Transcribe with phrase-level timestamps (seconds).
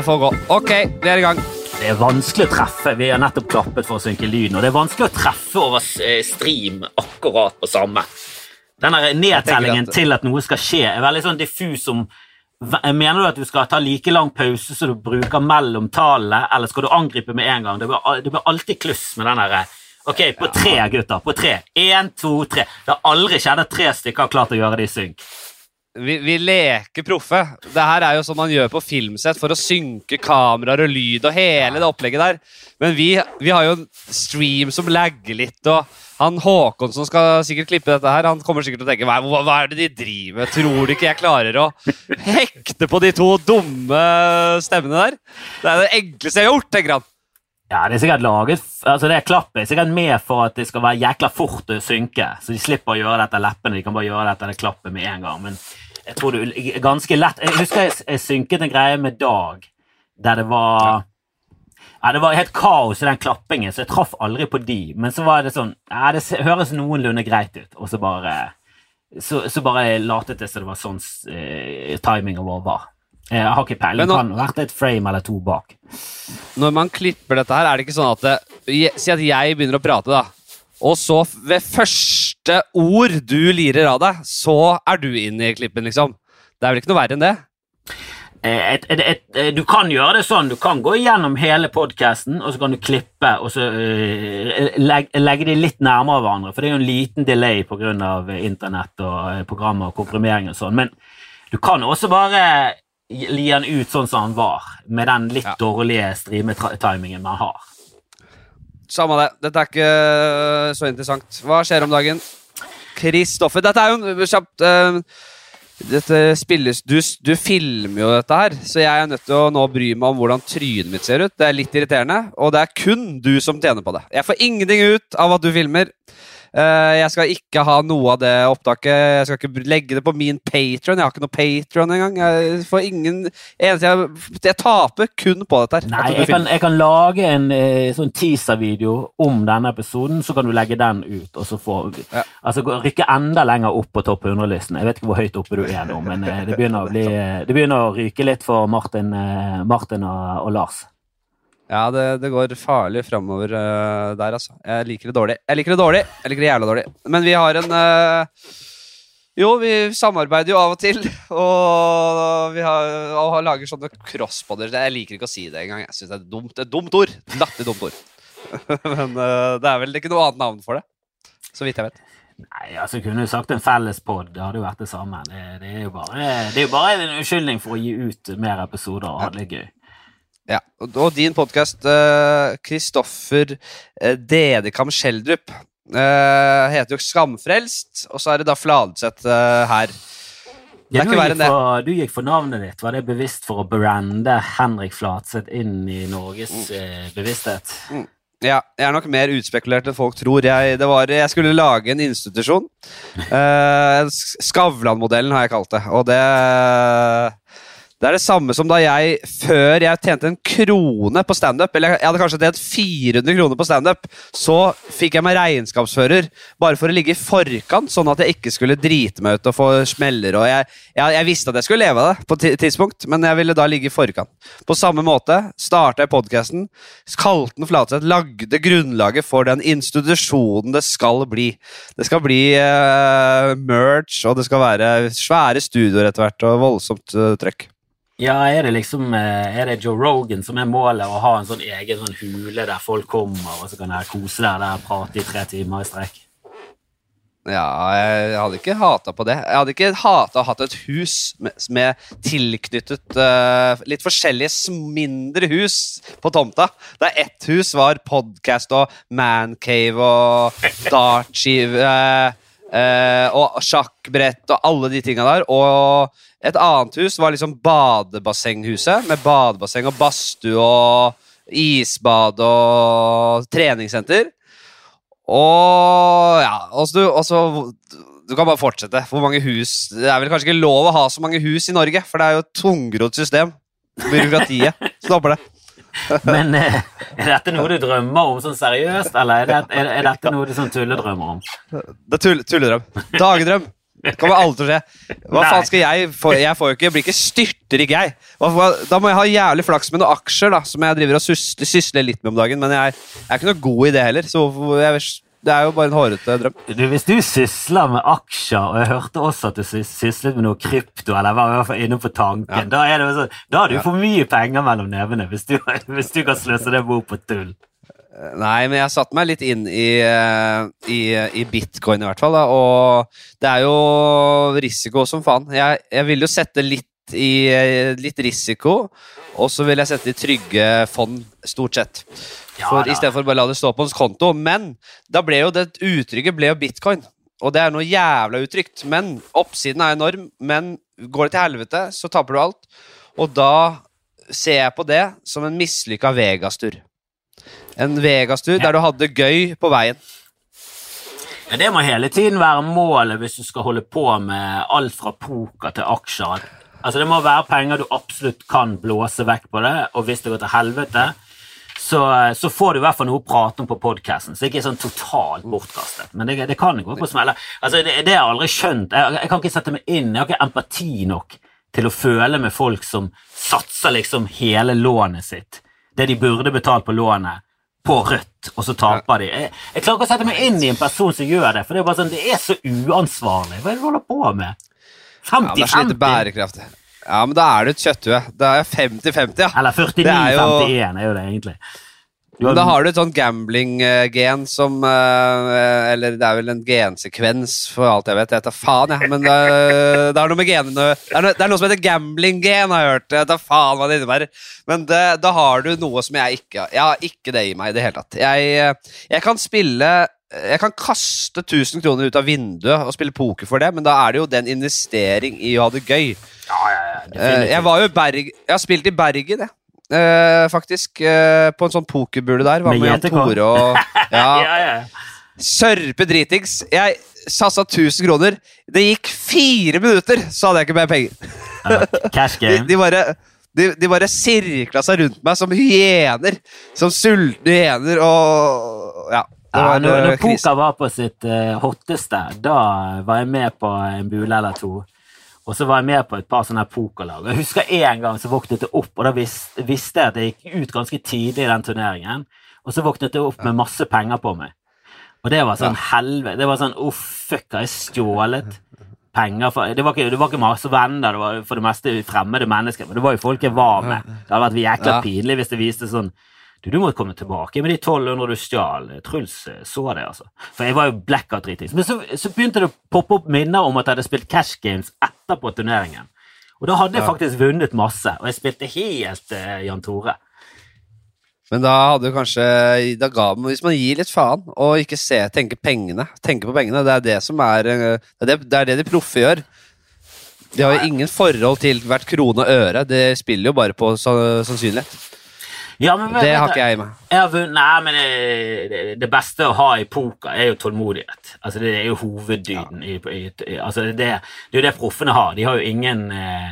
[0.00, 0.28] det får gå.
[0.48, 0.70] Ok,
[1.02, 1.36] vi er i gang.
[1.80, 2.92] Det er vanskelig å treffe.
[2.96, 5.84] Vi har nettopp klappet for å synke lyden, og det er vanskelig å treffe over
[6.04, 8.04] eh, stream akkurat på samme.
[8.80, 12.06] Den nedtellingen at- til at noe skal skje, er veldig sånn diffus om
[12.60, 16.68] Mener du at du skal ta like lang pause som du bruker mellom tallene, eller
[16.68, 17.78] skal du angripe med en gang?
[17.80, 19.62] Det blir, det blir alltid kluss med den derre
[20.10, 21.20] Ok, på tre, gutter.
[21.24, 21.54] På tre.
[21.76, 22.66] Én, to, tre.
[22.84, 25.24] Det har aldri skjedd at tre stykker har klart å gjøre det i synk.
[26.00, 27.40] Vi, vi leker proffe.
[27.74, 31.26] Det her er jo sånn man gjør på filmsett for å synke kameraer og lyd
[31.28, 32.38] og hele det opplegget der.
[32.80, 33.10] Men vi,
[33.42, 35.84] vi har jo en stream som lagger litt, og
[36.20, 39.20] han Håkon som skal sikkert klippe dette her, han kommer sikkert til å tenke hva,
[39.24, 40.52] hva, er det de driver med?
[40.56, 41.68] Tror du ikke jeg klarer å
[42.26, 44.02] hekte på de to dumme
[44.64, 45.16] stemmene der?
[45.60, 47.08] Det er det enkleste jeg har gjort, tenker han.
[47.70, 50.82] Ja, det er sikkert laget Altså, det klappet er sikkert med for at det skal
[50.82, 53.76] være jækla fort å synke, så de slipper å gjøre dette leppene.
[53.78, 55.42] De kan bare gjøre dette det klappet med en gang.
[55.44, 55.58] Men
[56.10, 59.66] jeg tror er ganske lett Jeg husker jeg, jeg synket en greie med Dag
[60.20, 61.04] der det var
[62.02, 64.92] ja, Det var helt kaos i den klappingen, så jeg traff aldri på de.
[64.96, 68.34] Men så var det sånn ja, Det høres noenlunde greit ut, og så bare
[69.16, 71.00] Så, så bare latet det som det var sånn
[71.32, 72.90] eh, timingen vår var.
[73.30, 74.06] Jeg har ikke peiling.
[74.10, 75.74] Det kan vært et frame eller to bak.
[76.58, 78.36] Når man klipper dette her, er det ikke sånn at det,
[78.98, 80.22] Si at jeg begynner å prate, da.
[80.80, 85.84] Og så ved første ord du lirer av deg, så er du inne i klippen,
[85.88, 86.16] liksom.
[86.60, 87.36] Det er vel ikke noe verre enn det?
[88.42, 91.68] Eh, et, et, et, eh, du kan gjøre det sånn, du kan gå gjennom hele
[91.72, 96.54] podcasten, og så kan du klippe og så uh, legge, legge de litt nærmere hverandre,
[96.56, 100.78] for det er jo en liten delay eh, internett og programmer og komprimering og sånn,
[100.78, 100.94] men
[101.52, 102.40] du kan også bare
[103.10, 105.56] gi den ut sånn som den var, med den litt Ja.
[105.60, 107.60] dårlige streametimingen man har.
[108.90, 109.28] Samme det.
[109.46, 109.90] Dette er ikke
[110.78, 111.42] så interessant.
[111.46, 112.20] Hva skjer om dagen?
[113.00, 114.98] Kristoffer Dette er jo kjapt uh,
[115.88, 119.62] Dette spilles du, du filmer jo dette her, så jeg er nødt til å nå
[119.72, 121.32] bry meg om hvordan trynet mitt ser ut.
[121.32, 124.02] Det er litt irriterende, og det er kun du som tjener på det.
[124.12, 125.88] Jeg får ingenting ut av at du filmer.
[126.50, 128.90] Eh, jeg skal ikke ha noe av det opptaket.
[128.90, 130.98] Jeg skal ikke legge det på min Patron.
[130.98, 132.18] Jeg har ikke noe Patron engang.
[132.18, 133.78] Jeg får ingen jeg,
[134.42, 135.88] jeg taper kun på dette her.
[135.92, 140.48] Nei, jeg kan, jeg kan lage en eh, sånn teaser-video om denne episoden, så kan
[140.48, 141.78] du legge den ut, og så få
[142.10, 142.22] Ja.
[142.46, 144.78] Altså rykke enda lenger opp på topp 100-listen.
[144.80, 147.04] Jeg vet ikke hvor høyt oppe du er nå, men eh, det begynner å, bli,
[147.46, 149.12] det begynner å ryke litt for Martin,
[149.68, 150.84] Martin og, og Lars.
[151.70, 154.56] Ja, det, det går farlig framover uh, der, altså.
[154.66, 155.36] Jeg liker det dårlig.
[155.46, 156.00] Jeg liker det dårlig.
[156.24, 156.84] Jeg liker det jævla dårlig.
[157.14, 158.48] Men vi har en uh,
[159.38, 160.98] Jo, vi samarbeider jo av og til,
[161.30, 162.90] og vi har,
[163.22, 164.74] og lager sånne crossboder.
[164.74, 165.86] Jeg liker ikke å si det engang.
[165.86, 167.14] Jeg syns det er dumt, et dumt ord.
[167.38, 168.02] Latterlig dumt ord.
[168.98, 170.84] Men uh, det er vel ikke noe annet navn for det.
[171.54, 172.06] Så vidt jeg vet.
[172.40, 175.22] Nei, altså kunne du sagt en fellespodd, det hadde jo vært det samme.
[175.28, 178.32] Det, det, er jo bare, det er jo bare en unnskyldning for å gi ut
[178.40, 179.66] mer episoder og ha det gøy.
[180.48, 181.84] Ja, og, din podkast,
[182.66, 185.52] Kristoffer uh, Dedekam Skjeldrup,
[185.94, 189.92] uh, heter jo Skamfrelst, og så er det da Fladseth uh, her.
[190.90, 192.80] Det er Ja, du, gikk for, du gikk for navnet ditt.
[192.82, 196.64] Var det bevisst for å brande Henrik Fladseth inn i Norges Mm.
[196.74, 197.74] eh, bevissthet?
[198.42, 200.42] Ja, jeg er nok mer utspekulert enn folk tror.
[200.42, 202.66] Jeg, det var, jeg skulle lage en institusjon.
[203.30, 204.08] Uh,
[204.42, 205.84] Skavlan-modellen har jeg kalt det.
[205.94, 206.18] Og det
[208.00, 211.98] det er det samme som da jeg, før jeg tjente en krone på standup, eller
[211.98, 214.56] jeg hadde kanskje tjent 400 kroner på standup, så
[214.96, 216.30] fikk jeg meg regnskapsfører
[216.60, 219.56] bare for å ligge i forkant, sånn at jeg ikke skulle drite meg ut og
[219.56, 220.38] få smeller.
[220.40, 220.64] Og jeg,
[220.96, 223.66] jeg, jeg visste at jeg skulle leve av det på tidspunkt, men jeg ville da
[223.68, 224.32] ligge i forkant.
[224.64, 226.70] På samme måte starta jeg podkasten,
[227.20, 231.50] kalte Flatseth, lagde grunnlaget for den institusjonen det skal bli.
[232.00, 237.18] Det skal bli uh, merch, og det skal være svære studioer etter hvert, og voldsomt
[237.18, 237.68] uh, trøkk.
[238.20, 241.46] Ja, er det liksom eh, Er det Joe Rogan som er målet, å ha en
[241.48, 245.22] sånn egen sånn hule der folk kommer, og så kan dere kose deg der prate
[245.22, 246.26] i tre timer i strekk?
[247.48, 247.64] Ja,
[247.96, 249.38] jeg hadde ikke hata på det.
[249.40, 255.48] Jeg hadde ikke hata å ha et hus med, med tilknyttet uh, litt forskjellige mindre
[255.48, 255.78] hus
[256.20, 256.68] på tomta.
[257.00, 262.36] Der ett hus var podcast og mancave og dartskive uh,
[262.68, 265.48] uh, og sjakkbrett og alle de tinga der.
[265.48, 274.30] Og et annet hus var liksom badebassenghuset, med badebasseng og badstue og isbad og treningssenter.
[275.30, 276.54] Og ja,
[276.94, 277.42] du, altså,
[278.26, 279.04] du kan bare fortsette.
[279.10, 281.76] Hvor mange hus Det er vel kanskje ikke lov å ha så mange hus i
[281.76, 283.52] Norge, for det er jo et tungrodd system.
[284.00, 285.40] Byråkratiet stopper det.
[286.30, 286.80] Men eh,
[287.18, 290.46] er dette noe du drømmer om sånn seriøst, eller er, det, er, er dette noe
[290.46, 291.40] du sånn tulledrømmer om?
[291.70, 292.86] Det er tull, tulledrøm.
[293.18, 293.66] Dagdrøm.
[294.04, 295.16] Det kommer aldri til å skje.
[295.28, 296.34] Hva faen skal jeg få?
[296.40, 298.14] Jeg får jo ikke, blir ikke styrtrik, jeg.
[298.40, 302.06] Da må jeg ha jævlig flaks med noen aksjer, da, som jeg driver og sysler,
[302.06, 302.62] litt med om dagen.
[302.62, 304.44] Men jeg, jeg er ikke noe god i det heller, så
[304.80, 305.02] jeg,
[305.40, 306.56] det er jo bare en hårete drøm.
[306.68, 310.58] Du, hvis du sysler med aksjer, og jeg hørte også at du syslet med noe
[310.60, 312.64] krypto, eller var i hvert fall inne på tanken, Ja.
[312.72, 315.58] da, er det da har du for mye penger mellom nevene, hvis du,
[315.96, 317.52] hvis du kan sløse det bort på tull.
[318.10, 321.00] Nei, men jeg satte meg litt inn i, eh, i,
[321.40, 322.34] i bitcoin, i hvert fall.
[322.34, 325.46] Da, og det er jo risiko som faen.
[325.54, 326.86] Jeg, jeg vil jo sette litt
[327.16, 327.30] i
[327.98, 328.74] litt risiko,
[329.40, 332.02] og så vil jeg sette i trygge fond, stort sett.
[332.60, 332.92] Ja, For da.
[332.92, 334.32] Istedenfor bare å la det stå på ens konto.
[334.36, 334.74] Men
[335.10, 337.02] da ble jo det utrygge ble jo bitcoin.
[337.40, 338.84] Og det er noe jævla utrygt.
[338.90, 340.28] Men oppsiden er enorm.
[340.38, 342.70] Men går det til helvete, så taper du alt.
[343.20, 343.80] Og da
[344.30, 346.78] ser jeg på det som en mislykka Vegas-tur.
[347.76, 350.00] En Vegas-tur der du hadde gøy på veien.
[351.50, 355.10] Ja, det må hele tiden være målet hvis du skal holde på med alt fra
[355.18, 356.44] poker til aksjer.
[356.80, 360.32] Altså Det må være penger du absolutt kan blåse vekk på det, og hvis det
[360.32, 361.02] går til helvete,
[361.80, 362.00] så,
[362.36, 364.36] så får du i hvert fall noe å prate om på podkasten.
[364.36, 366.14] Så det ikke er sånn totalt bortkastet.
[366.14, 367.38] Men det, det kan gå på smeller.
[367.60, 368.96] Altså, det, det har jeg aldri skjønt.
[368.96, 371.38] Jeg, jeg kan ikke sette meg inn, jeg har ikke empati nok
[371.74, 375.60] til å føle med folk som satser liksom hele lånet sitt,
[375.96, 377.42] det de burde betalt på lånet,
[377.86, 379.28] på rødt, og så taper de.
[379.30, 381.74] Jeg, jeg klarer ikke å sette meg inn i en person som gjør det, for
[381.76, 383.60] det er bare sånn, det er så uansvarlig.
[383.62, 384.66] Hva er det du holder på med?
[385.30, 386.00] Ja, det er så lite 50-50?
[386.04, 386.66] bærekraftig.
[387.06, 388.20] Ja, men da er du et kjøtthue.
[388.36, 389.48] Da er 50-50, ja.
[389.56, 391.56] Eller Det er jo- 49-51 er jo det, egentlig.
[392.40, 395.50] Men da har du et sånn gambling-gen som eh,
[395.92, 398.32] Eller det er vel en gensekvens, for alt jeg vet.
[398.36, 399.10] Jeg tar faen, jeg.
[399.12, 399.34] Men det,
[400.16, 402.84] det er noe med genene det er, noe, det er noe som heter gambling-gen, har
[402.86, 403.18] jeg hørt.
[403.18, 404.46] Jeg tar faen hva det innebærer.
[404.70, 406.72] Men det, da har du noe som jeg ikke har.
[406.72, 408.20] Jeg har ikke det i meg i det hele tatt.
[408.22, 409.92] Jeg, eh, jeg kan spille
[410.30, 413.96] jeg kan kaste 1000 kroner ut av vinduet og spille poker for det, men da
[414.04, 416.12] er det jo den en investering i å ha det gøy.
[416.46, 419.50] Ja, ja, ja, Eh, jeg var jo Berg Jeg har spilt i Bergen, jeg.
[419.90, 421.00] Eh, faktisk.
[421.02, 422.62] eh, på en sånn pokerbule der.
[422.62, 423.78] Var Med med Jan Tore og
[424.12, 424.74] ja, ja, ja.
[425.40, 426.60] Sørpe dritings.
[426.70, 426.98] Jeg
[427.30, 428.36] satsa 1000 kroner.
[428.70, 431.10] Det gikk fire minutter, så hadde jeg ikke mer penger.
[432.14, 432.66] Cash De, game.
[432.68, 433.02] de bare
[433.56, 436.36] de, de bare sirkla seg rundt meg som hyener.
[436.78, 439.24] Som sultne hyener og Ja.
[439.50, 442.52] Det Ja, var når, eh, når poker var på sitt uh, hotteste, da
[443.02, 444.84] var jeg med på en bule eller to.
[445.48, 447.24] Og så var jeg med på et par sånne pokerlag.
[447.32, 450.34] Jeg husker en gang så våknet jeg opp, og da vis, visste jeg at jeg
[450.36, 452.26] gikk ut ganske tidlig i den turneringen.
[452.66, 454.52] Og så våknet jeg opp med masse penger på meg.
[455.24, 456.38] Og det var sånn helvete.
[456.40, 457.00] Det var sånn uff,
[457.30, 458.60] fuck, har jeg stjålet
[459.16, 461.94] penger for det var, ikke, det var ikke masse venner, det var for det meste
[462.06, 464.06] fremmede mennesker, men det var jo folk jeg var med.
[464.06, 465.00] Det hadde vært jækla Ja.
[465.02, 466.12] pinlig hvis det viste sånn
[466.60, 468.88] du, du må komme tilbake med de 1200 du stjal.
[469.06, 470.28] Truls eh, så det, altså.
[470.52, 471.74] For jeg var jo blackout-dritings.
[471.76, 474.60] Men så, så begynte det å poppe opp minner om at jeg hadde spilt cash
[474.62, 476.10] games etterpå turneringen.
[476.60, 480.18] Og da hadde jeg faktisk vunnet masse, og jeg spilte helt eh, Jan Tore.
[481.50, 482.44] Men da hadde du kanskje
[483.00, 486.84] da ga, Hvis man gir litt faen og ikke se, tenker pengene Tenker på pengene,
[486.86, 489.42] det er det som er eh, Det er det, det, er det de proffe gjør.
[490.54, 492.84] De har jo ingen forhold til hvert krone og øre.
[492.86, 495.09] Det spiller jo bare på sannsynlighet.
[495.80, 496.96] Ja, men, Det har ikke jeg i meg.
[497.56, 501.36] Nei, men eh, det, det beste å ha i poker er jo tålmodighet.
[501.40, 502.82] Altså, det er jo hoveddyden.
[502.84, 505.32] I, i, i, altså, det, det er jo det proffene har.
[505.38, 506.50] De har jo ingen eh,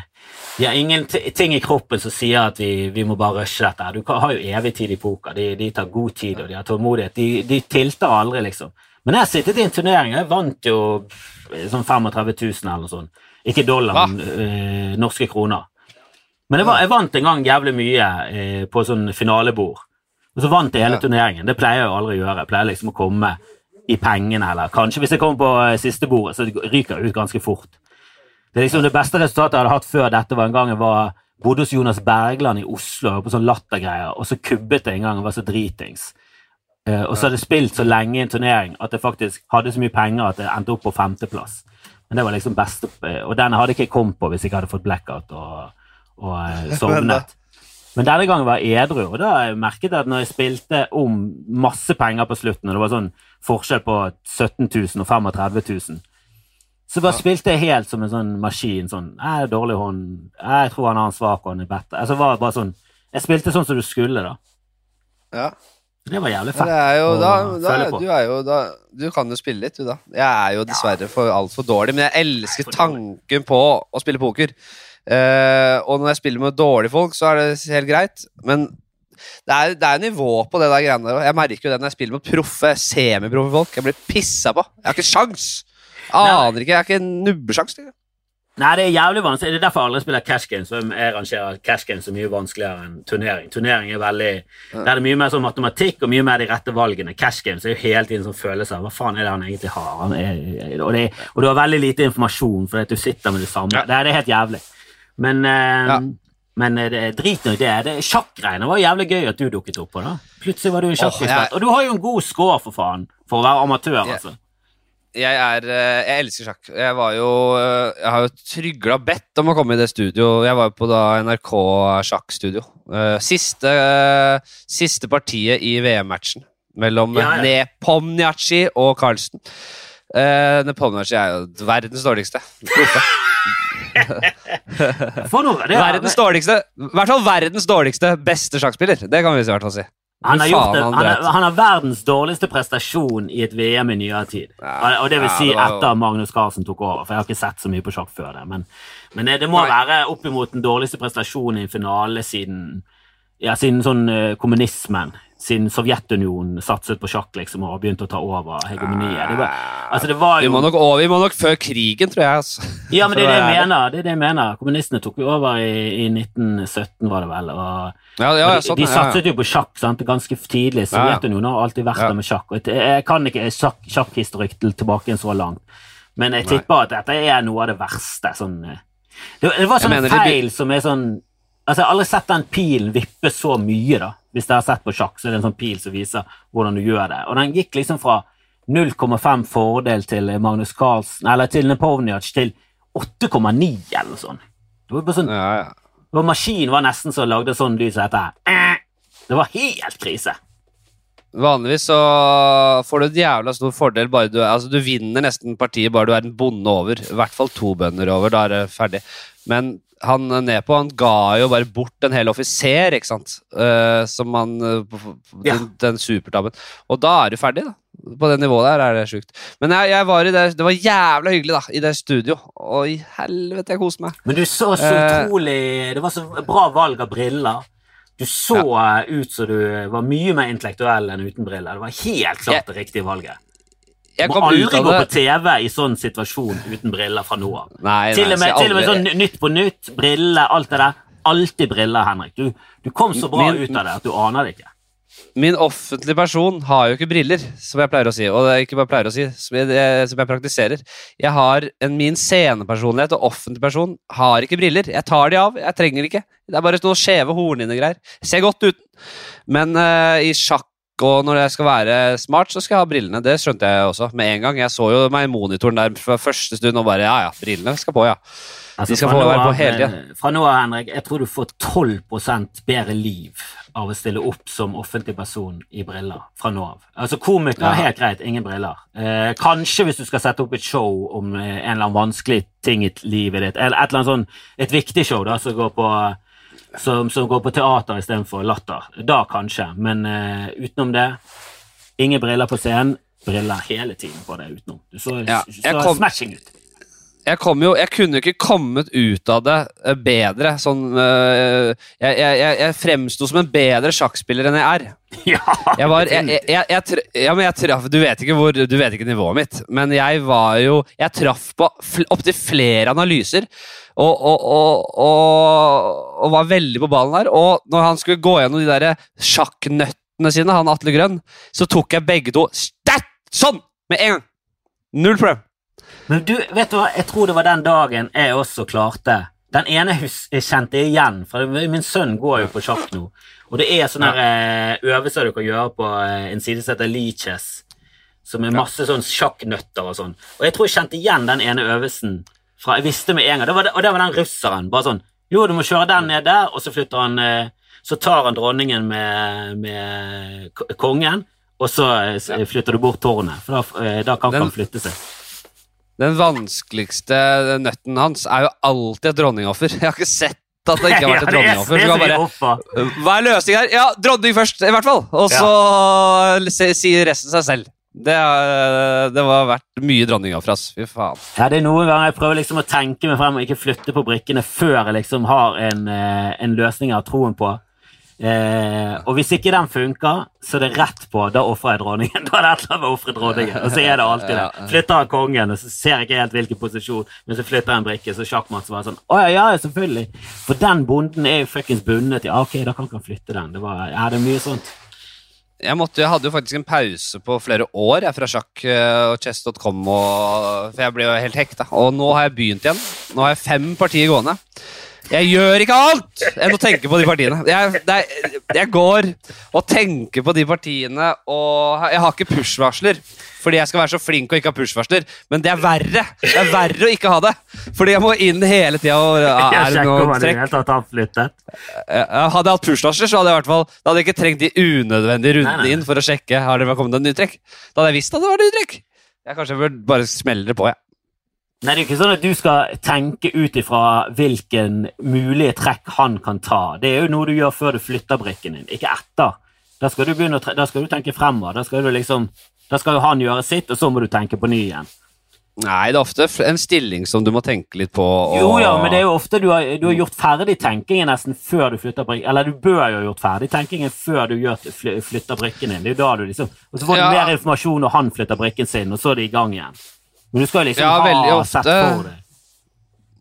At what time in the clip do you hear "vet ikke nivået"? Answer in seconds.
308.76-309.38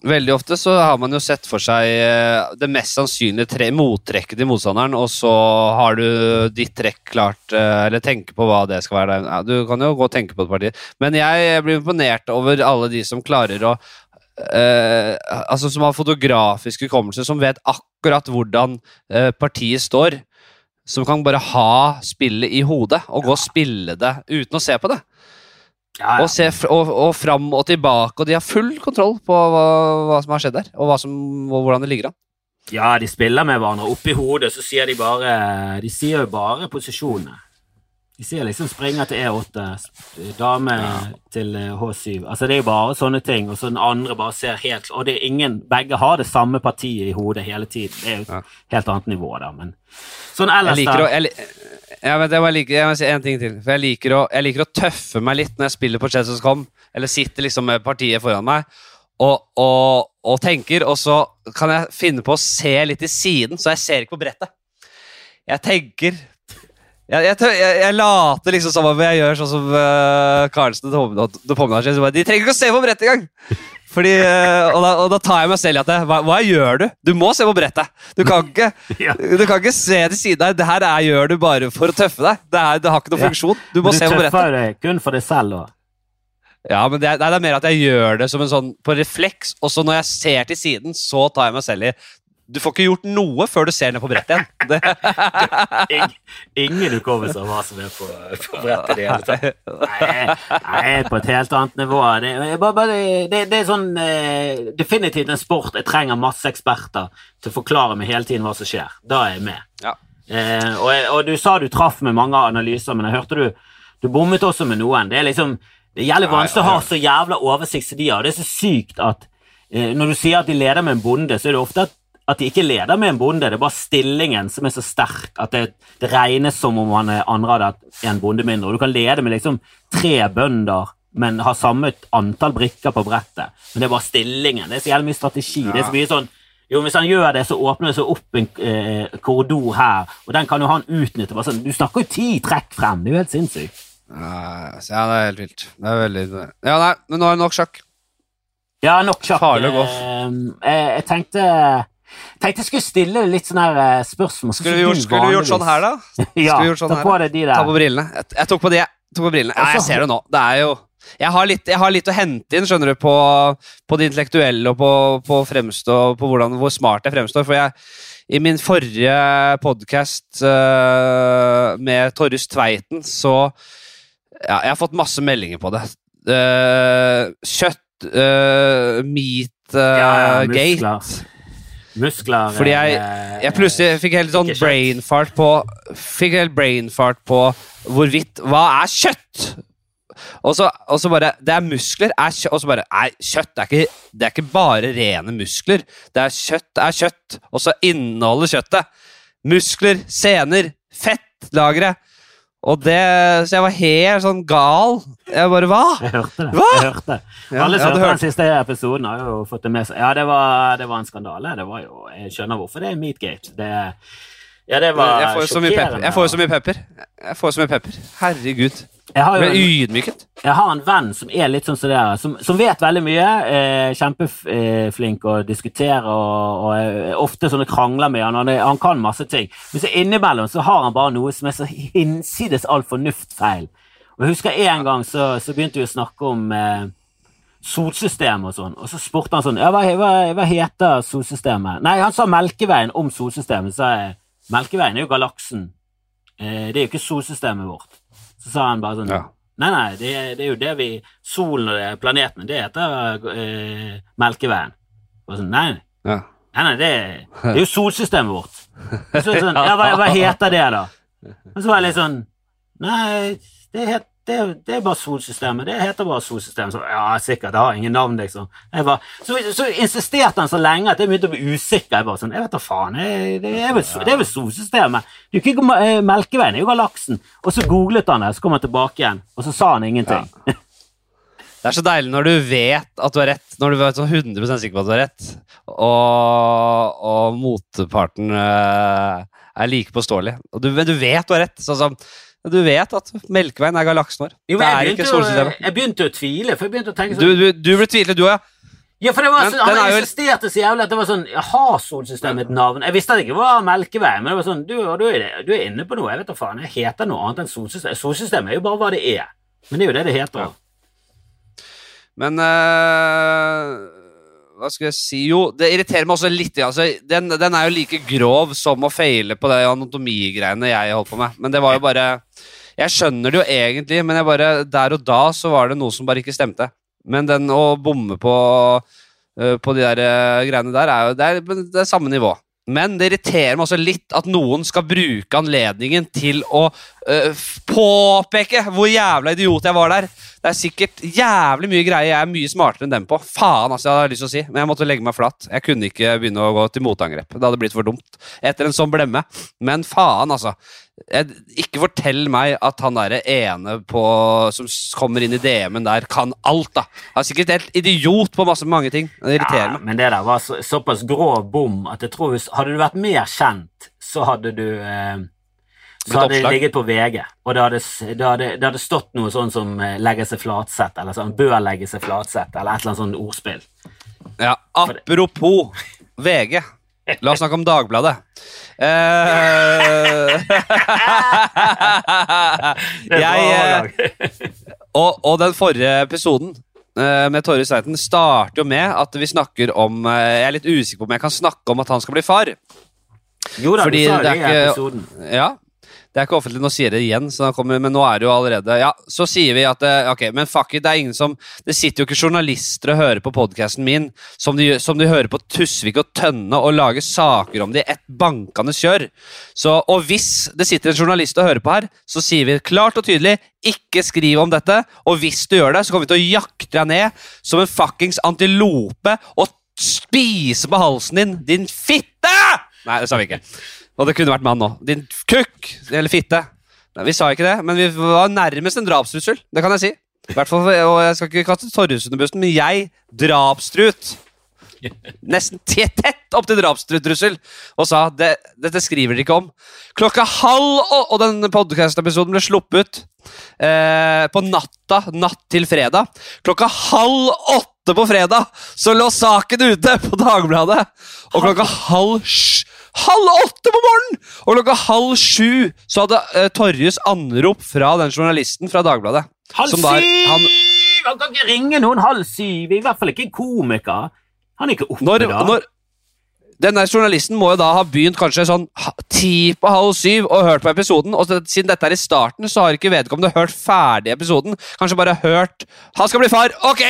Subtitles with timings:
[0.08, 4.38] Veldig ofte så har man jo sett for seg eh, det mest sannsynlige tre mottrekket
[4.38, 5.32] til motstanderen, og så
[5.80, 6.06] har du
[6.54, 9.18] ditt trekk klart, eh, eller tenker på hva det skal være.
[9.26, 10.72] Ja, du kan jo gå og tenke på et parti.
[11.02, 13.78] Men jeg blir imponert over alle de som klarer å
[14.38, 15.18] Uh,
[15.50, 18.76] Altså som har fotografisk hukommelse, som vet akkurat hvordan
[19.10, 20.20] uh, partiet står.
[20.86, 24.78] Som kan bare ha spillet i hodet og gå og spille det uten å se
[24.78, 25.00] på det.
[25.98, 26.24] Ja, ja.
[26.24, 29.66] Og, se, og, og fram og tilbake, og de har full kontroll på hva,
[30.12, 31.12] hva som har skjedd der, og, som,
[31.50, 32.18] og hvordan det ligger an.
[32.72, 33.88] Ja, de spiller med hverandre.
[33.88, 37.38] Oppi hodet så sier de bare De sier jo bare posisjonene.
[38.18, 39.63] De sier liksom springer til E8,
[40.39, 40.94] dame ja.
[41.30, 42.24] til eh, H7.
[42.25, 45.05] Altså Det er jo bare sånne ting, og så den andre bare ser helt Og
[45.05, 47.94] det er ingen Begge har det samme partiet i hodet hele tiden.
[48.01, 49.75] Det er jo et helt annet nivå, da, men
[50.33, 51.12] Sånn Jeg ellers, liker å da.
[51.14, 51.46] jeg,
[52.01, 53.57] ja, men det var like, jeg må si en ting til.
[53.64, 56.64] For jeg liker, å, jeg liker å tøffe meg litt når jeg spiller på Chess.com,
[56.94, 58.68] eller sitter liksom med partiet foran meg,
[59.24, 61.24] og, og, og tenker, og så
[61.57, 64.53] kan jeg finne på å se litt i siden, så jeg ser ikke på brettet.
[65.48, 66.18] Jeg tenker
[67.07, 71.38] jeg, jeg, jeg, jeg later liksom som om jeg gjør sånn som uh, Karlsen og
[71.48, 71.94] Tomnasje.
[72.12, 73.29] De trenger ikke å se på brettet engang!
[73.98, 76.83] Fordi, eh, og, da, og da tar jeg meg selv i at hva, hva gjør
[76.83, 76.86] du?
[77.10, 77.90] Du må se på brettet!
[78.14, 78.68] Du kan ikke,
[79.40, 80.53] du kan ikke se til siden der.
[80.60, 82.44] Det her er, gjør du bare for å tøffe deg.
[82.53, 83.64] Det, er, det har ikke noen funksjon.
[83.74, 84.29] Du må Du se på brettet.
[84.38, 85.74] tøffer deg kun for deg selv, òg.
[86.68, 88.94] Ja, men det er, det er mer at jeg gjør det som en sånn på
[89.00, 91.94] refleks, og så når jeg ser til siden, så tar jeg meg selv i
[92.48, 94.46] Du får ikke gjort noe før du ser ned på brettet igjen.
[94.70, 94.79] Det,
[95.98, 96.14] Ing,
[96.64, 98.07] ingen hukommelse av hva som er på,
[98.46, 98.94] på brettet.
[98.94, 99.60] i det hele tatt.
[99.83, 102.01] Nei, nei, på et helt annet nivå.
[102.24, 102.33] Det,
[103.33, 107.12] det, det er sånn eh, definitivt en sport jeg trenger masse eksperter
[107.44, 108.96] til å forklare meg hele tiden hva som skjer.
[109.03, 109.68] Da er jeg med.
[109.83, 109.98] Ja.
[110.27, 113.48] Eh, og, og du sa du traff med mange analyser, men jeg hørte du
[113.98, 115.10] du bommet også med noen.
[115.10, 115.55] Det er liksom
[115.98, 118.22] det gjelder vanskelig å ha så jævla oversikt som de har.
[118.22, 119.24] Det er så sykt at
[119.74, 121.97] eh, når du sier at de leder med en bonde, så er det ofte at
[122.27, 125.29] at de ikke leder med en bonde, det er bare stillingen som er så sterk
[125.40, 125.61] at det,
[126.01, 128.68] det regnes som om han er anradet en bonde mindre.
[128.68, 129.61] Og du kan lede med liksom
[129.96, 133.55] tre bønder, men ha samme antall brikker på brettet.
[133.72, 134.68] Men det er bare stillingen.
[134.68, 135.63] Det er så jævlig mye strategi.
[135.72, 136.27] Det er så mye sånn
[136.68, 140.33] jo, Hvis han gjør det, så åpner det seg opp en eh, korridor her, og
[140.35, 141.31] den kan jo han utnytte.
[141.31, 143.83] Bare sånn, du snakker jo ti trekk frem, det er jo helt sinnssykt.
[144.11, 144.33] ja,
[144.75, 145.63] ja, det er helt vilt.
[145.79, 146.25] Det er veldig
[146.68, 147.79] Ja, nei, men nå er det nok sjakk.
[148.83, 149.40] Ja, nok sjakk.
[149.40, 149.85] Farlig å gå.
[149.87, 150.35] Eh,
[150.68, 151.46] jeg, jeg tenkte
[152.41, 154.57] tenkte jeg skulle stille litt sånne her, eh, spørsmål.
[154.57, 155.93] Skulle du gjort, skulle du gjort sånn her, da?
[156.48, 158.09] Ja, sånn ta på deg de Ta på brillene.
[158.15, 159.55] Jeg, jeg tok på de, jeg på brillene.
[159.57, 160.20] Ja, jeg ser det nå.
[160.33, 160.75] Det er jo
[161.07, 163.13] jeg har, litt, jeg har litt å hente inn skjønner du, på,
[163.87, 164.89] på det intellektuelle og på,
[165.24, 167.46] på, fremstå, på hvordan, hvor smart jeg fremstår.
[167.48, 167.72] For jeg,
[168.27, 169.15] i min forrige
[169.63, 170.41] podkast
[171.79, 173.37] med Torjus Tveiten, så
[174.43, 175.83] ja, Jeg har fått masse meldinger på det.
[176.27, 181.24] Uh, kjøtt uh, Meat uh, Ja, ja, gate.
[182.01, 182.51] Muskler.
[182.57, 185.50] Fordi jeg, eh, jeg plutselig fikk helt sånn brain fart på
[185.98, 187.42] Fikk helt brain fart på
[187.88, 189.48] hvorvidt Hva er kjøtt?
[190.44, 192.14] Og så, og så bare Det er muskler.
[192.18, 195.86] Er kjøtt, og så bare Nei, kjøtt er ikke, det er ikke bare rene muskler.
[196.14, 199.03] Det er kjøtt er kjøtt, og så inneholder kjøttet
[199.48, 201.94] muskler, sener, fettlagre.
[202.68, 203.00] Og det
[203.48, 204.98] Så jeg var helt sånn gal.
[205.32, 205.84] Jeg bare Hva?
[206.03, 206.48] Jeg hørte det.
[206.58, 206.70] Hva?
[206.75, 207.20] Jeg hørte det.
[207.48, 210.00] Ja, Alle som har hørte den siste episoden, har jo fått det med seg.
[210.01, 211.53] Ja, det var, det var en skandale.
[211.56, 213.56] Det var jo, Jeg skjønner hvorfor det er Meatgate.
[213.56, 213.72] Det,
[214.68, 215.22] Ja, det var.
[215.24, 216.84] Jeg får jo så mye pepper.
[217.24, 218.00] Jeg får jo så mye pepper.
[218.20, 218.84] Herregud.
[219.15, 220.25] Jeg har jo en, ydmyket.
[220.43, 223.03] jeg har en venn som er litt sånn som det der, som, som vet veldig
[223.05, 223.27] mye.
[223.48, 228.37] Eh, Kjempeflink å diskutere og, og er ofte sånne krangler med han.
[228.41, 229.48] Han, er, han kan masse ting.
[229.72, 233.70] Men så innimellom så har han bare noe som er så hinsides all fornuftfeil.
[234.17, 236.87] Og jeg husker En gang så, så begynte vi å snakke om eh,
[237.63, 241.83] solsystemet og sånn, og så spurte han sånn ja, hva, hva, hva heter solsystemet?
[241.85, 243.75] Nei, han sa Melkeveien om solsystemet.
[243.75, 244.15] Så sa jeg
[244.53, 245.67] Melkeveien er jo galaksen.
[246.39, 248.03] Eh, det er jo ikke solsystemet vårt.
[248.44, 249.24] Så sa han bare sånn Ja.
[249.58, 250.88] Nei, nei, det, det er jo det vi
[251.26, 254.76] Solen og det, planetene, det heter eh, Melkeveien.
[255.28, 255.72] Og sånn, nei,
[256.06, 256.20] Ja.
[256.54, 256.92] nei, nei det,
[257.42, 258.60] det er jo solsystemet vårt.
[259.24, 260.84] Så sånn, ja, hva, hva heter det, da?
[261.56, 262.20] Og så var jeg litt sånn
[262.86, 263.40] Nei,
[263.74, 264.37] det, het, det,
[264.68, 265.66] det er bare solsystemet.
[265.70, 266.75] Det heter bare solsystemet.
[266.75, 267.53] Så, ja, sikkert.
[267.55, 268.50] Det har ingen navn, liksom.
[268.74, 271.96] Bare, så, så insisterte han så lenge at jeg begynte å bli usikker.
[272.01, 273.00] Jeg bare sånn, jeg vet da faen.
[273.00, 275.07] jeg- Det er vel, det er vel solsystemet.
[275.31, 277.22] Du kan ikke eh, Melkeveien, det er jo galaksen.
[277.46, 280.27] Og så googlet han det, så kom han tilbake igjen, og så sa han ingenting.
[280.48, 284.11] Det er så deilig når du vet at du har rett, når du er sånn
[284.11, 285.31] 100 sikker på at du har rett,
[285.68, 289.25] og, og motparten eh,
[289.57, 290.35] er like påståelig.
[290.61, 291.57] Du, men du vet du har rett.
[291.63, 291.96] Sånn som
[292.48, 294.36] du vet at Melkeveien er galaksen vår.
[294.48, 295.58] Jo, det er ikke solsystemet.
[295.66, 298.16] jeg begynte å tvile, for jeg begynte å tenke Du, sånn du, du ble tvilende,
[298.16, 298.46] du òg.
[299.04, 301.76] Ja, for det var Men Han er insisterte så jævlig at det var sånn Har
[301.84, 302.82] solsystemet et navn?
[302.82, 305.52] Jeg visste at det ikke var Melkeveien, men det var sånn Du, du, er, du
[305.54, 306.10] er inne på noe.
[306.14, 306.64] Jeg vet da faen.
[306.66, 308.00] Jeg heter noe annet enn solsystemet.
[308.00, 309.30] Solsystemet er jo bare hva det er.
[309.70, 310.48] Men det er jo det det heter.
[310.48, 311.68] Ja.
[312.18, 313.76] Men eh,
[314.57, 316.57] Hva skal jeg si Jo, det irriterer meg også litt.
[316.65, 321.11] Altså, den, den er jo like grov som å feile på de anatomigreiene jeg holdt
[321.11, 321.37] på med.
[321.37, 322.05] Men det var jo bare
[322.77, 326.09] Jeg skjønner det jo egentlig, men bare, der og da så var det noe som
[326.09, 326.70] bare ikke stemte.
[327.07, 328.33] Men den å bomme på,
[329.39, 331.41] eh, på de der eh, greiene der, er jo det er,
[331.74, 332.33] det er samme nivå.
[332.68, 338.66] Men det irriterer meg også litt at noen skal bruke anledningen til å øh, påpeke
[338.68, 340.10] hvor jævla idiot jeg var der.
[340.12, 343.22] Det er sikkert jævlig mye greier jeg er mye smartere enn dem på.
[343.24, 344.44] Faen, altså, jeg hadde lyst til å si.
[344.50, 345.48] Men jeg måtte legge meg flatt.
[345.48, 347.32] Jeg kunne ikke begynne å gå til motangrep.
[347.38, 349.24] Det hadde blitt for dumt etter en sånn blemme.
[349.64, 350.58] Men faen, altså.
[351.14, 354.01] Jeg, ikke fortell meg at han derre ene på,
[354.51, 356.88] som kommer inn i DM-en der, kan alt, da.
[357.14, 359.07] Han er sikkert helt idiot på masse mange ting.
[359.22, 359.86] Det irriterer Ja, meg.
[359.88, 363.25] men det der var så, såpass grov bom at jeg tror Hadde du vært mer
[363.29, 365.18] kjent, så hadde du eh,
[366.07, 367.79] så hadde det ligget på VG, og det hadde,
[368.16, 371.60] det hadde, det hadde stått noe sånn som eh, 'legge seg flatsett', eller sånn 'bør
[371.60, 373.62] legge seg flatsett', eller et eller annet sånt ordspill.
[374.40, 375.75] Ja, apropos
[376.18, 376.62] VG.
[377.24, 378.15] La oss snakke om Dagbladet.
[378.77, 380.37] Uh,
[383.09, 383.87] jeg, eh,
[384.93, 389.74] og, og den forrige episoden uh, med Torje Sveiten starter jo med at vi snakker
[389.74, 392.20] om uh, Jeg er litt usikker på om jeg kan snakke om at han skal
[392.20, 392.53] bli far.
[393.57, 395.07] Jo da, fordi du sa det i episoden.
[395.25, 395.50] Ja,
[396.18, 398.32] det er ikke offentlig, nå sier det igjen, så kommer, men nå er det jo
[398.34, 401.36] allerede Ja, så sier vi at eh, Ok, men fuck it, det er ingen som
[401.62, 404.08] Det sitter jo ikke journalister og hører på podkasten min
[404.42, 407.92] som de, som de hører på Tusvik og Tønne og lager saker om det i
[407.94, 409.06] ett bankende kjør.
[409.53, 412.98] Så, og hvis det sitter en journalist og hører på her, så sier vi klart
[412.98, 413.36] og tydelig
[413.68, 416.72] ikke skriv om dette, og hvis du gjør det, så kommer vi til å jakte
[416.80, 422.38] deg ned som en fuckings antilope og spise på halsen din, din fitte!
[422.88, 423.42] Nei, det sa vi ikke.
[423.98, 424.77] Og det kunne vært mann òg.
[424.86, 425.72] Din kukk!
[425.90, 426.44] Eller fitte.
[426.98, 429.38] Nei, vi sa ikke det, men vi var nærmest en drapstrussel.
[429.53, 429.92] Det kan jeg si.
[430.33, 430.66] Hvert og
[431.05, 434.16] Jeg skal ikke kaste Torjus under bussen, men jeg, drapstrut
[435.25, 437.38] Nesten te- tett opp til drapstrussel,
[437.81, 439.48] og sa det, dette skriver dere ikke om.
[439.98, 443.00] Klokka halv Og, og den podcast-episoden ble sluppet
[443.57, 446.05] eh, på natta, natt til fredag.
[446.46, 448.46] Klokka halv åtte på fredag
[448.77, 450.83] så lå saken ute på Dagbladet!
[451.33, 454.20] Og klokka halv sj- Halv åtte på morgenen!
[454.48, 459.25] Og klokka halv sju så hadde eh, Torjus anrop fra den journalisten fra Dagbladet.
[459.57, 459.88] Halv Som syv!
[460.31, 460.48] han-
[461.07, 462.72] Han kan ikke ringe noen halv syv.
[462.75, 464.10] I hvert fall ikke en komiker.
[464.60, 465.44] Han er ikke oppe Når, da.
[465.48, 465.62] når
[466.60, 468.66] denne journalisten må jo da ha begynt kanskje sånn
[469.14, 471.14] ti på halv syv og hørt på episoden.
[471.16, 474.57] Og siden dette er i starten, så har ikke vedkommende hørt ferdig episoden.
[474.81, 475.64] Kanskje bare hørt
[475.96, 476.51] 'Han skal bli far'.
[476.66, 476.81] Ok,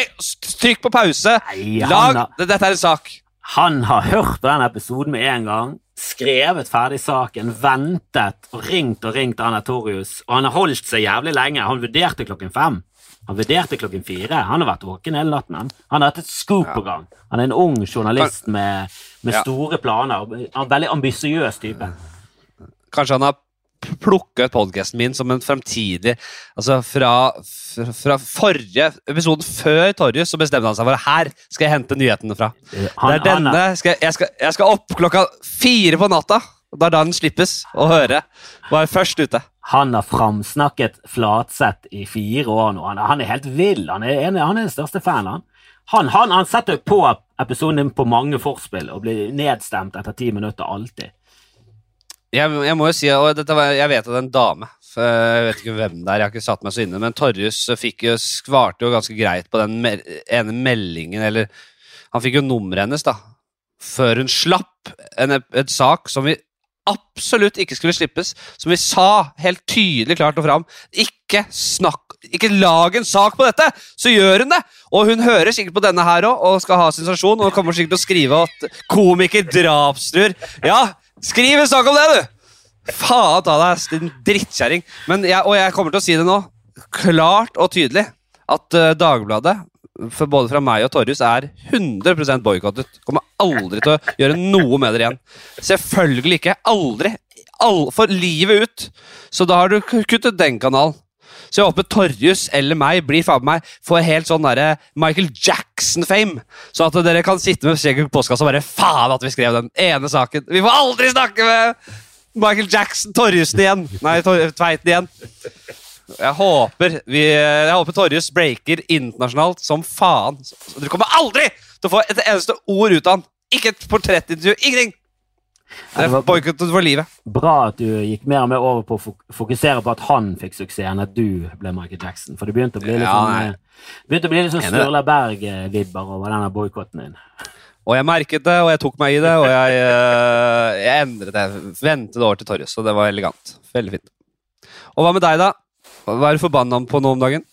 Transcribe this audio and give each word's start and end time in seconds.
trykk 0.57 0.81
på 0.81 0.89
pause. 0.89 1.37
Nei, 1.53 1.79
Lag 1.85 2.25
Dette 2.39 2.53
er 2.65 2.71
en 2.71 2.77
sak. 2.77 3.11
Han 3.55 3.83
har 3.87 4.01
hørt 4.01 4.41
på 4.41 4.47
den 4.47 4.61
episoden 4.61 5.13
med 5.15 5.23
en 5.23 5.45
gang, 5.47 5.69
skrevet 5.97 6.67
ferdig 6.67 6.99
saken, 6.99 7.53
ventet 7.61 8.49
og 8.51 8.65
ringt 8.67 9.05
og 9.07 9.15
ringt 9.15 9.39
Anna 9.39 9.61
Torjus, 9.63 10.19
og 10.27 10.35
han 10.35 10.49
har 10.49 10.55
holdt 10.57 10.89
seg 10.89 11.05
jævlig 11.05 11.31
lenge. 11.37 11.63
Han 11.63 11.79
vurderte 11.81 12.27
klokken 12.27 12.51
fem. 12.51 12.81
Han 13.27 13.39
vurderte 13.39 13.79
klokken 13.79 14.03
fire. 14.07 14.43
Han 14.49 14.63
har 14.63 14.73
vært 14.73 14.85
våken 14.87 15.15
hele 15.19 15.31
natten. 15.31 15.57
Han, 15.59 15.71
han 15.91 16.03
har 16.03 16.11
hatt 16.11 16.21
et 16.25 16.31
scoop 16.31 16.69
på 16.75 16.83
gang. 16.83 17.07
Han 17.31 17.39
er 17.39 17.49
en 17.49 17.55
ung 17.55 17.79
journalist 17.87 18.47
med, 18.51 18.93
med 19.23 19.39
store 19.41 19.79
planer. 19.83 20.27
En 20.47 20.69
veldig 20.69 20.91
ambisiøs 20.93 21.59
type. 21.63 21.89
Kanskje 22.95 23.17
han 23.17 23.27
har 23.29 23.39
p- 23.83 23.95
plukket 24.03 24.51
podkasten 24.53 24.97
min 25.01 25.13
som 25.17 25.31
en 25.33 25.41
fremtidig 25.43 26.15
Altså 26.57 26.79
fra, 26.85 27.11
fra, 27.97 28.17
forrige 28.21 28.89
episoden 29.09 29.45
før 29.45 29.91
Torjus, 29.97 30.31
så 30.33 30.39
bestemte 30.41 30.67
han 30.69 30.77
seg 30.77 30.87
for 30.89 31.03
her 31.07 31.31
skal 31.47 31.65
jeg 31.67 31.73
hente 31.75 31.97
nyhetene 31.99 32.37
fra. 32.39 32.51
Han- 32.97 33.11
det 33.13 33.19
er 33.21 33.25
denne 33.27 33.65
skal, 33.79 33.93
jeg, 33.95 34.01
jeg, 34.07 34.13
skal, 34.17 34.31
jeg 34.41 34.57
skal 34.57 34.73
opp 34.77 34.95
klokka 34.99 35.25
fire 35.45 35.97
på 36.01 36.09
natta. 36.11 36.39
Det 36.77 36.83
er 36.89 36.91
da 36.97 37.03
den 37.05 37.13
slippes 37.15 37.61
å 37.79 37.85
høre. 37.87 38.21
Var 38.69 38.89
først 38.91 39.21
ute. 39.23 39.39
Han 39.71 39.93
har 39.95 40.03
framsnakket 40.03 40.97
Flatseth 41.07 41.87
i 41.95 42.03
fire 42.07 42.47
år 42.51 42.73
nå. 42.75 42.83
Han, 42.89 42.99
han 43.07 43.21
er 43.23 43.29
helt 43.31 43.45
vill. 43.55 43.85
Han 43.89 44.03
er, 44.03 44.19
en, 44.27 44.35
han 44.39 44.57
er 44.59 44.65
den 44.67 44.73
største 44.73 44.99
fan, 45.03 45.27
han. 45.31 45.45
Han, 45.93 46.09
han, 46.11 46.33
han 46.35 46.45
setter 46.49 46.81
på 46.83 46.99
episoden 47.39 47.79
din 47.79 47.89
på 47.95 48.03
mange 48.07 48.35
forspill 48.43 48.89
og 48.91 49.05
blir 49.05 49.29
nedstemt 49.31 49.95
etter 49.95 50.15
ti 50.19 50.33
minutter 50.35 50.67
alltid. 50.67 51.13
Jeg, 52.35 52.51
jeg 52.67 52.75
må 52.75 52.89
jo 52.89 52.95
si, 52.95 53.07
og 53.13 53.39
var, 53.55 53.71
jeg 53.77 53.87
vet 53.87 54.03
at 54.03 54.09
det 54.09 54.17
er 54.17 54.25
en 54.25 54.33
dame, 54.33 54.67
jeg 54.97 55.43
vet 55.45 55.61
ikke 55.61 55.75
hvem 55.77 56.01
det 56.01 56.09
er, 56.11 56.19
jeg 56.19 56.25
har 56.25 56.33
ikke 56.33 56.43
satt 56.43 56.65
meg 56.65 56.73
så 56.75 56.83
inne, 56.83 56.99
men 56.99 57.15
Torjus 57.15 57.61
fikk 57.79 58.03
jo, 58.09 58.15
svarte 58.19 58.83
jo 58.83 58.91
ganske 58.91 59.15
greit 59.15 59.47
på 59.51 59.61
den 59.61 59.77
ene 59.85 60.55
meldingen, 60.55 61.23
eller 61.23 61.51
Han 62.15 62.23
fikk 62.23 62.37
jo 62.39 62.43
nummeret 62.43 62.85
hennes, 62.85 63.03
da, 63.03 63.13
før 63.83 64.23
hun 64.23 64.29
slapp 64.31 64.91
en, 65.19 65.37
en 65.37 65.71
sak 65.71 66.07
som 66.11 66.23
vi 66.27 66.37
absolutt 66.87 67.59
ikke 67.59 67.75
skulle 67.75 67.95
slippes, 67.95 68.33
som 68.57 68.71
vi 68.71 68.79
sa 68.79 69.33
helt 69.43 69.63
tydelig 69.69 70.15
klart 70.19 70.37
og 70.39 70.45
fram. 70.47 70.67
Ikke 70.95 71.43
snakk 71.51 72.15
Ikke 72.31 72.49
lag 72.49 72.95
en 72.97 73.05
sak 73.05 73.35
på 73.37 73.45
dette! 73.45 73.67
Så 73.99 74.09
gjør 74.09 74.45
hun 74.45 74.53
det! 74.55 74.61
Og 74.95 75.11
hun 75.11 75.21
hører 75.21 75.51
sikkert 75.53 75.75
på 75.75 75.83
denne 75.83 76.03
her 76.07 76.25
òg 76.25 76.45
og 76.47 76.61
skal 76.63 76.79
ha 76.81 76.87
sensasjon, 76.95 77.43
og 77.43 77.53
kommer 77.55 77.75
sikkert 77.75 77.93
til 77.93 77.99
å 77.99 78.05
skrive 78.05 78.39
at 78.47 78.79
komiker 78.89 79.45
drapstruer. 79.45 80.33
Ja, 80.65 80.95
skriv 81.23 81.61
en 81.61 81.69
sak 81.69 81.87
om 81.89 81.97
det, 81.97 82.07
du! 82.13 82.93
Faen 82.97 83.43
ta 83.43 83.57
deg, 83.59 83.87
din 83.91 84.11
drittkjerring. 84.27 84.83
Og 85.11 85.55
jeg 85.57 85.73
kommer 85.75 85.91
til 85.91 85.99
å 85.99 86.05
si 86.05 86.15
det 86.15 86.27
nå, 86.27 86.37
klart 86.93 87.57
og 87.59 87.73
tydelig, 87.73 88.05
at 88.47 88.77
uh, 88.77 88.93
Dagbladet 88.95 89.57
for 90.13 90.29
både 90.29 90.51
fra 90.51 90.61
meg 90.63 90.85
og 90.85 90.91
Torjus 90.93 91.21
er 91.25 91.49
100% 91.71 92.43
boikottet. 92.45 92.99
Kommer 93.07 93.25
aldri 93.41 93.81
til 93.81 93.95
å 93.95 93.99
gjøre 94.19 94.37
noe 94.37 94.79
med 94.81 94.93
dere 94.93 95.07
igjen. 95.07 95.19
Selvfølgelig 95.71 96.39
ikke. 96.41 96.57
Aldri. 96.69 97.15
All, 97.63 97.87
for 97.93 98.11
livet 98.11 98.67
ut. 98.67 98.87
Så 99.33 99.47
da 99.49 99.63
har 99.63 99.73
du 99.73 99.79
kuttet 99.81 100.37
den 100.37 100.59
kanalen. 100.61 100.95
Så 101.49 101.61
jeg 101.61 101.69
håper 101.69 101.87
Torjus 101.91 102.47
eller 102.55 102.77
meg 102.79 103.05
blir 103.07 103.25
faen 103.25 103.45
meg 103.47 103.65
får 103.85 104.05
helt 104.05 104.29
sånn 104.29 104.45
derre 104.45 104.75
Michael 104.99 105.29
Jackson-fame. 105.31 106.43
Så 106.75 106.87
at 106.87 106.99
dere 107.05 107.23
kan 107.25 107.41
sitte 107.41 107.69
med 107.69 107.79
skjegget 107.79 108.09
i 108.09 108.13
postkassa 108.13 108.45
og 108.45 108.51
bare 108.51 108.63
Faen 108.65 109.13
at 109.15 109.23
vi 109.23 109.31
skrev 109.33 109.55
den 109.55 109.71
ene 109.87 110.11
saken! 110.11 110.45
Vi 110.51 110.63
får 110.63 110.79
aldri 110.81 111.11
snakke 111.13 111.47
med 111.47 111.93
Michael 112.37 112.69
Jackson 112.71 113.15
Torjusen 113.17 113.63
igjen! 113.63 113.85
Nei, 114.05 114.19
Tveiten 114.25 114.91
igjen. 114.91 115.09
Jeg 116.17 116.33
håper, 116.37 117.01
vi, 117.09 117.23
jeg 117.33 117.73
håper 117.73 117.95
Torjus 117.95 118.29
breaker 118.31 118.83
internasjonalt 118.87 119.63
som 119.63 119.83
faen. 119.83 120.37
Dere 120.77 120.91
kommer 120.91 121.17
aldri 121.19 121.49
til 121.51 121.89
å 121.89 121.93
få 121.97 122.03
et 122.05 122.21
eneste 122.23 122.55
ord 122.71 122.95
ut 122.95 123.09
av 123.09 123.17
han! 123.17 123.27
Ikke 123.53 123.71
et 123.71 123.85
portrettintervju! 123.91 124.57
Ingenting! 124.67 124.96
Det 125.67 126.05
er 126.05 126.23
boikottet 126.25 126.71
for 126.71 126.85
livet. 126.85 127.17
Bra 127.27 127.55
at 127.69 127.79
du 127.81 127.85
gikk 127.85 128.23
mer 128.29 128.45
og 128.45 128.51
mer 128.53 128.63
over 128.63 128.85
på 128.87 128.97
å 128.97 129.13
fokusere 129.35 129.83
på 129.83 129.91
at 129.93 130.03
han 130.07 130.31
fikk 130.39 130.55
suksess, 130.55 130.85
enn 130.87 131.03
at 131.03 131.13
du 131.15 131.47
ble 131.59 131.73
Michael 131.75 131.99
Jackson. 131.99 132.37
For 132.39 132.47
det 132.47 132.55
begynte 132.55 132.79
å 132.79 132.85
bli 132.85 132.95
litt 132.95 133.07
sånn 133.07 133.35
eh, 133.41 133.53
begynte 134.07 134.29
å 134.29 134.33
bli 134.33 134.43
litt 134.45 134.55
sånn 134.55 134.65
Sturla 134.65 135.03
Berg-vibber 135.07 136.15
over 136.17 136.33
denne 136.33 136.49
boikotten 136.53 137.03
din. 137.03 137.17
Og 137.87 137.95
jeg 137.95 138.07
merket 138.07 138.43
det, 138.43 138.57
og 138.63 138.71
jeg 138.73 138.81
tok 138.83 138.97
meg 138.99 139.15
i 139.15 139.21
det, 139.23 139.33
og 139.39 139.47
jeg, 139.47 139.77
eh, 139.79 140.79
jeg 140.83 141.05
endret 141.05 141.35
det. 141.35 141.45
Ventet 141.79 142.19
over 142.19 142.39
til 142.39 142.49
Torjus, 142.49 142.75
og 142.79 142.87
det 142.87 142.95
var 142.97 143.11
elegant. 143.11 143.55
Veldig 143.75 143.95
fint. 143.95 144.09
Og 144.97 145.05
hva 145.05 145.13
med 145.15 145.23
deg, 145.23 145.39
da? 145.39 145.53
Hva 146.07 146.31
er 146.31 146.37
du 146.37 146.43
forbanna 146.43 146.79
på 146.87 146.99
nå 147.03 147.15
om 147.15 147.21
dagen? 147.21 147.43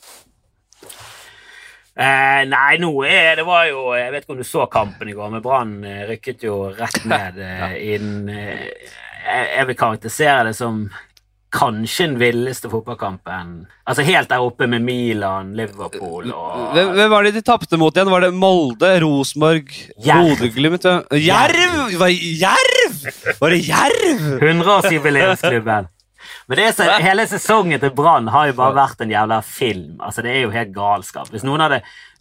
Eh, 1.95 2.43
nei, 2.51 2.75
nå 2.83 2.91
er 3.07 3.37
det 3.39 3.45
var 3.47 3.69
jo 3.69 3.93
Jeg 3.95 4.11
vet 4.11 4.25
ikke 4.25 4.35
om 4.35 4.39
du 4.41 4.49
så 4.49 4.65
kampen 4.67 5.13
i 5.13 5.15
går, 5.15 5.29
men 5.31 5.43
Brann 5.45 5.75
eh, 5.87 6.01
rykket 6.09 6.43
jo 6.43 6.57
rett 6.75 7.05
ned 7.07 7.39
ja. 7.39 7.69
inn 7.79 8.27
eh, 8.35 8.65
Jeg 9.55 9.69
vil 9.69 9.79
karakterisere 9.79 10.49
det 10.49 10.57
som 10.59 10.89
kanskje 11.55 12.09
den 12.09 12.17
villeste 12.19 12.67
fotballkampen. 12.67 13.53
Altså 13.87 14.03
Helt 14.03 14.27
der 14.33 14.43
oppe 14.43 14.67
med 14.67 14.83
Milan, 14.83 15.53
Liverpool 15.55 16.33
og 16.35 16.75
Hvem, 16.75 16.91
hvem 16.99 17.13
var 17.13 17.29
det 17.29 17.37
de 17.37 17.45
tapte 17.47 17.79
mot 17.79 17.95
igjen? 17.95 18.11
Var 18.11 18.27
det 18.27 18.35
Molde, 18.35 18.91
Rosenborg, 19.05 19.71
Bodø-Glimt? 20.03 20.91
Jerv! 21.15 21.95
Var 22.01 22.11
det 22.11 22.35
Jerv?! 22.43 22.99
Var 23.39 23.55
det 23.55 23.63
Jerv?! 23.69 24.25
100-årsjubileumsklubben. 24.43 25.94
Men 26.47 26.61
det 26.61 26.73
så, 26.77 26.89
hele 27.01 27.27
sesongen 27.29 27.81
til 27.81 27.95
Brann 27.97 28.29
har 28.33 28.51
jo 28.51 28.59
bare 28.59 28.77
vært 28.77 29.05
en 29.05 29.13
jævla 29.13 29.41
film. 29.47 29.95
Altså 30.01 30.25
Det 30.25 30.35
er 30.35 30.43
jo 30.45 30.53
helt 30.53 30.75
galskap. 30.77 31.31
Hvis 31.33 31.47
noen 31.47 31.65
hadde, 31.65 31.79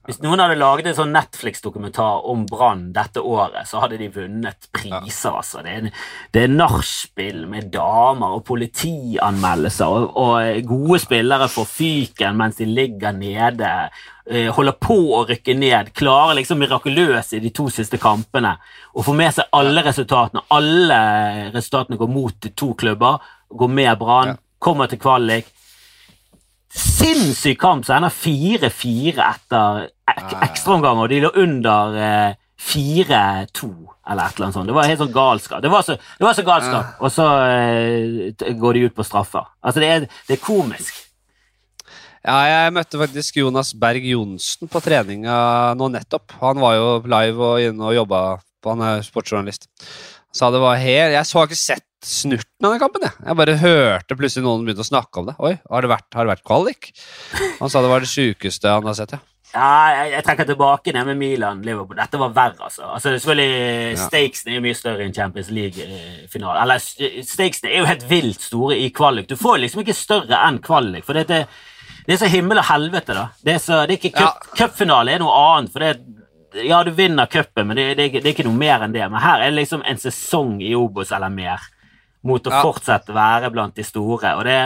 hvis 0.08 0.22
noen 0.24 0.40
hadde 0.40 0.56
laget 0.60 0.88
en 0.88 0.96
sånn 0.96 1.12
Netflix-dokumentar 1.16 2.24
om 2.32 2.46
Brann 2.48 2.86
dette 2.96 3.20
året, 3.20 3.68
så 3.68 3.84
hadde 3.84 4.00
de 4.00 4.08
vunnet 4.16 4.70
priser. 4.76 5.36
altså. 5.36 5.60
Det 5.64 5.76
er, 5.76 5.92
det 6.36 6.46
er 6.46 6.56
nachspiel 6.56 7.44
med 7.52 7.70
damer 7.76 8.38
og 8.38 8.46
politianmeldelser, 8.48 9.92
og, 9.92 10.18
og 10.24 10.72
gode 10.72 11.04
spillere 11.04 11.52
får 11.52 11.70
fyken 11.72 12.40
mens 12.40 12.60
de 12.60 12.68
ligger 12.72 13.16
nede. 13.16 13.76
Eh, 14.24 14.48
holder 14.56 14.80
på 14.80 14.96
å 15.18 15.26
rykke 15.28 15.52
ned, 15.60 15.92
klarer 16.00 16.38
liksom 16.40 16.62
mirakuløst 16.64 17.36
i 17.36 17.42
de 17.44 17.50
to 17.52 17.68
siste 17.68 18.00
kampene 18.00 18.54
å 18.96 19.04
få 19.04 19.12
med 19.20 19.36
seg 19.36 19.52
alle 19.52 19.84
resultatene. 19.84 20.46
Alle 20.56 21.00
resultatene 21.52 22.00
går 22.00 22.12
mot 22.12 22.52
to 22.56 22.70
klubber 22.80 23.20
går 23.58 23.74
med 23.74 23.98
Brann, 24.00 24.38
kommer 24.60 24.90
til 24.92 25.02
kvalik. 25.02 25.50
Sinnssyk 26.74 27.60
kamp 27.62 27.86
som 27.86 28.00
ender 28.00 28.14
4-4 28.14 29.20
etter 29.28 29.84
ek 30.10 30.34
ekstraomganger, 30.50 31.04
og 31.06 31.12
de 31.12 31.20
lå 31.22 31.32
under 31.44 31.98
eh, 32.02 32.40
4-2 32.64 33.70
eller 34.04 34.26
et 34.26 34.36
eller 34.36 34.48
annet 34.48 34.58
sånt. 34.58 34.68
Det 34.68 34.76
var 34.76 34.90
helt 34.90 35.02
sånn 35.04 35.14
galskap. 35.14 35.62
Det 35.64 35.72
var 35.72 35.86
så, 35.86 35.96
det 35.96 36.26
var 36.26 36.36
så 36.38 36.46
galskap, 36.48 36.96
og 37.00 37.14
så 37.14 37.28
eh, 37.46 38.54
går 38.60 38.78
de 38.78 38.88
ut 38.88 38.98
på 38.98 39.06
straffer. 39.08 39.46
Altså, 39.62 39.84
det 39.84 39.92
er, 39.92 40.08
det 40.28 40.38
er 40.38 40.44
komisk. 40.44 41.00
Ja, 42.24 42.40
jeg 42.48 42.72
møtte 42.72 43.00
faktisk 43.02 43.38
Jonas 43.42 43.74
Berg 43.76 44.06
Johnsen 44.08 44.72
på 44.72 44.80
treninga 44.84 45.36
nå 45.76 45.90
nettopp. 45.92 46.38
Han 46.40 46.62
var 46.64 46.78
jo 46.80 46.90
live 47.04 47.50
og 47.50 47.66
inne 47.68 47.90
og 47.90 47.98
jobba 47.98 48.24
han 48.70 48.84
er 48.86 49.02
sportsjournalist. 49.04 49.68
Sa 50.34 50.50
det 50.54 50.62
var 50.64 50.80
helt, 50.82 51.14
Jeg 51.14 51.28
så 51.30 51.44
ikke 51.44 51.60
sett 51.60 51.86
snurten 52.08 52.68
av 52.68 52.74
den 52.74 52.82
kampen. 52.82 53.06
Jeg. 53.08 53.18
jeg 53.28 53.40
bare 53.40 53.60
hørte 53.62 54.18
plutselig 54.20 54.46
noen 54.46 54.66
begynte 54.68 54.86
å 54.86 54.88
snakke 54.88 55.22
om 55.22 55.30
det. 55.30 55.38
Oi, 55.44 55.54
har 55.60 55.86
det 55.86 55.92
vært, 55.92 56.10
har 56.16 56.26
det 56.26 56.36
vært 56.36 56.48
kvalik? 56.48 56.90
Han 57.60 57.72
sa 57.72 57.84
det 57.84 57.92
var 57.92 58.04
det 58.04 58.12
sjukeste 58.12 58.74
han 58.74 58.90
har 58.90 58.98
sett, 58.98 59.16
ja. 59.16 59.22
Ja, 59.54 59.66
jeg, 59.94 60.08
jeg 60.16 60.26
trekker 60.26 60.48
tilbake 60.50 60.94
det 60.96 61.02
med 61.06 61.20
Milan 61.20 61.60
Liverpool. 61.62 62.00
Dette 62.00 62.18
var 62.18 62.32
verre, 62.34 62.58
altså. 62.66 62.88
altså 62.90 63.12
selvfølgelig. 63.14 64.00
Stakesene 64.02 64.50
er 64.50 64.58
jo 64.58 64.64
mye 64.66 64.78
større 64.80 65.06
enn 65.06 65.14
Champions 65.14 65.52
League-finale. 65.54 66.64
Eller 66.64 66.82
stakesene 66.82 67.70
er 67.70 67.84
jo 67.84 67.92
helt 67.92 68.08
vilt 68.10 68.42
store 68.42 68.80
i 68.82 68.90
kvalik. 68.96 69.30
Du 69.30 69.38
får 69.38 69.62
liksom 69.62 69.84
ikke 69.84 69.98
større 69.98 70.40
enn 70.48 70.58
kvalik. 70.64 71.06
For 71.06 71.20
det, 71.20 71.28
det, 71.30 71.44
det 72.08 72.16
er 72.16 72.24
så 72.24 72.32
himmel 72.34 72.64
og 72.64 72.68
helvete, 72.72 73.14
da. 73.14 73.28
Det 73.46 73.54
er, 73.60 73.62
så, 73.62 73.84
det 73.86 74.00
er 74.00 74.10
ikke 74.10 74.32
Cupfinale 74.58 75.14
ja. 75.14 75.20
er 75.20 75.26
noe 75.28 75.38
annet. 75.54 75.76
for 75.76 75.86
det 75.86 75.94
ja, 76.54 76.84
du 76.86 76.92
vinner 76.92 77.26
cupen, 77.26 77.68
men 77.68 77.78
det, 77.78 77.86
det, 77.98 78.10
det, 78.20 78.26
er 78.26 78.34
ikke 78.34 78.46
noe 78.46 78.58
mer 78.58 78.84
enn 78.86 78.94
det. 78.94 79.06
Men 79.10 79.22
her 79.22 79.42
er 79.42 79.54
det 79.54 79.62
liksom 79.62 79.86
en 79.90 80.02
sesong 80.02 80.60
i 80.62 80.74
Obos 80.78 81.14
eller 81.14 81.34
mer 81.34 81.62
mot 82.28 82.48
å 82.48 82.54
ja. 82.54 82.62
fortsette 82.64 83.16
være 83.16 83.52
blant 83.54 83.76
de 83.76 83.86
store. 83.88 84.36
og 84.38 84.46
det 84.48 84.60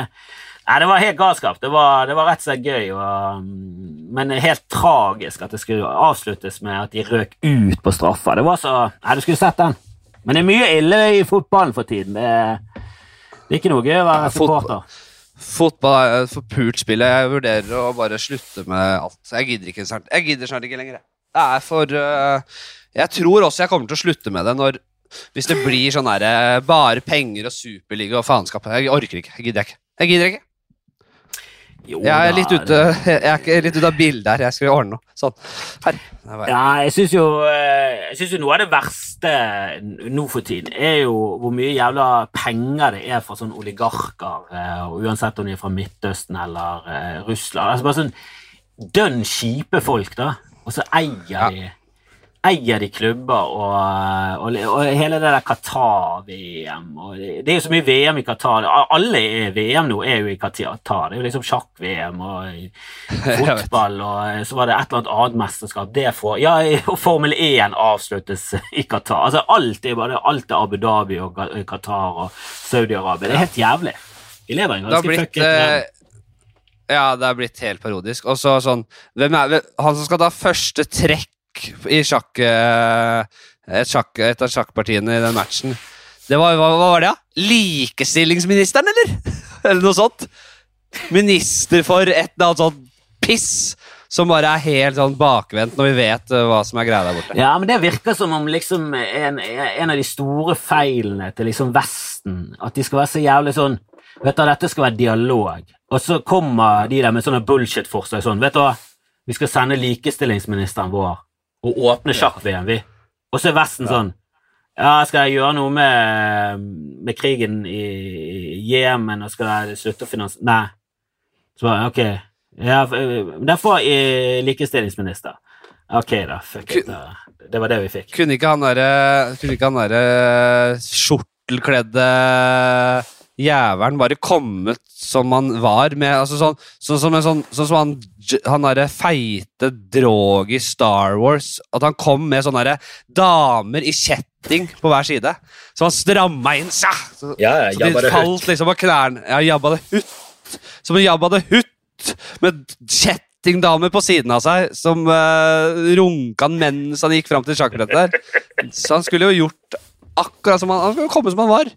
Nei, 0.67 0.79
Det 0.81 0.87
var 0.89 0.99
helt 0.99 1.17
galskap. 1.17 1.59
Det 1.61 1.69
var, 1.71 2.07
det 2.09 2.15
var 2.17 2.27
rett 2.27 2.41
og 2.41 2.47
slett 2.49 2.65
gøy, 2.65 2.89
og, 2.91 3.43
mm, 3.43 4.07
men 4.17 4.33
helt 4.43 4.65
tragisk 4.67 5.45
at 5.45 5.53
det 5.55 5.61
skulle 5.61 5.87
avsluttes 5.87 6.59
med 6.65 6.75
at 6.81 6.91
de 6.91 7.05
røk 7.07 7.37
ut 7.39 7.83
på 7.83 7.93
straffa. 7.95 8.35
Det 8.35 8.43
var 8.43 8.59
så 8.59 8.73
Nei, 8.91 9.15
du 9.15 9.23
skulle 9.23 9.39
sett 9.39 9.61
den. 9.61 9.77
Men 10.27 10.35
det 10.35 10.41
er 10.43 10.49
mye 10.49 10.71
ille 10.75 11.01
i 11.15 11.21
fotballen 11.23 11.71
for 11.75 11.87
tiden. 11.87 12.17
Det 12.19 12.25
er, 12.27 12.57
det 13.47 13.55
er 13.55 13.61
ikke 13.61 13.71
noe 13.71 13.85
gøy 13.85 14.01
å 14.01 14.07
være 14.09 14.31
supporter. 14.35 14.97
Fotball 15.37 15.95
er 16.01 16.15
et 16.25 16.33
forpult 16.33 16.81
spill. 16.81 17.05
Jeg 17.05 17.31
vurderer 17.31 17.79
å 17.79 17.93
bare 17.95 18.19
slutte 18.19 18.65
med 18.67 18.97
alt. 18.97 19.21
Jeg 19.31 19.47
gidder 19.53 19.71
ikke 19.71 19.85
snart. 19.87 20.09
Jeg 20.11 20.25
gidder 20.25 20.51
snart 20.51 20.67
ikke 20.67 20.79
lenger. 20.81 20.99
Det 21.37 21.43
er 21.43 21.63
for 21.63 21.93
uh, 21.93 22.59
Jeg 22.97 23.13
tror 23.13 23.45
også 23.45 23.63
jeg 23.63 23.71
kommer 23.71 23.87
til 23.87 23.95
å 23.95 24.01
slutte 24.01 24.33
med 24.33 24.47
det 24.49 24.55
når 24.57 24.81
hvis 25.35 25.49
det 25.49 25.59
blir 25.63 25.93
sånn 25.93 26.09
der, 26.09 26.25
eh, 26.27 26.59
bare 26.65 27.03
penger 27.05 27.49
og 27.49 27.55
superliga 27.55 28.19
og 28.19 28.27
faenskap. 28.27 28.67
Jeg 28.73 28.91
orker 28.93 29.21
ikke. 29.21 29.37
Jeg 29.37 29.49
gidder 29.49 29.67
ikke. 29.67 29.79
Jeg 30.01 30.11
gidder 30.11 30.31
ikke. 30.33 30.43
Jo, 31.87 32.01
jeg 32.03 32.11
er 32.11 32.33
litt 32.35 32.51
ute, 32.51 32.77
ute 33.69 33.87
av 33.87 33.95
bildet 33.95 34.27
her. 34.27 34.41
Jeg 34.47 34.55
skal 34.57 34.73
ordne 34.73 34.97
noe. 34.97 35.15
Sånn. 35.15 35.35
Her. 35.85 35.99
Ja, 36.49 36.63
jeg 36.83 36.91
syns 36.97 37.13
jo, 37.15 37.23
eh, 37.47 38.09
jeg 38.09 38.17
synes 38.19 38.33
jo 38.35 38.39
noe 38.43 38.57
av 38.57 38.65
det 38.65 38.67
verste 38.73 39.31
nå 40.11 40.25
for 40.29 40.45
tiden 40.45 40.75
er 40.75 40.99
jo 41.05 41.13
hvor 41.39 41.53
mye 41.55 41.71
jævla 41.71 42.07
penger 42.35 42.97
det 42.97 43.05
er 43.07 43.23
fra 43.23 43.37
sånne 43.39 43.55
oligarker, 43.57 44.51
eh, 44.51 44.83
uansett 44.99 45.39
om 45.39 45.47
de 45.47 45.55
er 45.55 45.61
fra 45.61 45.71
Midtøsten 45.71 46.35
eller 46.43 47.23
Russland. 47.29 47.71
Altså 47.71 47.87
bare 47.87 47.99
sånn 48.01 48.13
dønn 48.77 49.23
kjipe 49.25 49.81
folk, 49.81 50.13
da. 50.19 50.35
Og 50.67 50.75
så 50.75 50.83
eier 50.91 51.53
de 51.55 51.69
eier 52.47 52.81
de 52.81 52.89
klubber, 52.93 53.51
og, 53.53 54.43
og, 54.43 54.57
og 54.71 54.87
hele 54.87 55.19
det 55.21 55.31
der 55.33 55.45
Qatar-VM 55.45 56.87
det, 57.17 57.29
det 57.45 57.51
er 57.51 57.57
jo 57.57 57.63
så 57.65 57.71
mye 57.73 57.85
VM 57.87 58.21
i 58.21 58.23
Qatar. 58.27 58.67
Alle 58.93 59.21
VM 59.55 59.89
nå 59.89 59.99
er 60.05 60.21
jo 60.21 60.31
i 60.31 60.37
Qatar. 60.39 60.79
Det 60.79 61.17
er 61.17 61.21
jo 61.21 61.25
liksom 61.25 61.45
sjakk-VM 61.47 62.21
og 62.23 62.81
fotball, 63.41 63.99
og 64.01 64.47
så 64.47 64.59
var 64.59 64.69
det 64.69 64.77
et 64.77 64.91
eller 64.91 65.01
annet 65.01 65.13
annet 65.17 65.39
mesterskap. 65.43 65.93
Det 65.95 66.07
får, 66.17 66.39
ja, 66.43 66.55
og 66.87 66.99
Formel 67.01 67.35
1 67.35 67.77
avsluttes 67.77 68.49
i 68.73 68.85
Qatar. 68.89 69.27
Altså, 69.29 69.43
alt 69.53 69.85
er 69.85 69.97
bare 69.99 70.21
alt 70.27 70.51
er 70.51 70.59
Abu 70.59 70.77
Dhabi 70.81 71.21
og 71.23 71.39
Qatar 71.69 72.23
og 72.25 72.41
Saudi-Arabia. 72.41 73.27
Det 73.27 73.37
er 73.37 73.45
helt 73.45 73.61
jævlig. 73.61 73.95
Vi 74.47 74.55
lever 74.55 74.75
i 74.75 74.83
en 74.83 74.89
ganske 74.89 75.15
fucket 75.21 75.43
eh, 75.43 75.81
Ja, 76.87 77.15
det 77.19 77.27
er 77.27 77.35
blitt 77.35 77.59
helt 77.65 77.83
parodisk. 77.83 78.29
Og 78.31 78.39
så 78.39 78.57
sånn 78.63 78.85
hvem 79.19 79.35
er, 79.35 79.57
Han 79.83 79.97
som 79.97 80.05
skal 80.07 80.21
ta 80.21 80.29
første 80.31 80.87
trekk 80.87 81.31
i 81.91 82.01
sjakk, 82.07 82.39
eh, 82.43 83.45
et, 83.67 83.89
sjakk, 83.89 84.13
et 84.23 84.41
av 84.43 84.51
sjakkpartiene 84.51 85.17
i 85.17 85.23
den 85.23 85.37
matchen 85.37 85.77
det 86.27 86.35
var, 86.35 86.57
hva, 86.59 86.73
hva 86.75 86.87
var 86.91 87.03
det, 87.03 87.09
da? 87.13 87.43
Likestillingsministeren, 87.47 88.89
eller? 88.91 89.13
eller 89.69 89.79
noe 89.79 89.95
sånt? 89.95 90.25
Minister 91.15 91.85
for 91.87 92.03
et 92.03 92.33
eller 92.35 92.49
annet 92.49 92.63
sånt 92.63 92.81
piss 93.23 93.51
som 94.11 94.29
bare 94.31 94.53
er 94.55 94.63
helt 94.63 94.97
sånn 94.99 95.15
bakvendt 95.19 95.75
når 95.79 95.89
vi 95.89 95.95
vet 95.97 96.31
uh, 96.31 96.45
hva 96.47 96.61
som 96.67 96.79
er 96.79 96.87
greia 96.87 97.07
der 97.09 97.17
borte. 97.17 97.35
Ja, 97.39 97.51
men 97.59 97.67
det 97.69 97.79
virker 97.83 98.15
som 98.15 98.35
om 98.35 98.47
liksom 98.51 98.93
en, 98.95 99.39
en, 99.39 99.91
av 99.91 99.99
de 99.99 100.05
store 100.07 100.55
feilene 100.59 101.29
til 101.35 101.49
liksom 101.49 101.73
Vesten 101.75 102.39
At 102.63 102.75
de 102.75 102.85
skal 102.87 103.01
være 103.01 103.13
så 103.13 103.23
jævlig 103.23 103.55
sånn 103.57 103.77
Vet 104.23 104.39
du, 104.39 104.47
dette 104.47 104.69
skal 104.71 104.87
være 104.87 104.97
dialog. 104.97 105.67
Og 105.93 105.99
så 106.01 106.15
kommer 106.25 106.87
de 106.89 107.03
der 107.03 107.13
med 107.13 107.21
sånne 107.21 107.43
bullshit-forslag 107.45 108.23
sånn 108.25 108.41
Vet 108.41 108.55
du 108.55 108.63
hva, 108.63 108.71
vi 109.27 109.35
skal 109.35 109.51
sende 109.51 109.77
likestillingsministeren 109.79 110.91
vår 110.91 111.19
og 111.67 111.83
åpne 111.91 112.15
sjakk-VM, 112.17 112.67
vi. 112.69 112.79
Og 113.33 113.41
så 113.41 113.51
er 113.51 113.59
Vesten 113.59 113.89
sånn 113.89 114.13
ja, 114.77 115.01
skal 115.09 115.25
jeg 115.25 115.39
gjøre 115.39 115.55
noe 115.57 115.71
med, 115.73 116.65
med 117.07 117.17
krigen 117.17 117.63
i 117.65 118.59
Jemen, 118.69 119.23
og 119.25 119.31
skal 119.33 119.49
jeg 119.49 119.79
slutte 119.81 120.05
å 120.05 120.09
finansiere 120.09 120.45
Nei. 120.45 120.65
Så 121.57 121.65
bare, 121.65 121.87
ok. 121.89 122.01
Ja, 122.61 122.83
Derfor 123.41 123.81
er 123.81 124.43
likestillingsminister. 124.45 125.39
Ok, 125.97 126.13
da. 126.29 126.37
Fuck 126.45 126.75
it. 126.77 126.91
Det 127.47 127.61
var 127.63 127.71
det 127.73 127.79
vi 127.87 127.89
fikk. 127.89 128.11
Kunne 128.13 128.37
ikke 128.37 128.51
han 128.53 128.61
derre 128.67 129.97
der 129.97 130.77
skjortelkledde 130.83 132.07
jævelen 133.37 133.99
bare 133.99 134.17
kommet 134.17 134.81
som 134.89 135.31
han 135.35 135.51
var 135.61 135.93
med 135.99 136.13
altså 136.23 136.39
sånn, 136.39 136.57
sånn, 136.81 136.99
som, 137.01 137.17
sånn, 137.21 137.43
sånn 137.53 137.69
som 137.69 137.77
han, 137.77 137.93
han 138.49 138.65
derre 138.65 138.87
feite 138.91 139.69
drog 139.93 140.51
i 140.51 140.59
Star 140.63 141.19
Wars. 141.21 141.57
At 141.75 141.85
han 141.85 141.97
kom 141.99 142.25
med 142.31 142.45
sånne 142.47 142.65
der, 142.65 142.89
damer 143.07 143.85
i 143.85 143.93
kjetting 143.95 144.67
på 144.81 144.91
hver 144.91 145.07
side. 145.07 145.35
Så 145.77 145.85
han 145.85 145.93
stramma 145.93 146.57
inn 146.59 146.73
så, 146.73 146.91
ja, 147.37 147.53
ja, 147.67 147.71
så 147.77 147.85
de 147.85 148.11
falt 148.11 148.49
liksom 148.49 148.71
på 148.71 148.79
knærne. 148.85 149.23
Ja, 149.29 149.41
Jabba 149.53 149.75
det 149.75 149.83
Hutt. 149.91 150.59
Som 150.81 150.97
en 150.97 151.05
Jabba 151.05 151.31
det 151.35 151.43
Hutt 151.51 152.13
med 152.41 152.65
kjettingdamer 152.83 153.91
på 153.93 154.01
siden 154.05 154.33
av 154.33 154.41
seg 154.45 154.71
som 154.77 155.05
uh, 155.09 155.77
runka 155.97 156.47
han 156.47 156.57
mens 156.61 157.05
han 157.05 157.15
gikk 157.15 157.29
fram 157.29 157.45
til 157.45 157.57
sjakkbrettet 157.57 157.93
der. 157.93 158.73
Så 158.73 158.97
han 158.97 159.05
skulle 159.05 159.29
jo 159.29 159.45
gjort 159.45 159.79
akkurat 160.17 160.61
som 160.61 160.73
han, 160.73 160.87
han 160.87 160.97
skulle 160.97 161.13
komme 161.13 161.33
som 161.33 161.45
han 161.45 161.53
var. 161.53 161.73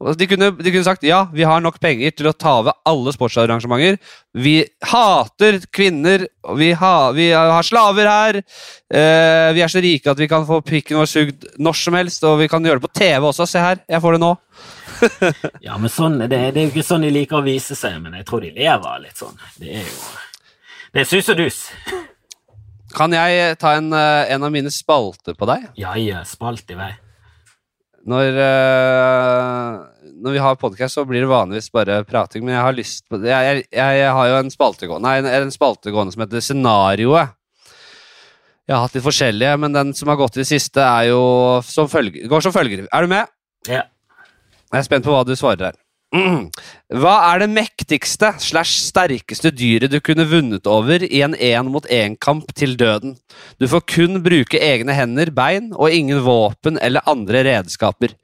De 0.00 0.26
kunne, 0.26 0.48
de 0.56 0.70
kunne, 0.70 0.84
sagt 0.84 1.02
ja, 1.04 1.26
vi 1.32 1.44
har 1.44 1.60
nok 1.60 1.76
penger 1.80 2.14
til 2.16 2.30
å 2.30 2.32
ta 2.32 2.54
over 2.62 2.72
alle 2.88 3.12
sportsarrangementer. 3.12 3.98
Vi 4.32 4.54
hater 4.88 5.58
kvinner, 5.76 6.24
vi, 6.56 6.70
ha, 6.80 6.94
vi 7.12 7.26
har 7.34 7.66
slaver 7.68 8.08
her. 8.08 8.38
Eh, 8.40 9.50
vi 9.52 9.60
er 9.60 9.68
så 9.68 9.82
rike 9.84 10.08
at 10.08 10.22
vi 10.22 10.28
kan 10.30 10.46
få 10.48 10.62
pikken 10.64 10.96
vår 11.02 11.10
sugd 11.10 11.44
når 11.60 11.76
som 11.82 11.98
helst, 11.98 12.24
og 12.24 12.38
vi 12.40 12.48
kan 12.48 12.64
gjøre 12.64 12.80
det 12.80 12.86
på 12.86 12.94
TV 12.96 13.28
også. 13.28 13.44
Se 13.50 13.60
her, 13.60 13.82
jeg 13.84 14.00
får 14.00 14.16
det 14.16 14.22
nå. 14.24 14.30
ja, 15.68 15.76
men 15.76 15.92
sånn, 15.92 16.16
det, 16.24 16.32
det, 16.32 16.54
er 16.54 16.64
jo 16.64 16.72
ikke 16.72 16.86
sånn 16.94 17.04
de 17.04 17.12
liker 17.18 17.42
å 17.42 17.44
vise 17.44 17.76
seg, 17.76 18.00
men 18.00 18.16
jeg 18.16 18.28
tror 18.30 18.46
de 18.46 18.54
lever 18.56 19.04
litt 19.04 19.20
sånn. 19.20 19.36
Det 19.60 19.76
er 19.82 19.84
jo 19.84 20.00
Det 20.94 21.04
er 21.04 21.12
sus 21.12 21.28
og 21.28 21.44
dus. 21.44 21.60
Kan 22.96 23.12
jeg 23.14 23.60
ta 23.60 23.76
en, 23.76 23.92
eh, 23.92 24.32
en 24.32 24.48
av 24.48 24.56
mine 24.56 24.72
spalter 24.72 25.36
på 25.36 25.52
deg? 25.52 25.68
Ja, 25.78 25.92
ja, 26.00 26.24
spalt 26.24 26.72
i 26.72 26.80
vei. 26.80 26.90
Når, 28.08 28.38
uh, 28.40 30.12
når 30.24 30.36
vi 30.36 30.40
har 30.40 30.56
podkast, 30.60 30.96
så 30.96 31.04
blir 31.08 31.24
det 31.24 31.28
vanligvis 31.28 31.68
bare 31.74 31.98
prating, 32.08 32.46
men 32.46 32.54
jeg 32.54 32.64
har 32.64 32.76
lyst 32.76 33.04
på 33.10 33.18
Jeg, 33.20 33.66
jeg, 33.68 33.98
jeg 34.00 34.14
har 34.16 34.30
jo 34.30 34.38
en 34.38 34.52
spaltegående, 34.52 35.10
nei, 35.10 35.34
en 35.36 35.52
spaltegående 35.52 36.14
som 36.14 36.24
heter 36.24 36.44
Scenarioet. 36.44 37.36
Jeg 38.70 38.76
har 38.76 38.86
hatt 38.86 38.96
litt 38.96 39.04
forskjellige, 39.04 39.52
men 39.58 39.74
den 39.74 39.92
som 39.98 40.08
har 40.12 40.18
gått 40.20 40.38
i 40.38 40.44
det 40.44 40.48
siste, 40.48 40.80
er 40.80 41.10
jo 41.10 41.22
som 41.66 41.90
følger, 41.90 42.28
går 42.30 42.44
som 42.46 42.54
følger. 42.54 42.86
Er 42.86 43.04
du 43.04 43.10
med? 43.10 43.28
Ja. 43.68 43.84
Jeg 44.70 44.78
er 44.78 44.86
spent 44.86 45.04
på 45.04 45.12
hva 45.12 45.24
du 45.26 45.34
svarer 45.36 45.72
her. 45.72 45.78
Hva 46.10 47.12
er 47.28 47.44
det 47.44 47.52
mektigste 47.54 48.32
slash 48.42 48.80
sterkeste 48.88 49.52
dyret 49.54 49.92
du 49.92 50.00
kunne 50.02 50.26
vunnet 50.26 50.66
over 50.66 51.04
i 51.06 51.20
en 51.22 51.36
én-mot-én-kamp 51.38 52.50
til 52.58 52.74
døden? 52.78 53.14
Du 53.62 53.68
får 53.70 53.84
kun 53.94 54.18
bruke 54.24 54.58
egne 54.58 54.96
hender, 54.96 55.30
bein 55.30 55.70
og 55.70 55.94
ingen 55.94 56.24
våpen 56.26 56.80
eller 56.82 57.06
andre 57.10 57.44
redskaper. 57.46 58.16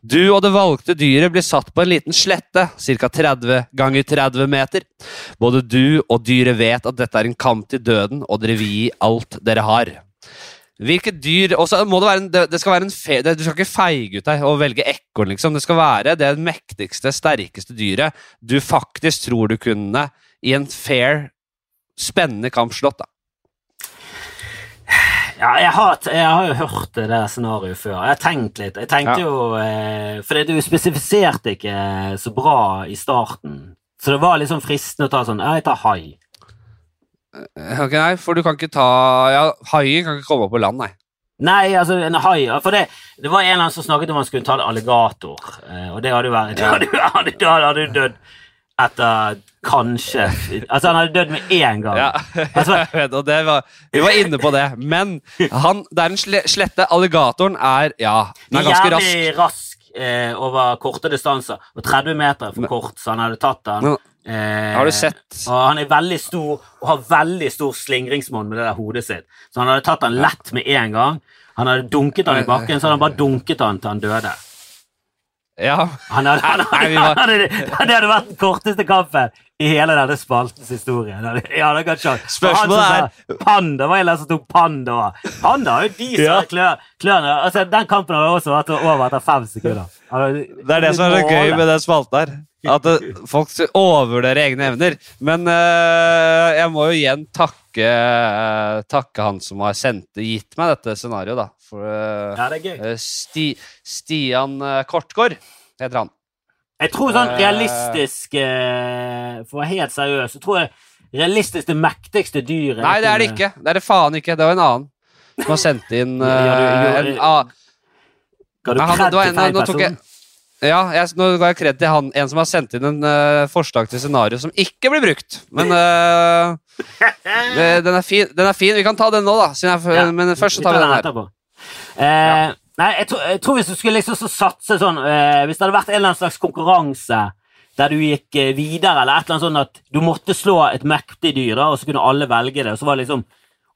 Du 0.00 0.22
og 0.30 0.40
det 0.46 0.54
valgte 0.56 0.96
dyret 0.96 1.34
blir 1.34 1.44
satt 1.44 1.68
på 1.74 1.84
en 1.84 1.92
liten 1.92 2.16
slette, 2.16 2.70
ca. 2.72 3.12
30 3.12 3.68
ganger 3.76 4.08
30 4.14 4.48
meter. 4.48 4.88
Både 5.36 5.60
du 5.60 6.00
og 6.08 6.24
dyret 6.24 6.56
vet 6.56 6.88
at 6.88 6.96
dette 6.96 7.20
er 7.20 7.28
en 7.28 7.36
kamp 7.36 7.68
til 7.68 7.84
døden, 7.84 8.24
og 8.24 8.40
dere 8.40 8.56
vil 8.56 8.72
gi 8.72 8.88
alt 9.04 9.36
dere 9.44 9.68
har. 9.68 9.92
Hvilket 10.82 11.20
dyr 11.22 11.54
også 11.54 11.84
må 11.86 12.00
det, 12.02 12.08
være 12.08 12.20
en, 12.24 12.28
det, 12.34 12.40
det 12.50 12.58
skal 12.58 12.74
være 12.74 12.86
en 12.88 12.90
fe, 12.90 13.20
det, 13.22 13.36
Du 13.38 13.44
skal 13.44 13.54
ikke 13.54 13.70
feige 13.70 14.18
ut 14.18 14.26
deg 14.26 14.42
og 14.42 14.58
velge 14.58 14.86
ekorn, 14.90 15.30
liksom. 15.30 15.54
Det 15.54 15.62
skal 15.62 15.78
være 15.78 16.16
det 16.18 16.32
mektigste, 16.42 17.14
sterkeste 17.14 17.76
dyret 17.78 18.16
du 18.42 18.58
faktisk 18.60 19.28
tror 19.28 19.52
du 19.52 19.58
kunne 19.60 20.08
i 20.44 20.54
en 20.56 20.66
fair, 20.66 21.28
spennende 21.98 22.50
kamp 22.50 22.74
slått, 22.74 22.98
da. 22.98 23.08
Ja, 25.38 25.54
jeg 25.58 25.70
har, 25.74 25.96
jeg 26.06 26.26
har, 26.26 26.46
jo 26.46 26.54
hørt 26.54 26.92
det 26.94 27.06
der 27.10 27.26
scenarioet 27.30 27.78
før. 27.78 27.96
Jeg 27.98 28.12
har 28.14 28.20
tenkt 28.22 28.60
litt. 28.62 28.76
Jeg 28.78 28.90
tenkte 28.90 29.16
ja. 29.18 29.24
jo 29.26 29.32
eh, 29.58 30.20
For 30.24 30.46
du 30.46 30.54
spesifiserte 30.62 31.56
ikke 31.56 31.78
så 32.22 32.30
bra 32.34 32.58
i 32.86 32.94
starten. 32.98 33.74
Så 34.00 34.14
det 34.14 34.20
var 34.22 34.38
liksom 34.38 34.62
fristende 34.62 35.08
å 35.08 35.12
ta 35.12 35.24
sånn 35.26 35.42
Jeg 35.42 35.64
tar 35.66 35.80
hai. 35.82 36.14
Eh, 37.34 37.80
ok, 37.82 37.96
nei, 37.98 38.12
for 38.20 38.36
du 38.36 38.44
kan 38.46 38.58
ikke 38.58 38.70
ta 38.72 38.84
Ja, 39.34 39.42
haien 39.72 40.06
kan 40.06 40.20
ikke 40.20 40.28
komme 40.28 40.46
opp 40.46 40.54
på 40.54 40.62
land, 40.62 40.78
nei. 40.78 40.92
Nei, 41.44 41.74
altså 41.74 41.96
en 41.98 42.14
hai 42.22 42.46
For 42.62 42.70
det, 42.74 42.84
det 43.18 43.30
var 43.30 43.42
en 43.42 43.56
eller 43.56 43.64
annen 43.64 43.74
som 43.74 43.86
snakket 43.86 44.12
om 44.12 44.20
han 44.20 44.28
skulle 44.28 44.46
ta 44.46 44.54
en 44.54 44.68
alligator, 44.68 45.40
eh, 45.66 45.88
og 45.90 45.98
det 46.04 46.14
hadde 46.14 46.30
jo 46.30 46.36
vært 46.36 46.62
Da 46.62 46.70
hadde, 47.58 47.74
han 47.82 47.96
dødd 47.96 48.16
etter 48.84 49.42
kanskje 49.64 50.28
Altså, 50.68 50.88
han 50.88 50.96
hadde 50.98 51.14
dødd 51.14 51.34
med 51.34 51.52
én 51.54 51.82
gang. 51.82 51.98
Ja, 51.98 52.08
altså, 52.54 52.78
jeg 52.82 52.88
vet, 52.92 53.18
og 53.18 53.26
det 53.26 53.40
var, 53.46 53.66
Vi 53.92 54.02
var 54.02 54.18
inne 54.18 54.40
på 54.42 54.54
det, 54.54 54.64
men 54.78 55.20
han, 55.50 55.84
det 55.90 56.06
er 56.06 56.14
en 56.14 56.48
slette. 56.50 56.86
Alligatoren 56.90 57.58
er 57.58 57.94
Ja, 58.02 58.30
den 58.50 58.60
er 58.60 58.68
ganske 58.70 58.94
rask. 58.94 59.06
Jævlig 59.10 59.38
rask 59.38 59.86
eh, 59.94 60.32
over 60.38 60.76
korte 60.82 61.10
distanser. 61.10 61.62
Og 61.74 61.86
30 61.86 62.18
meter 62.18 62.50
er 62.50 62.58
for 62.58 62.70
kort, 62.70 62.98
så 63.00 63.14
han 63.14 63.24
hadde 63.26 63.40
tatt 63.42 63.62
den. 63.70 63.94
Eh, 64.24 64.72
har 64.76 64.88
du 64.88 64.92
sett? 64.92 65.20
Og 65.48 65.58
han 65.58 65.78
er 65.82 65.88
veldig 65.90 66.18
stor 66.20 66.52
og 66.54 66.88
har 66.88 67.02
veldig 67.10 67.50
stor 67.52 67.74
slingringsmonn 67.76 68.48
med 68.48 68.58
det 68.58 68.64
der 68.64 68.78
hodet 68.78 69.04
sitt. 69.04 69.26
Så 69.52 69.60
han 69.60 69.68
hadde 69.68 69.84
tatt 69.84 70.06
han 70.06 70.16
lett 70.16 70.52
med 70.56 70.66
en 70.66 70.96
gang. 70.96 71.20
Han 71.58 71.70
hadde 71.70 71.90
dunket 71.92 72.26
han 72.30 72.40
i 72.40 72.48
bakken, 72.48 72.80
så 72.80 72.88
hadde 72.88 72.96
han 72.96 73.04
bare 73.04 73.18
dunket 73.18 73.60
han 73.60 73.78
til 73.78 73.92
han 73.92 74.02
døde. 74.02 74.32
Ja. 75.60 75.88
Han 76.08 76.26
hadde, 76.26 76.42
han 76.42 76.60
hadde, 76.60 76.98
han 76.98 77.18
hadde, 77.18 77.48
det 77.48 77.94
hadde 77.94 78.08
vært 78.10 78.30
den 78.32 78.38
korteste 78.38 78.86
kampen 78.88 79.30
i 79.62 79.68
hele 79.70 79.94
denne 79.94 80.16
spaltens 80.18 80.70
historie. 80.74 81.14
Ja, 81.54 81.70
det 81.76 81.84
kan 81.86 82.00
Spørsmålet 82.26 82.80
er 82.82 83.36
Panda 83.38 83.86
var 83.86 84.02
en 84.02 84.10
som 84.18 84.30
tok 84.30 84.48
panda. 84.50 85.12
Panda 85.42 85.76
har 85.76 85.86
jo 85.86 85.92
de 85.98 86.08
ja. 86.18 86.40
klørne 86.42 87.36
altså, 87.36 87.64
Den 87.70 87.86
kampen 87.90 88.16
har 88.18 88.34
også 88.34 88.50
vært 88.50 88.72
over 88.74 89.06
etter 89.06 89.22
fem 89.22 89.46
sekunder. 89.46 89.86
Det 90.10 90.74
er 90.74 90.88
det 90.88 90.92
som 90.98 91.06
er 91.06 91.20
så 91.20 91.30
gøy 91.30 91.54
med 91.54 91.70
den 91.70 91.84
spalten 91.84 92.18
her. 92.18 92.34
At 92.74 92.86
uh, 92.88 93.10
folk 93.28 93.52
overvurderer 93.76 94.40
egne 94.46 94.70
evner. 94.72 94.96
Men 95.22 95.46
uh, 95.46 96.50
jeg 96.56 96.70
må 96.72 96.88
jo 96.88 96.96
igjen 96.96 97.26
takke, 97.36 97.60
uh, 97.82 98.84
takke 98.86 99.26
han 99.26 99.40
som 99.42 99.64
har 99.66 99.74
sendt, 99.78 100.12
gitt 100.20 100.54
meg 100.60 100.76
dette 100.76 100.94
scenarioet, 101.00 101.40
da. 101.40 101.48
For, 101.64 101.82
ja, 101.82 102.48
det 102.52 102.60
er 102.60 102.70
gøy. 102.70 102.94
Sti, 103.00 103.46
Stian 103.82 104.58
Kortgård 104.86 105.34
heter 105.80 106.04
han. 106.04 106.12
Jeg 106.82 106.90
tror 106.92 107.14
sånn 107.14 107.30
realistisk 107.38 108.34
For 108.34 109.56
å 109.56 109.60
være 109.60 109.70
helt 109.70 109.92
seriøs, 109.94 110.32
så 110.34 110.40
tror 110.42 110.58
jeg 110.58 110.72
realistisk 111.14 111.68
det 111.70 111.76
mektigste 111.78 112.42
dyret 112.44 112.82
Nei, 112.82 112.96
det 113.02 113.10
er 113.10 113.22
det 113.22 113.28
ikke. 113.32 113.50
Det 113.56 113.70
er 113.70 113.78
det 113.78 113.84
faen 113.84 114.18
ikke. 114.18 114.36
Det 114.38 114.48
var 114.48 114.56
en 114.56 114.64
annen 114.64 114.88
som 115.42 115.50
har 115.50 115.60
sendt 115.60 115.94
inn 115.94 116.18
uh, 116.22 116.30
en 116.30 117.12
uh, 117.18 117.54
Ga 118.64 118.74
du 118.74 118.82
kred 118.82 119.14
til 119.14 119.38
feil 119.38 119.56
person? 119.58 119.96
Ja, 120.64 120.80
jeg, 120.94 121.10
nå 121.18 121.26
ga 121.36 121.50
jeg 121.50 121.58
kred 121.58 121.78
til 121.80 121.90
han, 121.90 122.06
en 122.16 122.28
som 122.30 122.38
har 122.40 122.46
sendt 122.48 122.76
inn 122.78 122.86
en 122.88 123.02
uh, 123.04 123.44
forslag 123.52 123.90
til 123.90 124.00
scenario 124.00 124.38
som 124.40 124.54
ikke 124.56 124.92
blir 124.94 125.02
brukt. 125.04 125.42
Men 125.52 125.74
uh, 125.74 126.54
den, 127.84 127.94
er 127.94 128.02
fin, 128.02 128.28
den, 128.34 128.46
er 128.48 128.56
fin, 128.56 128.74
Vi 128.76 128.82
kan 128.86 128.96
ta 128.98 129.10
den 129.14 129.24
nå, 129.26 129.34
da. 129.38 129.50
Jeg, 129.56 129.80
ja, 129.94 130.04
men 130.12 130.34
først 130.38 130.58
så 130.60 130.64
tar 130.64 130.76
vi 130.76 130.82
den 130.82 130.92
her. 130.94 131.02
Eh, 131.96 132.52
Nei, 132.74 132.88
jeg, 132.98 133.06
tror- 133.06 133.26
jeg 133.30 133.40
tror 133.44 133.54
hvis 133.60 133.68
du 133.70 133.76
skulle 133.78 134.00
liksom 134.00 134.16
så 134.18 134.26
satse 134.26 134.76
sånn 134.80 134.96
eh, 134.98 135.44
Hvis 135.46 135.60
det 135.60 135.62
hadde 135.62 135.76
vært 135.76 135.92
en 135.92 135.94
eller 136.00 136.10
annen 136.10 136.18
slags 136.18 136.40
konkurranse 136.42 137.20
der 137.78 137.90
du 137.90 137.96
gikk 138.02 138.36
eh, 138.38 138.52
videre, 138.54 139.00
eller 139.02 139.18
et 139.20 139.28
eller 139.28 139.34
annet 139.36 139.44
sånn 139.46 139.60
at 139.60 139.78
du 139.94 140.00
måtte 140.02 140.34
slå 140.34 140.56
et 140.72 140.82
mektig 140.86 141.32
dyr, 141.34 141.56
da, 141.58 141.68
og 141.72 141.78
så 141.80 141.88
kunne 141.88 142.02
alle 142.06 142.26
velge 142.30 142.62
det, 142.62 142.70
og 142.74 142.78
så 142.78 142.86
var 142.86 142.94
det 142.98 143.02
liksom 143.04 143.24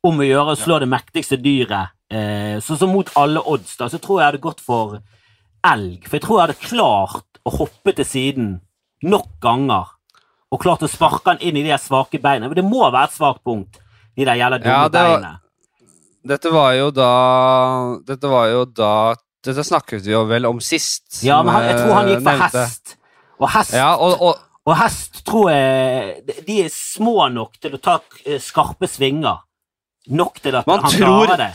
om 0.06 0.20
å 0.22 0.26
gjøre 0.28 0.52
å 0.54 0.58
slå 0.58 0.76
det 0.82 0.86
mektigste 0.92 1.38
dyret, 1.42 1.90
eh, 2.14 2.60
så, 2.62 2.76
så 2.78 2.86
mot 2.86 3.10
alle 3.18 3.42
odds, 3.42 3.72
da, 3.80 3.88
så 3.90 3.98
tror 3.98 4.20
jeg 4.20 4.22
jeg 4.22 4.30
hadde 4.32 4.42
gått 4.44 4.62
for 4.62 5.00
elg. 5.66 6.06
For 6.06 6.14
jeg 6.18 6.24
tror 6.28 6.38
jeg 6.38 6.44
hadde 6.46 6.68
klart 6.68 7.40
å 7.42 7.54
hoppe 7.56 7.94
til 7.98 8.06
siden 8.06 8.52
nok 9.02 9.32
ganger, 9.42 9.90
og 10.52 10.60
klart 10.62 10.80
å 10.82 10.88
sparke 10.88 11.26
han 11.34 11.38
inn 11.44 11.56
i 11.56 11.62
de 11.66 11.76
svake 11.78 12.20
beina. 12.22 12.48
Men 12.48 12.56
det 12.56 12.64
må 12.64 12.86
være 12.90 13.04
et 13.10 13.16
svakt 13.16 13.42
punkt, 13.44 13.78
i 14.16 14.24
det 14.24 14.38
jævla 14.38 14.58
dumme 14.62 14.72
Ja, 14.74 14.88
det 14.88 15.02
var- 15.02 15.20
beinet. 15.20 15.44
Dette 16.28 16.50
var 16.52 16.72
jo 16.74 16.90
da 16.90 17.96
Dette 18.04 18.28
var 18.28 18.48
jo 18.50 18.64
da 18.66 19.14
Dette 19.44 19.62
snakket 19.64 20.02
vi 20.04 20.12
jo 20.12 20.24
vel 20.26 20.44
om 20.46 20.58
sist. 20.60 21.22
Ja, 21.22 21.42
men 21.42 21.54
han, 21.54 21.62
jeg 21.64 21.76
tror 21.78 21.94
han 21.94 22.08
gikk 22.08 22.22
for 22.24 22.30
eh, 22.32 22.38
nevnte. 22.38 22.64
hest. 22.66 22.96
Og 23.40 23.48
hest, 23.54 23.72
Ja, 23.78 23.94
og, 23.96 24.20
og, 24.20 24.36
og 24.66 24.76
hest 24.76 25.20
tror 25.24 25.50
jeg 25.52 26.26
de- 26.46 26.62
er 26.64 26.68
små 26.74 27.28
nok 27.32 27.54
til 27.60 27.76
å 27.78 27.80
ta 27.80 28.00
eh, 28.26 28.38
skarpe 28.42 28.88
svinger. 28.90 29.38
Nok 30.10 30.40
til 30.42 30.56
at 30.56 30.66
Man 30.66 30.80
han 30.80 30.90
tror- 30.90 31.26
klarer 31.26 31.36
det. 31.36 31.50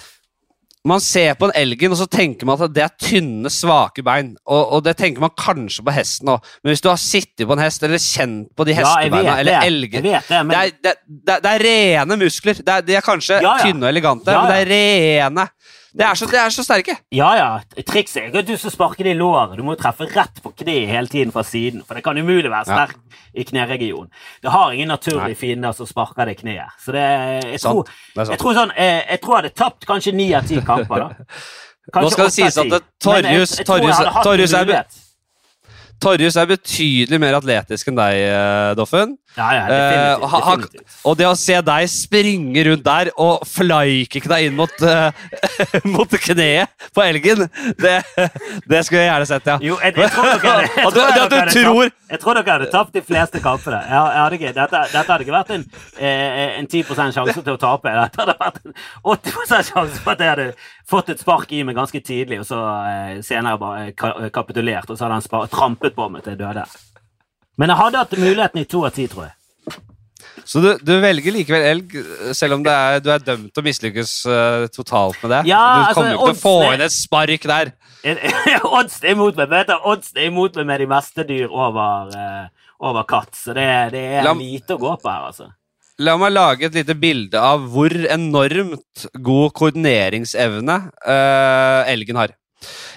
Man 0.87 0.99
ser 1.03 1.37
på 1.39 1.47
en 1.47 1.53
elgen, 1.55 1.93
og 1.95 1.99
så 2.01 2.07
tenker 2.11 2.47
man 2.47 2.59
at 2.59 2.73
det 2.75 2.83
er 2.83 2.91
tynne, 2.99 3.51
svake 3.53 4.03
bein. 4.03 4.33
Og, 4.43 4.63
og 4.77 4.81
det 4.83 4.97
tenker 4.99 5.23
man 5.23 5.31
kanskje 5.39 5.85
på 5.85 5.93
hesten 5.95 6.31
òg. 6.33 6.49
Men 6.63 6.73
hvis 6.73 6.83
du 6.83 6.89
har 6.91 6.99
sittet 6.99 7.47
på 7.47 7.55
en 7.55 7.63
hest, 7.63 7.85
eller 7.87 8.01
kjent 8.03 8.49
på 8.57 8.67
de 8.67 8.75
hestebeina, 8.75 9.23
ja, 9.29 9.37
eller 9.39 9.67
elgen 9.69 10.03
det, 10.03 10.19
men 10.33 10.51
det, 10.51 10.63
er, 10.91 10.99
det, 11.07 11.37
det, 11.45 11.53
er 11.53 11.65
rene 11.69 12.19
muskler. 12.19 12.59
Det 12.59 12.75
er, 12.75 12.83
de 12.89 12.97
er 12.99 13.05
kanskje 13.05 13.39
Ja, 13.39 13.55
ja. 13.55 13.63
tynne 13.63 13.87
og 13.87 13.93
elegante, 13.93 14.35
men 14.35 14.51
det 14.51 14.59
er 14.65 14.73
rene. 14.73 15.47
Det 15.93 16.05
er 16.07 16.15
så, 16.17 16.25
det 16.25 16.39
er 16.41 16.49
så 16.49 16.63
sterke. 16.65 16.95
Ja, 17.13 17.27
ja. 17.37 17.47
Trikset 17.85 18.17
er 18.23 18.29
ikke 18.31 18.41
at 18.41 18.47
du 18.47 18.55
skal 18.57 18.71
sparke 18.73 19.03
det 19.05 19.11
i 19.13 19.17
låret. 19.19 19.53
Du 19.59 19.63
må 19.63 19.75
treffe 19.77 20.07
rett 20.09 20.39
på 20.41 20.49
kneet 20.57 20.87
hele 20.89 21.07
tiden 21.11 21.31
fra 21.35 21.43
siden. 21.45 21.83
For 21.85 21.93
det 21.93 22.03
kan 22.03 22.17
umulig 22.17 22.49
være 22.49 22.65
Ja. 22.73 22.87
i 23.37 23.43
kneregionen. 23.45 24.09
Det 24.41 24.49
har 24.51 24.71
ingen 24.73 24.87
naturlige 24.89 25.35
fiender 25.37 25.71
som 25.77 25.85
sparker 25.85 26.25
det 26.25 26.37
kneet. 26.39 26.73
Så 26.81 26.91
det, 26.91 27.03
jeg, 27.51 27.59
tror, 27.61 27.83
Det 28.15 28.27
jeg, 28.29 28.39
tror 28.39 28.53
sånn, 28.57 28.73
jeg, 28.77 29.03
jeg 29.09 29.21
tror 29.21 29.35
jeg 29.37 29.43
hadde 29.43 29.53
tapt 29.55 29.85
kanskje 29.85 30.15
ni 30.17 30.31
av 30.33 30.47
ti 30.49 30.57
kamper. 30.65 30.97
da. 30.97 31.09
Kanskje 31.93 32.01
Nå 32.07 32.09
skal 32.15 32.25
det 32.25 32.33
sies 32.33 32.57
at 32.57 32.83
Torjus- 33.03 33.57
Torjus- 33.67 34.23
Torjus 34.23 34.53
er. 34.55 34.85
Torjus 36.03 36.35
er 36.39 36.49
betydelig 36.49 37.19
mer 37.23 37.37
atletisk 37.39 37.89
enn 37.91 37.99
deg, 37.99 38.19
eh, 38.27 38.71
Doffen. 38.79 39.17
Ja, 39.33 39.47
ja, 39.57 39.61
definitivt, 39.65 40.23
uh, 40.23 40.29
ha- 40.29 40.39
ha- 40.45 41.09
Og 41.09 41.15
det 41.17 41.25
å 41.25 41.31
se 41.35 41.55
deg 41.65 41.87
springe 41.89 42.63
rundt 42.67 42.83
der 42.85 43.09
og 43.17 43.41
flaike 43.49 44.21
deg 44.29 44.45
inn 44.45 44.53
mot, 44.59 44.69
uh, 44.85 45.09
mot 45.95 46.11
kneet 46.21 46.69
på 46.93 47.01
elgen, 47.01 47.47
det, 47.81 47.95
det 48.69 48.83
skulle 48.85 49.01
jeg 49.01 49.09
gjerne 49.09 49.29
sett, 49.31 49.49
ja. 49.49 49.55
Jo, 49.65 49.79
jeg, 49.81 49.95
jeg 49.97 50.11
tror 50.13 50.29
dere 50.29 50.67
jeg 50.83 50.91
tror 50.93 51.09
dere 51.15 51.47
du 51.49 51.55
tror- 51.55 51.89
tapt, 51.89 51.97
jeg 52.13 52.21
tror 52.21 52.37
dere 52.37 52.53
hadde 52.59 52.69
tapt 52.75 52.93
de 52.93 53.01
fleste 53.07 53.41
kampene. 53.41 53.79
Jeg, 53.89 54.29
jeg 54.43 54.53
dette, 54.53 54.83
dette 54.93 55.03
hadde 55.15 55.25
ikke 55.25 55.33
vært 55.39 55.49
en, 55.57 55.65
en 56.61 56.69
10% 56.69 57.17
sjanse 57.17 57.41
til 57.41 57.55
å 57.55 57.57
tape. 57.63 57.89
Dette 57.89 58.21
hadde 58.21 58.35
vært 58.37 58.61
en 58.69 58.77
80 59.15 59.65
sjanse 59.71 59.97
for 60.03 60.13
at 60.13 60.21
jeg 60.21 60.29
hadde 60.35 60.47
fått 60.93 61.09
et 61.09 61.23
spark 61.25 61.49
i 61.57 61.63
meg 61.65 61.73
ganske 61.79 62.03
tidlig, 62.05 62.43
og 62.43 62.45
så 62.45 62.59
senere 63.25 63.57
bare 63.57 63.89
ka 63.97 64.13
kapitulert, 64.35 64.85
og 64.93 64.99
så 64.99 65.07
hadde 65.07 65.17
han 65.17 65.25
spa- 65.25 65.47
på 65.95 66.09
meg 66.11 66.25
til 66.25 66.35
jeg 66.35 66.41
døde. 66.41 66.65
Men 67.61 67.69
jeg 67.69 67.81
hadde 67.83 68.01
hatt 68.01 68.17
muligheten 68.17 68.61
i 68.63 68.67
to 68.69 68.83
av 68.87 68.93
ti, 68.95 69.07
tror 69.11 69.29
jeg. 69.29 69.37
Så 70.43 70.59
du, 70.59 70.73
du 70.83 70.91
velger 70.99 71.31
likevel 71.31 71.63
elg, 71.69 71.93
selv 72.35 72.57
om 72.57 72.63
det 72.65 72.73
er, 72.73 72.99
du 73.03 73.09
er 73.13 73.23
dømt 73.23 73.53
til 73.53 73.63
å 73.63 73.65
mislykkes 73.67 74.13
uh, 74.27 74.65
totalt 74.73 75.21
med 75.23 75.31
det? 75.37 75.41
Ja, 75.51 75.61
du 75.61 75.83
altså, 75.85 75.95
kommer 75.95 76.11
jo 76.11 76.17
ikke 76.17 76.27
til 76.27 76.35
å 76.35 76.41
få 76.41 76.73
inn 76.73 76.83
et 76.83 76.95
spark 76.95 77.47
der. 77.53 77.73
Odds 78.77 78.99
er 78.99 79.13
imot 79.13 79.39
meg. 79.39 79.51
Vet 79.53 79.69
du, 79.71 79.75
odds 79.87 80.11
er 80.17 80.27
imot 80.27 80.57
meg 80.59 80.67
med 80.67 80.83
de 80.83 80.87
meste 80.91 81.23
dyr 81.29 81.47
over, 81.47 82.11
uh, 82.11 82.71
over 82.83 83.07
katt, 83.07 83.31
så 83.39 83.55
det, 83.55 83.67
det 83.95 84.03
er 84.19 84.27
La- 84.27 84.35
lite 84.35 84.75
å 84.75 84.81
gå 84.81 84.95
på 84.99 85.11
her, 85.11 85.29
altså. 85.29 85.51
La 86.03 86.17
meg 86.17 86.33
lage 86.33 86.67
et 86.67 86.75
lite 86.75 86.95
bilde 86.97 87.39
av 87.39 87.67
hvor 87.69 87.93
enormt 87.93 89.05
god 89.23 89.53
koordineringsevne 89.55 90.79
uh, 91.05 91.81
elgen 91.87 92.19
har. 92.19 92.33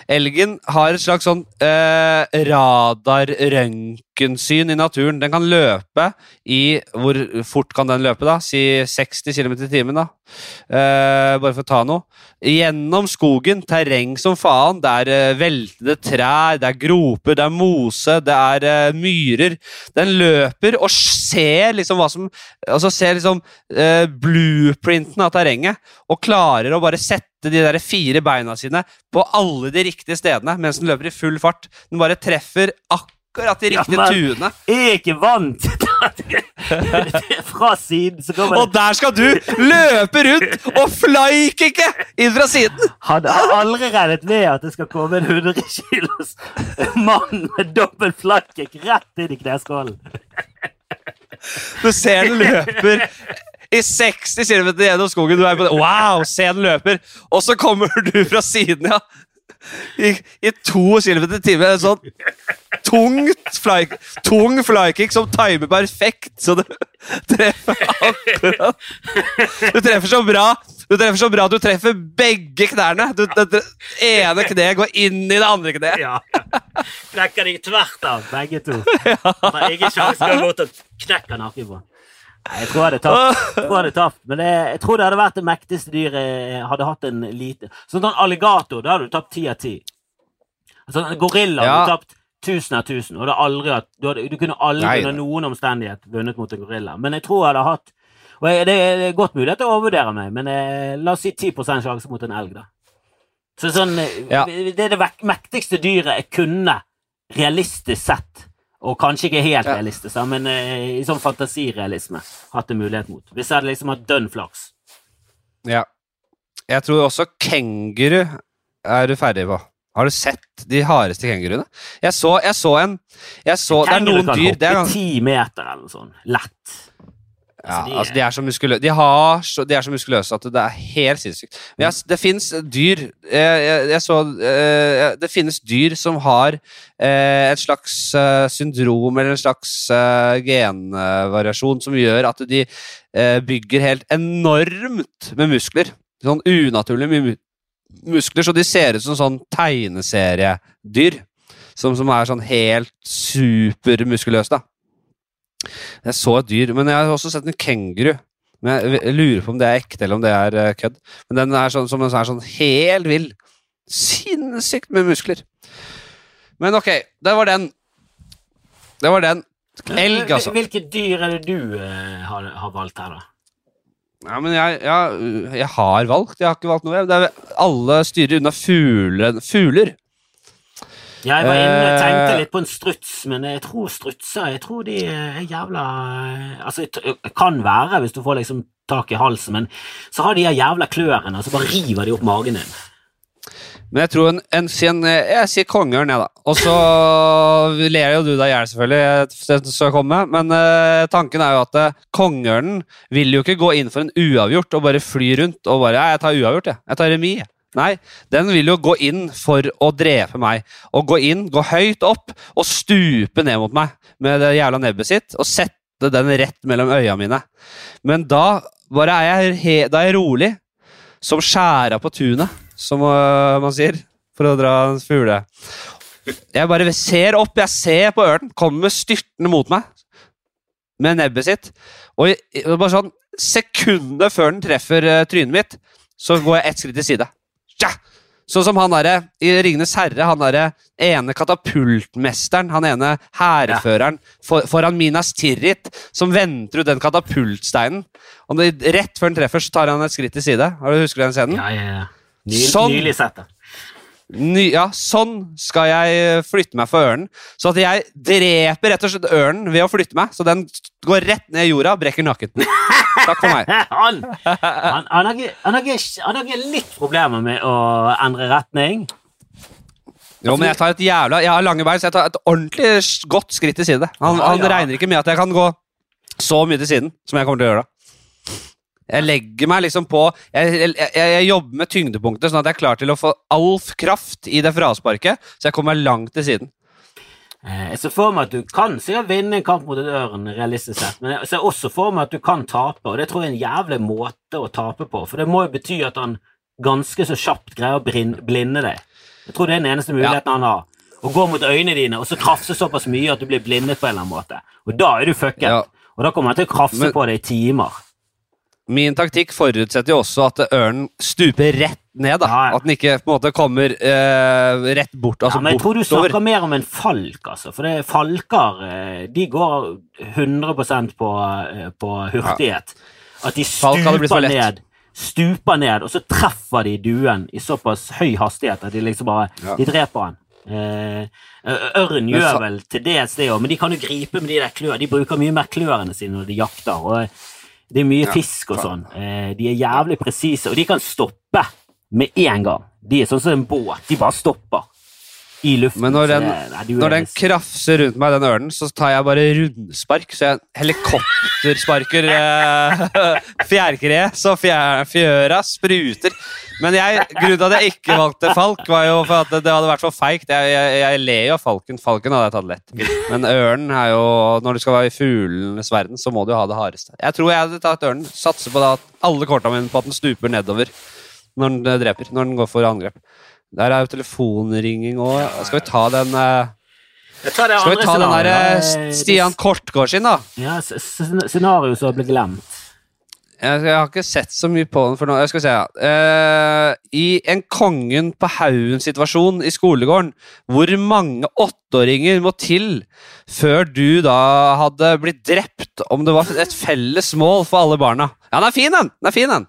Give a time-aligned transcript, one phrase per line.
[0.08, 5.18] Elgen har et slags sånn eh, radar-røntgensyn i naturen.
[5.18, 6.12] Den kan løpe
[6.46, 8.38] i Hvor fort kan den løpe, da?
[8.42, 10.06] Si 60 km i timen, da.
[10.70, 12.02] Eh, bare for å ta noe.
[12.44, 14.80] Gjennom skogen, terreng som faen.
[14.82, 19.56] Det er eh, veltede trær, det er groper, det er mose, det er eh, myrer.
[19.96, 22.30] Den løper og ser liksom hva som
[22.66, 23.40] Altså ser liksom
[23.74, 25.78] eh, blueprinten av terrenget,
[26.10, 28.82] og klarer å bare sette de der fire beina sine
[29.12, 31.68] på alle de riktige stedene mens den løper i full fart.
[31.90, 34.52] Den bare treffer akkurat de Ja, riktige men- tuene.
[34.68, 35.72] Jeg er ikke vant til
[36.02, 36.22] at
[37.46, 39.22] Fra siden så kommer Og der skal du
[39.58, 41.86] løpe rundt og flykicke
[42.18, 42.78] inn fra siden!
[43.00, 46.34] Hadde aldri regnet med at det skal komme en 100 kilos
[46.96, 49.96] mann med dobbel flakkek rett inn i kneskålen.
[51.82, 53.06] Du ser den løper
[53.72, 55.38] i 60 km gjennom skogen.
[55.38, 55.72] Du er på det.
[55.76, 56.98] Wow, se den løper!
[57.30, 58.98] Og så kommer du fra siden, ja.
[59.98, 60.12] I,
[60.42, 61.74] i to kilometer i timen.
[61.74, 62.00] En sånn
[62.86, 63.86] tungt fly,
[64.26, 66.62] tung flykick som timer perfekt, så du
[67.30, 68.78] treffer akkurat
[69.74, 70.46] Du treffer så bra
[70.90, 73.08] Du treffer så bra at du treffer begge knærne.
[73.16, 73.62] Du, det, det
[74.06, 75.98] ene kneet går inn i det andre kneet.
[76.02, 76.20] Ja.
[77.10, 78.78] Knekker deg tvert av, begge to.
[79.06, 80.70] Det er å gå til å
[81.06, 81.80] knekke nakken på.
[82.60, 84.20] Jeg tror jeg hadde tapt, jeg hadde tapt.
[84.30, 87.70] men det, jeg tror det hadde vært det mektigste dyret jeg hadde hatt en lite
[87.90, 89.74] Sånn en alligator, da hadde du tapt ti av ti.
[90.92, 91.84] Sånn gorilla hadde Ja.
[91.84, 92.16] du tapt
[92.46, 93.16] tusen av tusen.
[93.18, 96.60] Og det aldri, du, hadde, du kunne aldri Nei, under noen omstendighet vunnet mot en
[96.62, 96.96] gorilla.
[96.96, 97.92] Men jeg tror jeg hadde hatt
[98.36, 101.32] og jeg, Det er godt mulighet til å overvurdere meg, men eh, la oss si
[101.32, 102.66] 10 sjanse mot en elg, da.
[103.58, 104.44] Så sånn, eh, Ja.
[104.44, 106.82] Det er det mektigste dyret jeg kunne,
[107.34, 108.45] realistisk sett,
[108.86, 109.74] og kanskje ikke helt Ja.
[109.76, 112.20] realistisk, men eh, i sånn fantasirealisme,
[112.54, 113.24] hatt en mulighet mot.
[113.34, 114.68] Hvis jeg hadde liksom hatt dønn flaks.
[115.66, 115.84] Ja.
[116.68, 118.22] Jeg tror også kenguru
[118.86, 119.58] er du ferdig på.
[119.96, 121.64] Har du sett de hardeste kenguruene?
[122.04, 122.98] Jeg så, jeg så en
[123.46, 126.12] jeg så, Det er noen dyr Kenguru kan hoppe ti meter eller noe sånt.
[126.26, 126.74] Lett.
[127.66, 130.34] Ja, altså, de- altså, de er så muskuløse De, har så, de er så muskuløse
[130.36, 131.58] at det er helt sinnssykt.
[131.76, 133.02] Men jeg, det fins dyr
[133.32, 134.18] jeg, jeg, jeg så
[134.50, 139.72] eh, Det finnes dyr som har eh, et slags eh, syndrom eller en slags
[140.46, 142.64] genvariasjon som gjør at de
[143.46, 145.90] bygger helt enormt med muskler.
[146.22, 147.36] Sånn unaturlig mye
[148.06, 151.22] muskler, så de ser ut som sånn tegneseriedyr.
[151.76, 154.62] Som, som er sånn helt supermuskuløse, da.
[156.06, 158.12] Jeg så et dyr, men jeg har også sett en kenguru
[158.62, 160.96] Men jeg, jeg lurer på om det er ekte, eller om det er eh, kødd.
[161.28, 163.26] Men den er sånn, som en sånn- er sånn helt vill.
[163.86, 165.42] Sinnssykt med muskler.
[166.62, 166.88] Men ok,
[167.22, 167.68] det var den.
[169.02, 169.42] Det var den.
[169.92, 170.54] Elg, altså.
[170.56, 173.26] Hvilke dyr er det du eh, har, har valgt her, da?
[174.26, 174.98] Ja, men jeg, ja,
[175.60, 176.40] jeg har valgt.
[176.40, 177.04] Jeg har ikke valgt noe.
[177.06, 179.36] Det er, alle styrer unna fugler.
[179.44, 179.92] fugler.
[181.26, 182.38] Jeg var inne og tenkte Eh.
[182.40, 185.84] litt på en struts, men jeg tror strutser Jeg tror de er jævla
[186.64, 189.68] Altså, det kan være hvis du får liksom tak i halsen, men
[190.14, 192.74] så har de de jævla klørne, og så bare river de opp magen din.
[193.90, 196.28] Men jeg tror en, en, si en Jeg sier kongeørn, jeg, da.
[196.46, 196.74] Og så
[197.96, 200.22] ler jo du deg i hjel, selvfølgelig, det skal komme.
[200.30, 204.14] Men uh, tanken er jo at uh, kongeørnen vil jo ikke gå inn for en
[204.14, 206.82] uavgjort og bare fly rundt og bare ja, 'Jeg tar uavgjort, jeg.
[206.86, 207.96] Jeg tar remis.' Jeg».
[207.96, 207.98] Nei,
[208.32, 210.64] den vil jo gå inn for å drepe meg.
[210.96, 215.10] Og gå inn, gå høyt opp og stupe ned mot meg med det jævla nebbet
[215.10, 217.42] sitt og sette den rett mellom øya mine.
[218.06, 218.62] Men da
[218.92, 220.54] bare er jeg, da er jeg rolig,
[221.22, 223.98] som skjæra på tunet, som øh, man sier,
[224.36, 225.40] for å dra en fugle.
[226.54, 229.86] Jeg bare ser opp, jeg ser på ørnen, kommer styrtende mot meg
[231.02, 231.70] med nebbet sitt.
[232.16, 232.32] Og
[232.66, 235.78] bare sånn sekundet før den treffer øh, trynet mitt,
[236.16, 237.26] så går jeg ett skritt til side.
[237.80, 237.92] Tja!
[238.46, 240.68] Sånn som han derre i Ringenes herre, han derre
[241.02, 248.04] ene katapultmesteren, han ene hærføreren for, foran Minas Tirith, som venter ut den katapultsteinen.
[248.46, 250.70] Og det, rett før han treffer, så tar han et skritt til side.
[250.78, 251.58] Har du Husker du den scenen?
[251.58, 252.06] Ja, ja, ja.
[252.46, 252.94] Ny, Sånn.
[252.94, 253.48] Nylig sett det.
[254.34, 257.28] Ny, ja, sånn skal jeg flytte meg for ørnen.
[257.62, 260.32] Så at jeg dreper rett og slett ørnen ved å flytte meg.
[260.34, 260.64] Så den
[261.06, 262.50] går rett ned i jorda og brekker nakken.
[262.56, 263.70] Takk for meg.
[263.96, 267.76] Han, han, han, har, han, har, han har litt problemer med å
[268.22, 269.06] endre retning.
[270.44, 272.90] Jo, men jeg tar et jævla Jeg har lange bein, så jeg tar et ordentlig
[273.30, 274.08] godt skritt til side.
[274.20, 275.66] Han, han regner ikke med at jeg kan gå
[276.42, 277.90] så mye til siden som jeg kommer til å gjøre da.
[279.06, 282.80] Jeg legger meg liksom på Jeg, jeg, jeg, jobber med tyngdepunktet, sånn at jeg er
[282.80, 286.72] klar til å få all kraft i det frasparket, så jeg kommer langt til siden.
[287.66, 290.48] Eh, Jeg ser for meg at du kan sikkert vinne en kamp mot et ørn,
[290.56, 293.44] realistisk sett, men jeg ser også for meg at du kan tape, og det tror
[293.46, 296.38] jeg er en jævlig måte å tape på, for det må jo bety at han
[296.82, 299.00] ganske så kjapt greier å blinde deg.
[299.46, 300.84] Jeg tror det er den eneste muligheten han har.
[301.24, 304.06] Å gå mot øynene dine og så krafse såpass mye at du blir blindet på
[304.06, 304.58] en eller annen måte.
[304.86, 305.64] Og da er du fucket.
[305.70, 305.78] Ja.
[306.16, 307.96] Og da kommer han til å krafse Men- på deg i timer.
[308.88, 312.38] Min taktikk forutsetter jo også at ørnen stuper rett ned.
[312.38, 312.46] da.
[312.46, 312.76] Ja, ja.
[312.76, 315.42] At den ikke på en måte kommer eh, rett bort.
[315.42, 317.72] Altså ja, men jeg tror du snakker mer om en falk, altså.
[317.74, 319.88] For det er falker eh, de går
[320.36, 321.30] 100% på,
[321.74, 322.94] eh, på hurtighet.
[323.44, 324.80] At de stuper ned,
[325.16, 329.50] stuper ned, og så treffer de duen i såpass høy hastighet at de liksom bare
[329.64, 329.74] Ja.
[329.76, 330.38] De dreper han.
[330.66, 331.26] Eh,
[331.98, 334.72] ørn gjør vel til dels det òg, men de kan jo gripe med de der
[334.74, 334.98] klør.
[334.98, 336.96] De bruker mye mer klørne sine når de jakter.
[336.96, 337.28] og
[337.92, 339.04] det er mye fisk og sånn.
[339.14, 341.62] Eh, de er jævlig presise, og de kan stoppe
[342.10, 342.86] med en gang.
[343.06, 344.02] De er sånn som en båt.
[344.08, 344.88] De bare stopper
[345.66, 346.02] i luften.
[346.04, 349.46] Men når den, det- når den krafser rundt meg, den ørnen, så tar jeg bare
[349.60, 350.30] rundspark.
[350.36, 353.02] Så jeg helikoptersparker eh,
[353.70, 356.34] fjærkre, så fjær, fjøra spruter.
[356.82, 359.88] Men jeg, grunnen til at jeg ikke valgte falk, var jo for at det hadde
[359.88, 360.50] vært for feigt.
[360.52, 362.00] Jeg, jeg, jeg ler jo av falken.
[362.02, 363.16] Falken hadde jeg tatt lett.
[363.32, 364.26] Men ørnen er jo
[364.66, 367.16] Når du skal være i fuglenes verden, så må du jo ha det hardeste.
[367.16, 368.28] Jeg tror jeg hadde tatt ørnen.
[368.28, 370.92] Satser på da at alle korta mine på at den stuper nedover
[371.56, 372.28] når den dreper.
[372.36, 373.16] Når den går for angrep.
[373.76, 375.42] Der er jo telefonringing òg.
[375.68, 376.72] Skal vi ta den eh,
[377.44, 379.12] Skal vi ta den der eh.
[379.12, 380.38] Stian Kortgård sin, da?
[380.60, 382.82] Ja, scenario som ble glemt.
[383.56, 385.36] Jeg, har ikke sett så mye på den for nå.
[385.48, 385.84] Skal se, ja.
[385.96, 390.34] Eh, I en Kongen på haugen-situasjon i skolegården,
[390.72, 393.06] hvor mange åtteåringer må til
[393.48, 394.36] før du da
[394.82, 398.28] hadde blitt drept, om det var et felles mål for alle barna?
[398.50, 399.12] Ja, den er fin, den!
[399.12, 399.68] den, er fin, den.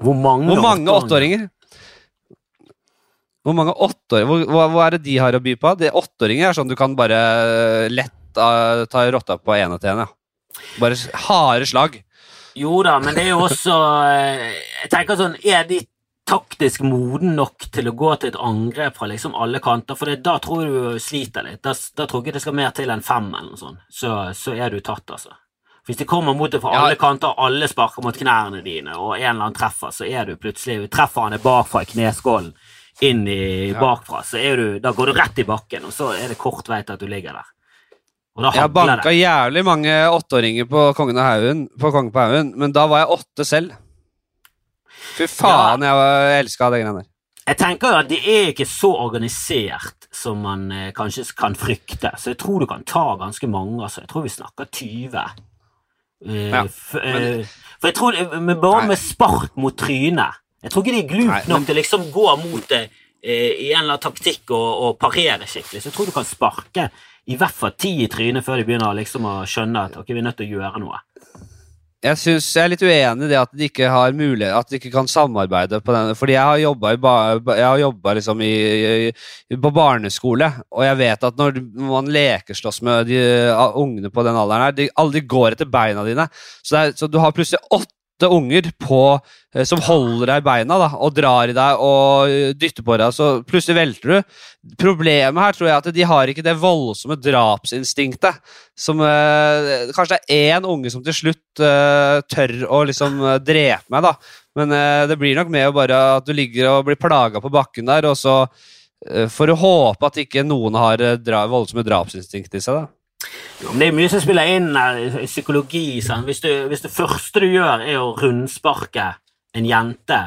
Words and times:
Hvor 0.00 0.16
mange, 0.16 0.56
mange 0.60 0.92
åtteåringer? 0.92 1.48
Hvor 3.44 3.56
mange 3.56 3.74
åtteåringer 3.86 4.48
hva, 4.48 4.66
hva 4.72 4.86
er 4.86 4.96
det 4.96 5.04
de 5.04 5.18
har 5.20 5.36
å 5.36 5.42
by 5.44 5.54
på? 5.60 5.74
Det 5.76 5.92
Åtteåringer 5.92 6.48
er 6.48 6.56
sånn 6.56 6.70
du 6.70 6.76
kan 6.78 6.94
bare 6.96 7.18
lett 7.92 8.40
uh, 8.40 8.84
ta 8.88 9.04
rotta 9.12 9.36
på 9.36 9.56
ene 9.56 9.76
til 9.80 9.92
én. 9.92 10.04
Ja. 10.06 10.64
Bare 10.80 10.96
harde 11.26 11.68
slag. 11.68 11.98
Jo 12.54 12.78
da, 12.86 12.96
men 13.02 13.16
det 13.16 13.24
er 13.24 13.32
jo 13.32 13.40
også 13.42 13.74
eh, 14.06 14.42
Jeg 14.84 14.90
tenker 14.92 15.16
sånn 15.18 15.32
Er 15.42 15.64
de 15.66 15.80
taktisk 16.24 16.84
moden 16.86 17.32
nok 17.34 17.66
til 17.74 17.90
å 17.90 17.94
gå 17.98 18.12
til 18.16 18.30
et 18.30 18.38
angrep 18.38 18.96
fra 18.96 19.08
liksom 19.10 19.34
alle 19.36 19.60
kanter? 19.60 19.98
For 19.98 20.08
det, 20.08 20.22
da 20.24 20.38
tror 20.40 20.62
du 20.64 21.00
sliter 21.02 21.44
litt. 21.44 21.60
Da, 21.66 21.74
da 21.74 22.06
tror 22.06 22.22
jeg 22.22 22.30
ikke 22.30 22.36
det 22.38 22.44
skal 22.46 22.56
mer 22.56 22.70
til 22.76 22.92
enn 22.94 23.04
fem, 23.04 23.26
eller 23.34 23.50
noe 23.50 23.60
sånt. 23.60 23.82
Så, 23.92 24.14
så 24.38 24.54
er 24.56 24.72
du 24.72 24.78
tatt, 24.80 25.04
altså. 25.12 25.34
Hvis 25.84 26.00
de 26.00 26.06
kommer 26.08 26.32
mot 26.32 26.48
deg 26.48 26.62
fra 26.64 26.72
alle 26.80 26.96
kanter, 26.96 27.34
alle 27.36 27.68
sparker 27.68 28.06
mot 28.06 28.16
knærne 28.16 28.62
dine, 28.64 28.94
og 28.96 29.18
en 29.18 29.20
eller 29.20 29.50
annen 29.50 29.58
treffer, 29.58 29.92
så 29.92 30.08
er 30.08 30.24
du 30.24 30.38
plutselig 30.40 30.88
Treffer 30.88 31.26
han 31.26 31.36
deg 31.36 31.44
bakfra 31.44 31.82
i 31.84 31.90
kneskålen, 31.90 32.54
inn 33.02 33.26
i 33.28 33.72
Ja. 33.72 33.80
bakfra, 33.80 34.22
så 34.22 34.38
er 34.38 34.56
du 34.56 34.78
Da 34.80 34.92
går 34.92 35.06
du 35.06 35.12
rett 35.18 35.38
i 35.38 35.44
bakken, 35.44 35.84
og 35.84 35.92
så 35.92 36.12
er 36.14 36.28
det 36.28 36.38
kort 36.38 36.68
vei 36.68 36.82
til 36.82 36.92
at 36.94 37.00
du 37.00 37.06
ligger 37.06 37.32
der. 37.32 37.44
Jeg 38.36 38.52
har 38.60 38.68
banka 38.68 39.02
det. 39.10 39.20
jævlig 39.20 39.64
mange 39.64 39.92
åtteåringer 40.10 40.64
på 40.68 40.94
Kongen 40.96 41.68
på 41.78 41.90
Kongen 41.92 42.10
på 42.12 42.18
Haugen, 42.20 42.54
men 42.58 42.72
da 42.72 42.86
var 42.86 42.98
jeg 43.04 43.08
åtte 43.18 43.44
selv. 43.46 43.72
Fy 45.16 45.26
faen, 45.26 45.80
var- 45.80 46.30
jeg 46.30 46.44
elska 46.44 46.70
de 46.70 46.80
greiene 46.82 46.94
der. 47.02 47.06
Jeg 47.46 47.56
tenker 47.58 47.90
jo 47.92 47.98
at 48.00 48.08
det 48.08 48.18
er 48.24 48.52
ikke 48.52 48.66
så 48.66 48.90
organisert 49.04 50.08
som 50.10 50.40
man 50.40 50.72
eh, 50.72 50.92
kanskje 50.92 51.34
kan 51.36 51.54
frykte, 51.54 52.10
så 52.16 52.30
jeg 52.32 52.38
tror 52.38 52.60
du 52.60 52.66
kan 52.66 52.82
ta 52.84 53.16
ganske 53.20 53.46
mange. 53.48 53.82
altså. 53.82 54.00
Jeg 54.00 54.08
tror 54.08 54.22
vi 54.22 54.28
snakker 54.30 54.64
20. 54.72 55.14
Uh, 56.26 56.50
Ja, 56.50 56.62
men... 56.62 56.70
eh, 57.04 57.44
For 57.80 57.88
jeg 57.88 57.94
tror 57.94 58.40
men 58.40 58.60
bare 58.60 58.80
Nei. 58.80 58.88
med 58.88 58.98
spark 58.98 59.56
mot 59.60 59.76
trynet 59.76 60.32
Jeg 60.64 60.72
tror 60.72 60.84
ikke 60.84 60.94
de 60.96 61.02
er 61.02 61.10
glupe 61.10 61.40
nok 61.48 61.58
men- 61.60 61.66
til 61.68 61.76
liksom 61.76 62.06
gå 62.12 62.28
mot 62.40 62.68
det 62.68 62.82
eh, 63.22 63.52
i 63.66 63.72
en 63.72 63.84
eller 63.84 63.98
annen 63.98 64.04
taktikk 64.04 64.50
og, 64.56 64.68
og 64.88 64.98
parere 65.00 65.46
skikkelig. 65.46 65.82
Så 65.82 65.90
jeg 65.90 65.96
tror 65.96 66.08
du 66.08 66.16
kan 66.16 66.28
sparke 66.28 66.88
i 67.24 67.36
hvert 67.40 67.56
fall 67.56 67.72
ti 67.80 67.94
i 68.04 68.08
trynet 68.12 68.44
før 68.44 68.60
de 68.60 68.68
begynner 68.68 68.96
liksom 68.96 69.24
å 69.28 69.34
skjønne 69.48 69.88
at 69.88 69.98
ok, 70.00 70.10
vi 70.12 70.20
er 70.20 70.26
nødt 70.26 70.40
til 70.40 70.48
å 70.48 70.58
gjøre 70.58 70.80
noe. 70.82 71.00
Jeg, 72.04 72.18
synes, 72.20 72.46
jeg 72.52 72.60
er 72.60 72.68
litt 72.68 72.82
uenig 72.84 73.24
i 73.24 73.30
det 73.30 73.38
at 73.40 73.52
de 73.56 73.64
ikke 73.64 73.88
har 73.88 74.12
mulighet 74.12 74.52
At 74.52 74.68
de 74.68 74.76
ikke 74.76 74.90
kan 74.92 75.06
samarbeide 75.08 75.78
på 75.80 75.94
den 75.94 76.10
Fordi 76.18 76.34
jeg 76.34 76.44
har 76.44 76.58
jobba 76.60 76.90
i 76.92 76.98
Jeg 76.98 77.64
har 77.64 78.18
liksom 78.18 78.42
i, 78.44 78.50
i, 79.08 79.56
på 79.56 79.70
barneskole, 79.72 80.50
og 80.68 80.84
jeg 80.84 80.98
vet 81.00 81.24
at 81.24 81.40
når 81.40 81.62
man 81.80 82.10
lekeslåss 82.12 82.82
med 82.84 83.08
de 83.08 83.22
uh, 83.48 83.72
ungene 83.80 84.12
på 84.12 84.24
den 84.26 84.36
alderen 84.36 84.66
her, 84.66 84.76
de, 84.76 84.88
alle 85.00 85.16
de 85.16 85.24
går 85.24 85.56
etter 85.56 85.70
beina 85.70 86.04
dine. 86.04 86.28
Så, 86.60 86.74
det 86.74 86.82
er, 86.82 86.92
så 86.98 87.08
du 87.08 87.16
har 87.22 87.32
plutselig 87.32 87.62
åtte 87.72 87.93
unger 88.22 88.70
på, 88.78 89.18
eh, 89.54 89.64
som 89.66 89.80
holder 89.82 90.30
deg 90.30 90.42
i 90.42 90.44
beina 90.46 90.78
da, 90.78 90.88
og 90.94 91.14
drar 91.16 91.50
i 91.50 91.56
deg 91.56 91.80
og 91.82 92.30
eh, 92.30 92.52
dytter 92.54 92.84
på 92.86 92.96
deg, 93.00 93.14
så 93.14 93.30
plutselig 93.46 93.76
velter 93.78 94.12
du. 94.12 94.36
Problemet 94.80 95.42
her 95.42 95.56
tror 95.56 95.68
jeg 95.68 95.76
at 95.76 95.90
de 95.96 96.06
har 96.08 96.30
ikke 96.30 96.44
det 96.46 96.54
voldsomme 96.60 97.18
drapsinstinktet. 97.20 98.38
Som 98.78 99.02
eh, 99.04 99.90
Kanskje 99.94 100.14
det 100.14 100.22
er 100.36 100.54
én 100.56 100.68
unge 100.68 100.92
som 100.94 101.02
til 101.04 101.16
slutt 101.16 101.62
eh, 101.62 102.20
tør 102.30 102.56
å 102.70 102.84
liksom 102.88 103.20
eh, 103.22 103.40
drepe 103.42 103.90
meg, 103.92 104.06
da. 104.06 104.14
Men 104.54 104.72
eh, 104.74 105.04
det 105.10 105.18
blir 105.20 105.36
nok 105.38 105.50
med 105.52 105.74
bare 105.74 106.00
at 106.20 106.26
du 106.26 106.34
ligger 106.36 106.70
og 106.76 106.88
blir 106.88 107.00
plaga 107.00 107.42
på 107.42 107.52
bakken 107.52 107.90
der, 107.90 108.06
og 108.10 108.18
så 108.18 108.44
får 109.04 109.50
du 109.50 109.52
håpe 109.60 110.08
at 110.08 110.16
ikke 110.22 110.40
noen 110.46 110.78
har 110.80 111.02
dra, 111.20 111.42
voldsomme 111.50 111.82
drapsinstinkt 111.84 112.54
i 112.56 112.62
seg, 112.64 112.78
da. 112.78 113.03
Det 113.72 113.88
er 113.88 113.94
mye 113.96 114.10
som 114.12 114.20
spiller 114.22 114.50
inn 114.54 114.70
i 114.76 115.26
psykologi. 115.26 116.00
Sant? 116.04 116.26
Hvis, 116.28 116.40
du, 116.44 116.50
hvis 116.70 116.84
det 116.84 116.92
første 116.94 117.40
du 117.42 117.48
gjør, 117.48 117.82
er 117.82 117.98
å 118.00 118.12
rundsparke 118.18 119.14
en 119.56 119.66
jente 119.68 120.20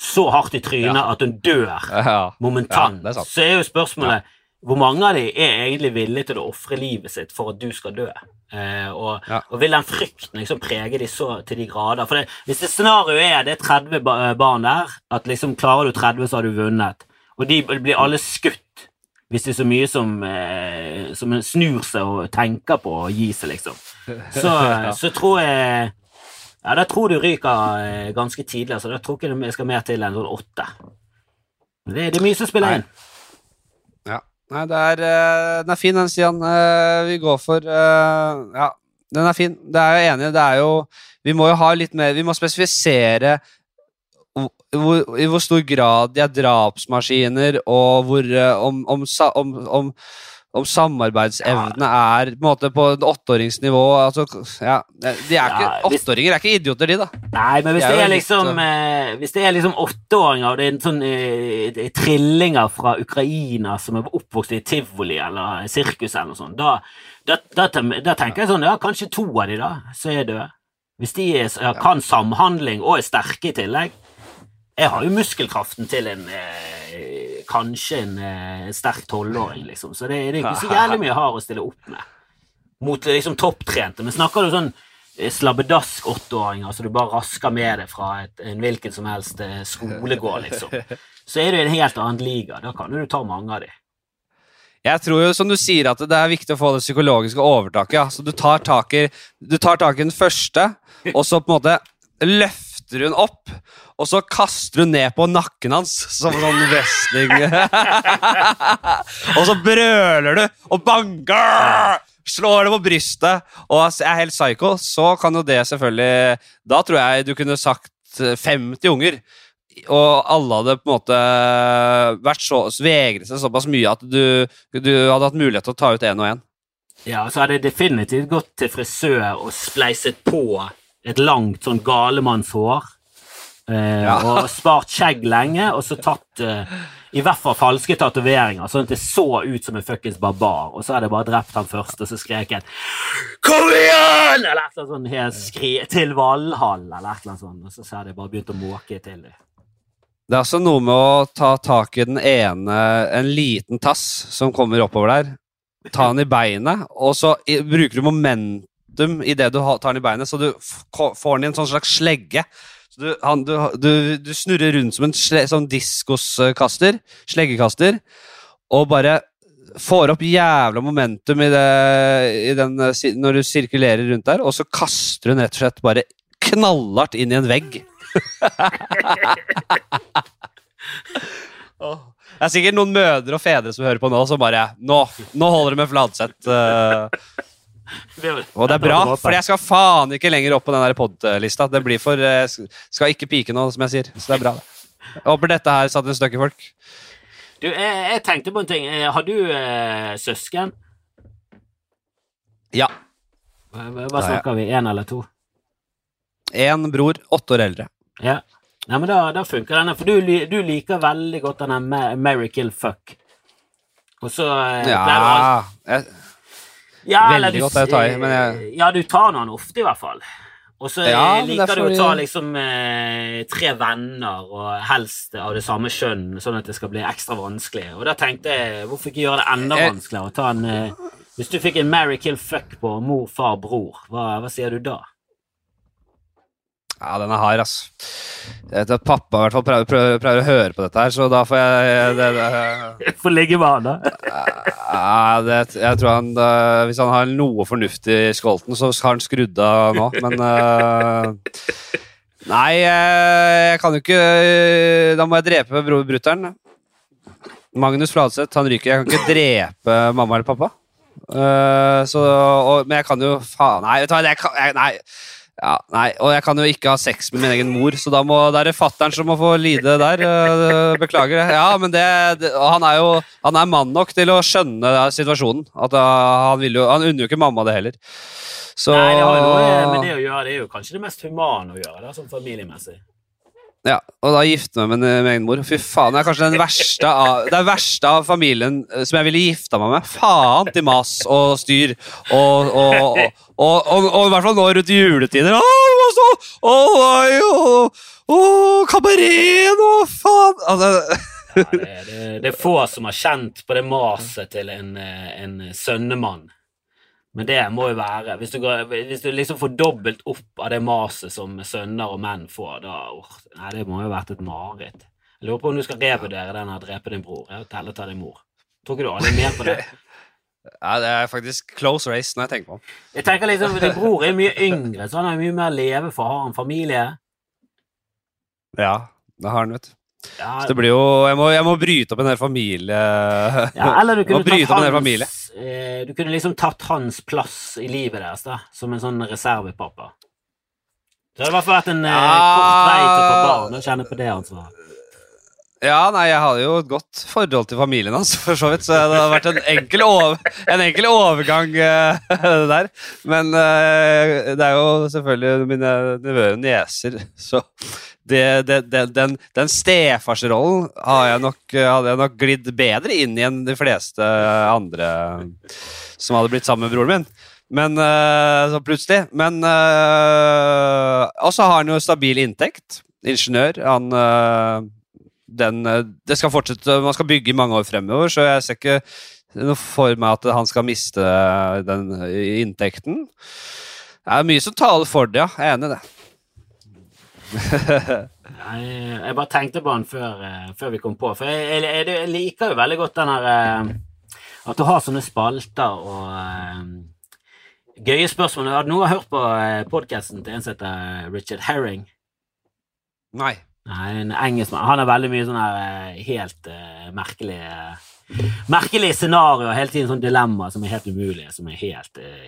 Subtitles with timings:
[0.00, 1.10] så hardt i trynet Ja.
[1.12, 4.24] at hun dør momentant, er så er jo spørsmålet
[4.64, 7.68] hvor mange av de er egentlig villige til å ofre livet sitt for at du
[7.76, 8.08] skal dø?
[8.52, 9.42] Eh, og, Ja.
[9.50, 12.06] og vil den frykten liksom prege de så til de grader?
[12.06, 14.00] For det, Hvis det scenarioet er det er 30
[14.36, 17.04] barn der, at liksom klarer du 30, så har du vunnet,
[17.38, 18.63] og de blir alle skutt
[19.32, 23.10] hvis det er så mye som, eh, som en snur seg og tenker på å
[23.12, 23.78] gi seg, liksom,
[24.36, 24.54] så,
[25.00, 25.92] så tror jeg
[26.64, 28.80] ja, da tror du ryker eh, ganske tidlig.
[28.80, 30.64] så Da tror jeg ikke jeg skal mer til enn sånn åtte.
[31.84, 32.86] Det, det er mye som spiller inn.
[34.08, 34.22] Ja.
[34.54, 36.40] Nei, det er, eh, den er fin, den, Stian.
[36.40, 38.70] Eh, vi går for eh, Ja,
[39.12, 39.58] den er fin.
[39.60, 40.32] Det er jeg enig.
[40.32, 40.70] Det er jo
[41.24, 43.38] Vi må jo ha litt mer Vi må spesifisere
[44.34, 49.04] hvor, i hvor stor grad de er drapsmaskiner, og hvor eh, om, om,
[49.34, 49.92] om,
[50.54, 53.82] om, samarbeidsevne er på en måte på åtteåringsnivå.
[54.00, 54.26] Altså,
[54.64, 57.08] ja, de er åtteåringer er ikke idioter, de, da.
[57.36, 60.48] Nei, men hvis Det er det er litt, liksom eh, Hvis det er liksom åtteåringer,
[60.50, 65.70] og det er en sånn uh, trillinger fra Ukraina som er oppvokst i tivoli eller
[65.70, 66.76] sirkus eller noe sånt, da,
[67.26, 70.50] da, da, da tenker jeg sånn Ja, kanskje to av de da, så er døde.
[71.02, 71.50] Hvis de er,
[71.82, 73.94] kan samhandling og er sterke i tillegg
[74.74, 80.16] Jeg har jo muskelkraften til en eh, Kanskje en eh, sterk tolvåring, liksom, så det,
[80.32, 82.08] det er ikke så jævlig mye jeg har å stille opp med.
[82.88, 84.02] Mot liksom topptrente.
[84.02, 88.32] Men snakker du sånn eh, slabbedask åtteåringer, så du bare rasker med det fra et,
[88.40, 90.72] en hvilken som helst eh, skolegård, liksom,
[91.30, 92.62] så er du i en helt annen liga.
[92.64, 93.70] Da kan du ta mange av de.
[94.84, 98.00] Jeg tror jo, som du sier, at det er viktig å få det psykologiske overtaket.
[98.00, 98.08] Ja.
[98.12, 99.06] Så du tar, tak i,
[99.38, 100.70] du tar tak i den første,
[101.12, 101.78] og så på en måte
[102.24, 103.50] løfter hun opp,
[103.98, 107.34] og så kaster hun ned på nakken hans som sånn wrestling.
[109.38, 112.02] og så brøler du og banker!
[112.24, 116.96] Slår det på brystet og er helt psycho, så kan jo det selvfølgelig Da tror
[116.96, 119.18] jeg du kunne sagt eh, 50 unger.
[119.90, 121.18] Og alle hadde på en måte
[122.24, 125.92] vært så vegret seg såpass mye at du, du hadde hatt mulighet til å ta
[125.92, 126.42] ut én og én.
[127.04, 130.62] Ja, så hadde jeg definitivt gått til frisør og spleiset på
[131.04, 132.90] et langt sånn galemannshår.
[133.70, 134.18] Eh, Ja.
[134.24, 136.68] Og spart skjegg lenge, og så tatt eh,
[137.14, 140.74] i hvert fall falske tatoveringer, sånn at det så ut som en fuckings barbar.
[140.74, 142.62] Og så hadde jeg bare drept han først, og så skrek jeg
[143.40, 147.64] 'Kom igjen!' eller et eller annet sånt til Valhall, eller et eller annet sånt.
[147.64, 149.32] Og så hadde jeg bare begynt å måke til dem.
[150.28, 154.52] Det er altså noe med å ta tak i den ene, en liten tass som
[154.52, 155.36] kommer oppover der.
[155.92, 158.66] Ta den i beinet, og så bruker du momentum
[159.00, 161.96] i det du tar den i beinet, så du får den i en sånn slags
[161.98, 162.44] slegge.
[162.94, 163.92] Så du, han, du, du,
[164.22, 167.98] du snurrer rundt som en sånn diskoskaster, sleggekaster,
[168.74, 169.18] og bare
[169.80, 171.64] får opp jævla momentum i det,
[172.50, 175.82] i den, eh, når du sirkulerer rundt der, og så kaster hun rett og slett
[175.84, 176.06] bare
[176.44, 177.80] knallhardt inn i en vegg.
[182.34, 184.96] Det er sikkert noen mødre og fedre som hører på nå, som bare Nå,
[185.38, 186.48] nå holder det med Fladseth.
[186.50, 187.44] eh,
[188.54, 191.66] og det er bra, for jeg skal faen ikke lenger opp på den der pod-lista.
[191.70, 194.12] Det blir for eh, Skal ikke pike nå, som jeg sier.
[194.16, 194.54] Så det er bra.
[195.14, 196.64] Jeg håper dette her satte en støkk i folk.
[197.60, 198.88] Du, jeg, jeg tenkte på en ting.
[198.88, 200.72] Eh, Har du eh, søsken?
[202.74, 202.88] Ja.
[203.74, 204.66] Hva, hva snakker vi?
[204.72, 205.20] Én eller to?
[206.54, 207.88] Én bror, åtte år eldre.
[208.22, 208.40] Ja.
[208.84, 211.78] Nei, men da, da funker denne, for du, du liker veldig godt denne
[212.20, 213.14] Mary Kill Fuck.
[214.24, 216.04] Og så eh, pleier du Ja jeg,
[217.06, 219.78] ja, veldig du godt det å ta i, men jeg- Ja, du tar noen ofte,
[219.80, 220.20] i hvert fall.
[220.80, 225.34] Og så Ja, eh, er liker du å ta liksom eh, tre venner, og helst
[225.34, 227.94] av det samme kjønn, sånn at det skal bli ekstra vanskelig.
[227.96, 230.30] Og da tenkte jeg, hvorfor ikke gjøre det enda Jeg- vanskeligere?
[230.30, 230.90] å Ta en, eh,
[231.38, 234.78] Hvis du fikk en Mary kill, fuck på mor, far, bror, hva, hva sier du
[234.78, 235.00] da?
[237.00, 237.74] Ja, den er hard, ass.
[238.70, 241.12] Jeg vet at pappa i hvert fall prøver, prøver, prøver å høre på dette her,
[241.14, 243.96] så da får jeg det, det, Får legge vana.
[244.04, 246.30] ja, det, Jeg tror han
[246.88, 251.32] Hvis han har noe fornuftig i skolten, så har han skrudd av nå, men uh,
[252.50, 254.22] Nei, eh, jeg kan jo ikke
[255.16, 256.50] Da må jeg drepe bror brutter'n.
[257.74, 258.90] Magnus Fladseth, han ryker.
[258.90, 260.68] Jeg kan ikke drepe mamma eller pappa.
[261.24, 264.74] Uh, så, og, men jeg kan jo Faen, nei, vet du hva, jeg kan, jeg,
[264.76, 264.90] nei.
[265.62, 268.24] Ja, nei, og jeg kan jo ikke ha sex med min egen mor, så da
[268.26, 270.24] må, da er det fattern som må få lide der.
[270.26, 271.54] øh, Beklager det.
[271.54, 272.02] Ja, men det,
[272.42, 273.12] det Han er jo
[273.46, 275.68] han er mann nok til å skjønne situasjonen.
[275.78, 277.98] At øh, Han han unner jo ikke mamma det heller.
[278.74, 280.44] Så Nei, det har jo noe det å gjøre.
[280.44, 282.98] Det er jo kanskje det mest humane å gjøre, da, sånn familiemessig.
[283.84, 285.60] Ja, og da gifte meg med min, egen mor.
[285.68, 289.18] Fy faen, det er kanskje den verste av, det er verste av familien eh, som
[289.18, 290.08] jeg ville gifta meg med.
[290.08, 291.92] Faen til mas og styr.
[292.32, 293.20] Og, og,
[293.60, 295.58] og, og, i hvert fall nå rundt juletider.
[295.58, 296.28] Å, hva så,
[296.70, 297.84] Åh, nei, å,
[298.32, 298.40] å,
[298.88, 300.90] kabaret og faen altså,
[301.54, 301.76] det,
[302.08, 306.48] det, det er få som har kjent på det maset til en, eh, en sønnemann.
[307.34, 310.70] Men det må jo være Hvis du, går, hvis du liksom får dobbelt opp av
[310.70, 314.34] det maset som sønner og menn får, da åh, Nei, det må jo ha vært
[314.36, 315.06] et mareritt.
[315.40, 317.48] Jeg lurer på om du skal revurdere den her drepe din bror.
[317.50, 318.38] og telle ta din mor.
[318.86, 319.76] Tror ikke du litt mer på det?
[320.78, 322.94] ja, Det er faktisk close race når jeg tenker på det.
[323.18, 326.14] Jeg tenker liksom, Din bror er mye yngre, så han har mye mer å leve
[326.14, 326.30] for.
[326.30, 327.04] Har han familie?
[328.78, 328.96] Ja,
[329.42, 329.94] det har han, vet du.
[330.38, 333.00] Ja, Så det blir jo Jeg må, jeg må bryte opp en hel familie.
[333.76, 338.20] Ja, eller du kunne tatt hans eh, Du kunne liksom tatt hans plass i livet
[338.20, 340.12] deres, da, som en sånn reservepappa.
[341.34, 342.24] Det hadde i hvert fall vært en eh,
[342.54, 344.83] kort vei til å få barn og kjenne på det ansvaret.
[345.84, 348.96] Ja, nei, jeg hadde jo et godt forhold til familien hans, for så vidt, så
[348.96, 352.90] det hadde vært en enkel, over, en enkel overgang det der.
[353.28, 357.62] Men uh, det er jo selvfølgelig mine nevøer og nieser, så
[358.24, 360.88] det, det, det, den, den stefarsrollen
[361.44, 365.10] nok, hadde jeg nok glidd bedre inn i enn de fleste andre
[366.16, 367.26] som hadde blitt sammen med broren min.
[367.74, 369.24] Men uh, så plutselig.
[369.32, 373.02] Men eh, Og så har han jo stabil inntekt.
[373.24, 373.80] Ingeniør.
[373.88, 374.86] Han eh,
[375.58, 378.78] den, eh, det skal fortsette, Man skal bygge i mange år fremover, så jeg ser
[378.80, 379.00] ikke
[379.54, 381.22] noe for meg at han skal miste
[381.86, 382.10] den
[382.64, 383.24] inntekten.
[384.24, 385.48] Det er mye som taler for det, ja.
[385.58, 386.02] Jeg er enig i det.
[388.54, 388.84] Jeg,
[389.24, 392.28] jeg bare tenkte på han før, eh, før vi kom på, for jeg, jeg, jeg,
[392.30, 393.90] liker jo veldig godt den her eh,
[394.70, 396.82] At du har sånne spalter og eh,
[398.06, 398.72] gøye spørsmål.
[398.72, 399.42] Har du noen hørt på
[399.92, 402.06] podkasten til en som heter Richard Herring?
[403.36, 403.56] Nei.
[403.84, 404.86] Nei, en engelskmann.
[404.88, 407.72] Han har veldig mye sånne her, eh, helt uh, merkelige
[408.72, 412.46] Merkelige scenarioer, hele tiden sånne dilemmaer som er helt umulige, som er helt uh,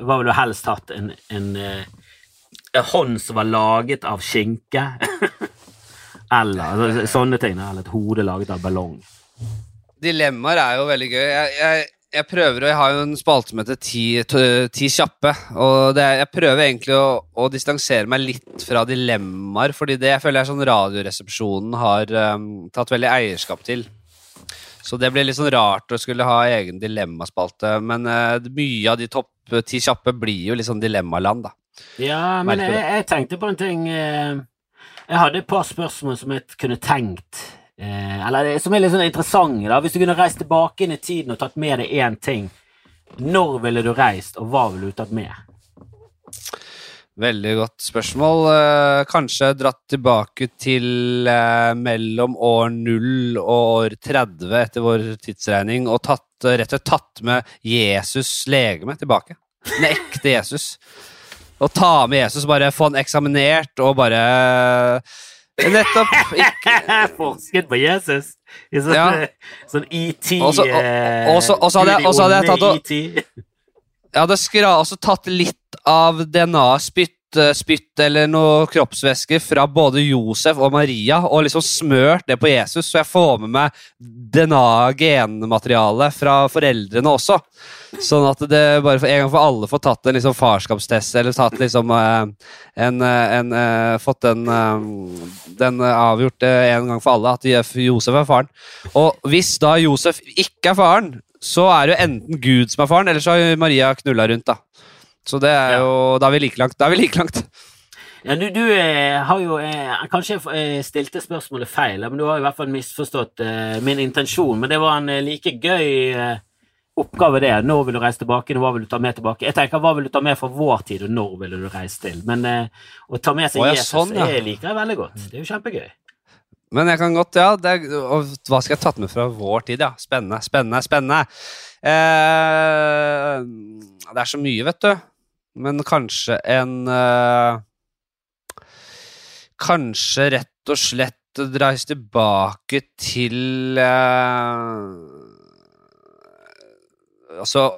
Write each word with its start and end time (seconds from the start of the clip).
Hva 0.00 0.16
ville 0.16 0.30
du 0.30 0.38
helst 0.38 0.70
hatt? 0.70 0.94
En, 0.96 1.10
en, 1.28 1.50
uh, 1.60 2.86
hånd 2.94 3.20
som 3.20 3.36
var 3.36 3.50
laget 3.50 4.08
av 4.08 4.24
skinke? 4.24 4.86
Eller 6.38 6.64
altså, 6.64 7.04
sånne 7.18 7.38
ting. 7.42 7.60
Eller 7.60 7.84
et 7.84 7.92
hode 7.92 8.24
laget 8.24 8.54
av 8.56 8.64
ballong. 8.64 8.96
Dilemmaer 10.02 10.62
er 10.62 10.80
jo 10.80 10.88
veldig 10.88 11.10
gøy. 11.12 11.26
Jeg, 11.26 11.52
jeg, 11.60 11.84
jeg 12.16 12.26
prøver, 12.30 12.64
og 12.64 12.70
jeg 12.70 12.76
har 12.80 12.94
jo 12.96 13.02
en 13.06 13.16
spalte 13.18 13.52
som 13.52 13.60
heter 13.62 13.78
Ti, 13.80 14.04
ti 14.74 14.88
kjappe. 14.92 15.32
Og 15.56 15.94
det, 15.96 16.02
er- 16.04 16.20
jeg 16.22 16.30
prøver 16.34 16.62
egentlig 16.66 16.96
å, 16.96 17.06
å 17.44 17.48
distansere 17.52 18.08
meg 18.10 18.24
litt 18.24 18.64
fra 18.66 18.82
dilemmaer, 18.88 19.74
fordi 19.76 19.98
det 20.00 20.14
jeg 20.14 20.22
føler 20.24 20.42
er 20.42 20.48
sånn 20.50 20.64
Radioresepsjonen 20.68 21.76
har 21.80 22.12
um, 22.34 22.46
tatt 22.74 22.90
veldig 22.94 23.10
eierskap 23.12 23.62
til. 23.66 23.84
Så 24.86 24.98
det 25.02 25.08
blir 25.10 25.26
litt 25.26 25.34
sånn 25.38 25.50
rart 25.50 25.90
å 25.90 25.98
skulle 25.98 26.26
ha 26.28 26.40
egen 26.58 26.78
dilemmaspalte, 26.82 27.76
men 27.82 28.06
uh, 28.06 28.38
mye 28.54 28.92
av 28.92 29.00
de 29.00 29.08
topp 29.10 29.32
eh, 29.50 29.64
ti 29.66 29.80
kjappe 29.82 30.12
blir 30.14 30.52
jo 30.52 30.54
litt 30.58 30.68
sånn 30.68 30.82
dilemmaland, 30.82 31.48
da. 31.48 31.54
Ja, 32.00 32.42
men 32.46 32.62
jeg, 32.62 32.72
jeg 32.78 33.06
tenkte 33.10 33.36
på 33.42 33.50
en 33.50 33.58
ting 33.60 33.82
eh, 33.90 34.38
Jeg 35.10 35.18
hadde 35.20 35.42
et 35.42 35.48
par 35.50 35.66
spørsmål 35.68 36.14
som 36.16 36.32
jeg 36.32 36.46
kunne 36.56 36.78
tenkt 36.80 37.42
Eller 37.78 38.44
det- 38.44 38.62
som 38.62 38.72
er 38.74 38.80
litt 38.80 38.92
sånn 38.92 39.04
interessante. 39.06 39.68
da 39.68 39.80
Hvis 39.80 39.92
du 39.92 39.98
kunne 40.00 40.16
reist 40.16 40.38
tilbake 40.38 40.80
inn 40.86 40.92
i 40.92 40.96
tiden 40.96 41.32
og 41.32 41.38
tatt 41.38 41.56
med 41.56 41.78
deg 41.78 41.90
én 41.90 42.20
ting, 42.20 42.50
når 43.20 43.60
ville 43.62 43.82
du 43.82 43.92
reist, 43.94 44.36
og 44.38 44.50
hva 44.50 44.70
ville 44.72 44.86
du 44.90 44.92
tatt 44.92 45.12
med? 45.12 45.30
Veldig 47.16 47.52
godt 47.56 47.80
spørsmål. 47.80 48.42
Eh, 48.52 49.04
kanskje 49.08 49.54
dratt 49.56 49.80
tilbake 49.88 50.50
til 50.60 51.26
eh, 51.26 51.72
mellom 51.74 52.34
år 52.36 52.68
0 52.74 53.38
og 53.40 53.48
år 53.86 53.96
30 54.04 54.52
etter 54.60 54.84
vår 54.84 55.06
tidsregning 55.24 55.88
og 55.88 56.02
tatt, 56.04 56.26
eh, 56.44 56.58
rett 56.60 56.74
og 56.74 56.76
slett 56.76 56.84
tatt 56.90 57.22
med 57.24 57.44
Jesus 57.64 58.44
legeme 58.52 58.98
tilbake. 59.00 59.38
Den 59.64 59.88
ekte 59.94 60.34
Jesus. 60.34 60.76
Å 61.56 61.70
ta 61.72 62.06
med 62.06 62.20
Jesus, 62.26 62.44
bare 62.44 62.68
få 62.68 62.90
han 62.90 63.00
eksaminert 63.00 63.80
og 63.80 63.96
bare 63.96 65.00
Nettopp. 65.56 66.10
Forsket 67.16 67.68
på 67.70 67.78
Jesus! 67.80 68.34
I 68.72 68.80
sånn, 68.84 68.94
Ja. 68.94 69.06
sånn 69.70 69.86
ET 69.90 70.40
Og 70.42 70.52
så- 70.54 70.62
og- 70.66 70.82
eh, 70.84 71.30
og 71.34 71.42
så- 71.42 71.56
hadde 71.80 71.94
jeg- 71.96 72.04
hadde 72.04 72.34
jeg 72.36 72.46
tatt 72.50 72.62
og- 72.62 72.76
ET. 72.76 72.90
Jeg 74.12 74.20
hadde 74.22 74.36
skra, 74.36 74.70
også 74.80 74.96
tatt 75.00 75.26
litt 75.26 75.76
av 75.84 76.24
DNA, 76.30 76.78
eh, 77.36 77.52
spytt 77.56 77.98
eller 78.04 78.28
noe 78.30 78.66
kroppsvæske 78.70 79.40
fra 79.42 79.66
både 79.66 80.04
Josef 80.04 80.60
og 80.62 80.72
Maria, 80.74 81.18
og 81.26 81.42
liksom 81.46 81.64
smørt 81.64 82.26
det 82.30 82.38
på 82.38 82.48
Jesus, 82.52 82.86
så 82.86 83.00
jeg 83.00 83.10
får 83.10 83.42
med 83.42 83.50
meg 83.56 83.70
DNA-genmaterialet 84.36 86.14
fra 86.14 86.36
foreldrene 86.52 87.12
også. 87.16 87.40
Sånn 88.02 88.26
at 88.28 88.42
det 88.50 88.62
bare 88.84 89.00
for 89.00 89.08
en 89.08 89.22
gang 89.24 89.32
for 89.32 89.42
alle 89.42 89.68
får 89.70 89.82
tatt 89.86 90.06
en 90.10 90.16
liksom 90.18 90.36
farskapstest, 90.36 91.18
eller 91.18 91.36
tatt 91.36 91.58
liksom 91.60 91.90
en, 91.96 92.34
en, 92.86 93.02
eh, 93.02 93.36
en 93.40 93.52
eh, 93.52 93.98
Fått 94.02 94.22
den, 94.26 94.46
eh, 94.46 94.80
den 95.58 95.80
eh, 95.80 95.94
avgjort 95.96 96.42
eh, 96.46 96.74
en 96.74 96.90
gang 96.92 97.00
for 97.02 97.16
alle, 97.16 97.36
at 97.38 97.46
Josef 97.80 98.14
er 98.14 98.28
faren. 98.28 98.50
Og 98.94 99.16
hvis 99.30 99.56
da 99.62 99.76
Josef 99.80 100.20
ikke 100.36 100.74
er 100.74 100.78
faren, 100.78 101.14
så 101.42 101.66
er 101.72 101.86
det 101.86 101.94
jo 101.94 102.02
enten 102.06 102.40
Gud 102.42 102.72
som 102.72 102.84
er 102.84 102.90
faren, 102.90 103.08
eller 103.12 103.24
så 103.24 103.36
har 103.36 103.60
Maria 103.60 103.94
knulla 103.98 104.28
rundt, 104.30 104.46
da. 104.48 104.60
Så 105.26 105.40
det 105.42 105.50
er 105.50 105.80
jo 105.80 106.18
Da 106.22 106.28
er 106.28 106.36
vi 106.36 106.44
like 106.46 106.60
langt. 106.60 106.78
Da 106.78 106.86
er 106.86 106.94
vi 106.94 107.02
like 107.02 107.18
langt. 107.18 107.42
Ja, 108.26 108.34
du, 108.34 108.48
du 108.50 108.62
eh, 108.74 109.22
har 109.22 109.38
jo 109.38 109.58
eh, 109.62 109.92
Kanskje 110.10 110.38
jeg 110.38 110.78
eh, 110.78 110.80
stilte 110.86 111.22
spørsmålet 111.22 111.70
feil, 111.70 112.02
men 112.08 112.18
du 112.18 112.24
har 112.26 112.40
i 112.40 112.44
hvert 112.46 112.58
fall 112.58 112.72
misforstått 112.72 113.42
eh, 113.44 113.76
min 113.86 114.02
intensjon. 114.02 114.58
Men 114.58 114.72
det 114.72 114.80
var 114.82 114.98
en 114.98 115.12
like 115.22 115.52
gøy 115.62 116.38
oppgave 116.96 117.42
det. 117.44 117.52
Når 117.68 117.84
vil 117.86 117.98
du 117.98 118.00
reise 118.00 118.22
tilbake, 118.22 118.56
hva 118.58 118.72
vil 118.74 118.86
du 118.86 118.90
ta 118.90 118.98
med 119.02 119.18
tilbake? 119.18 119.46
Jeg 119.46 119.54
tenker, 119.54 119.82
Hva 119.84 119.92
vil 119.98 120.08
du 120.08 120.14
ta 120.14 120.24
med 120.24 120.38
fra 120.40 120.48
vår 120.48 120.82
tid, 120.88 121.04
og 121.06 121.12
når 121.12 121.36
vil 121.44 121.54
du 121.60 121.68
reise 121.68 122.00
til? 122.02 122.22
Men 122.26 122.46
å 122.46 123.20
ta 123.20 123.36
med 123.36 123.52
seg 123.52 123.62
Å, 123.62 123.68
ja, 123.68 123.76
Jesus 123.76 123.92
sånn, 123.92 124.16
ja. 124.16 124.30
jeg 124.32 124.46
liker 124.46 124.72
jeg 124.72 124.78
veldig 124.80 124.98
godt. 125.04 125.26
Det 125.26 125.36
er 125.36 125.44
jo 125.44 125.50
kjempegøy. 125.52 125.90
Men 126.74 126.90
jeg 126.90 126.98
kan 126.98 127.14
godt, 127.14 127.36
ja. 127.38 127.52
Er, 127.54 127.84
og 128.00 128.32
hva 128.48 128.58
skal 128.64 128.74
jeg 128.74 128.82
tatt 128.82 128.98
med 128.98 129.12
fra 129.12 129.28
vår 129.30 129.68
tid, 129.68 129.84
ja? 129.84 129.92
Spennende, 130.00 130.40
spennende, 130.42 130.80
spennende. 130.82 131.20
Eh, 131.86 133.44
det 134.08 134.24
er 134.24 134.32
så 134.32 134.40
mye, 134.40 134.64
vet 134.66 134.80
du. 134.82 134.90
Men 135.56 135.80
kanskje 135.86 136.36
en 136.44 136.84
uh, 136.88 137.60
Kanskje 139.62 140.28
rett 140.34 140.72
og 140.72 140.80
slett 140.80 141.40
å 141.40 141.46
reise 141.60 141.90
tilbake 141.92 142.82
til 143.00 143.80
uh, 143.80 144.92
Altså 147.40 147.68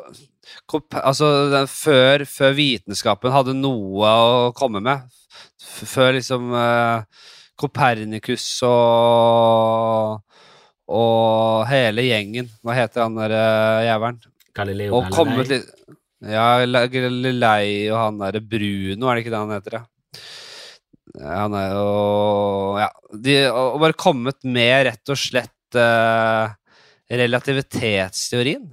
Altså 0.79 1.29
før, 1.71 2.25
før 2.29 2.55
vitenskapen 2.57 3.33
hadde 3.35 3.55
noe 3.57 4.09
å 4.09 4.53
komme 4.57 4.81
med. 4.85 5.05
Før 5.61 6.15
liksom 6.17 6.53
eh, 6.57 7.25
Kopernikus 7.59 8.47
og 8.67 10.25
og 10.89 11.67
hele 11.69 12.07
gjengen. 12.07 12.49
Hva 12.65 12.77
heter 12.79 13.05
han 13.05 13.19
der 13.19 13.35
uh, 13.37 13.85
jævelen? 13.85 14.21
Galileo 14.57 15.03
Galilei. 15.13 15.61
Ja, 16.27 16.65
Lei 16.67 17.89
og 17.93 17.99
han 18.01 18.19
derre 18.19 18.41
Bruno, 18.43 19.07
er 19.07 19.15
det 19.15 19.23
ikke 19.25 19.35
det 19.35 19.39
han 19.43 19.53
heter? 19.55 19.77
Ja? 19.79 19.85
Han 21.45 21.55
er 21.55 21.71
jo 21.77 22.79
Ja. 22.81 22.89
De, 23.15 23.37
og 23.51 23.79
bare 23.81 23.97
kommet 23.97 24.43
med 24.45 24.87
rett 24.91 25.09
og 25.15 25.17
slett 25.17 25.79
eh, 25.79 26.51
relativitetsteorien. 27.09 28.67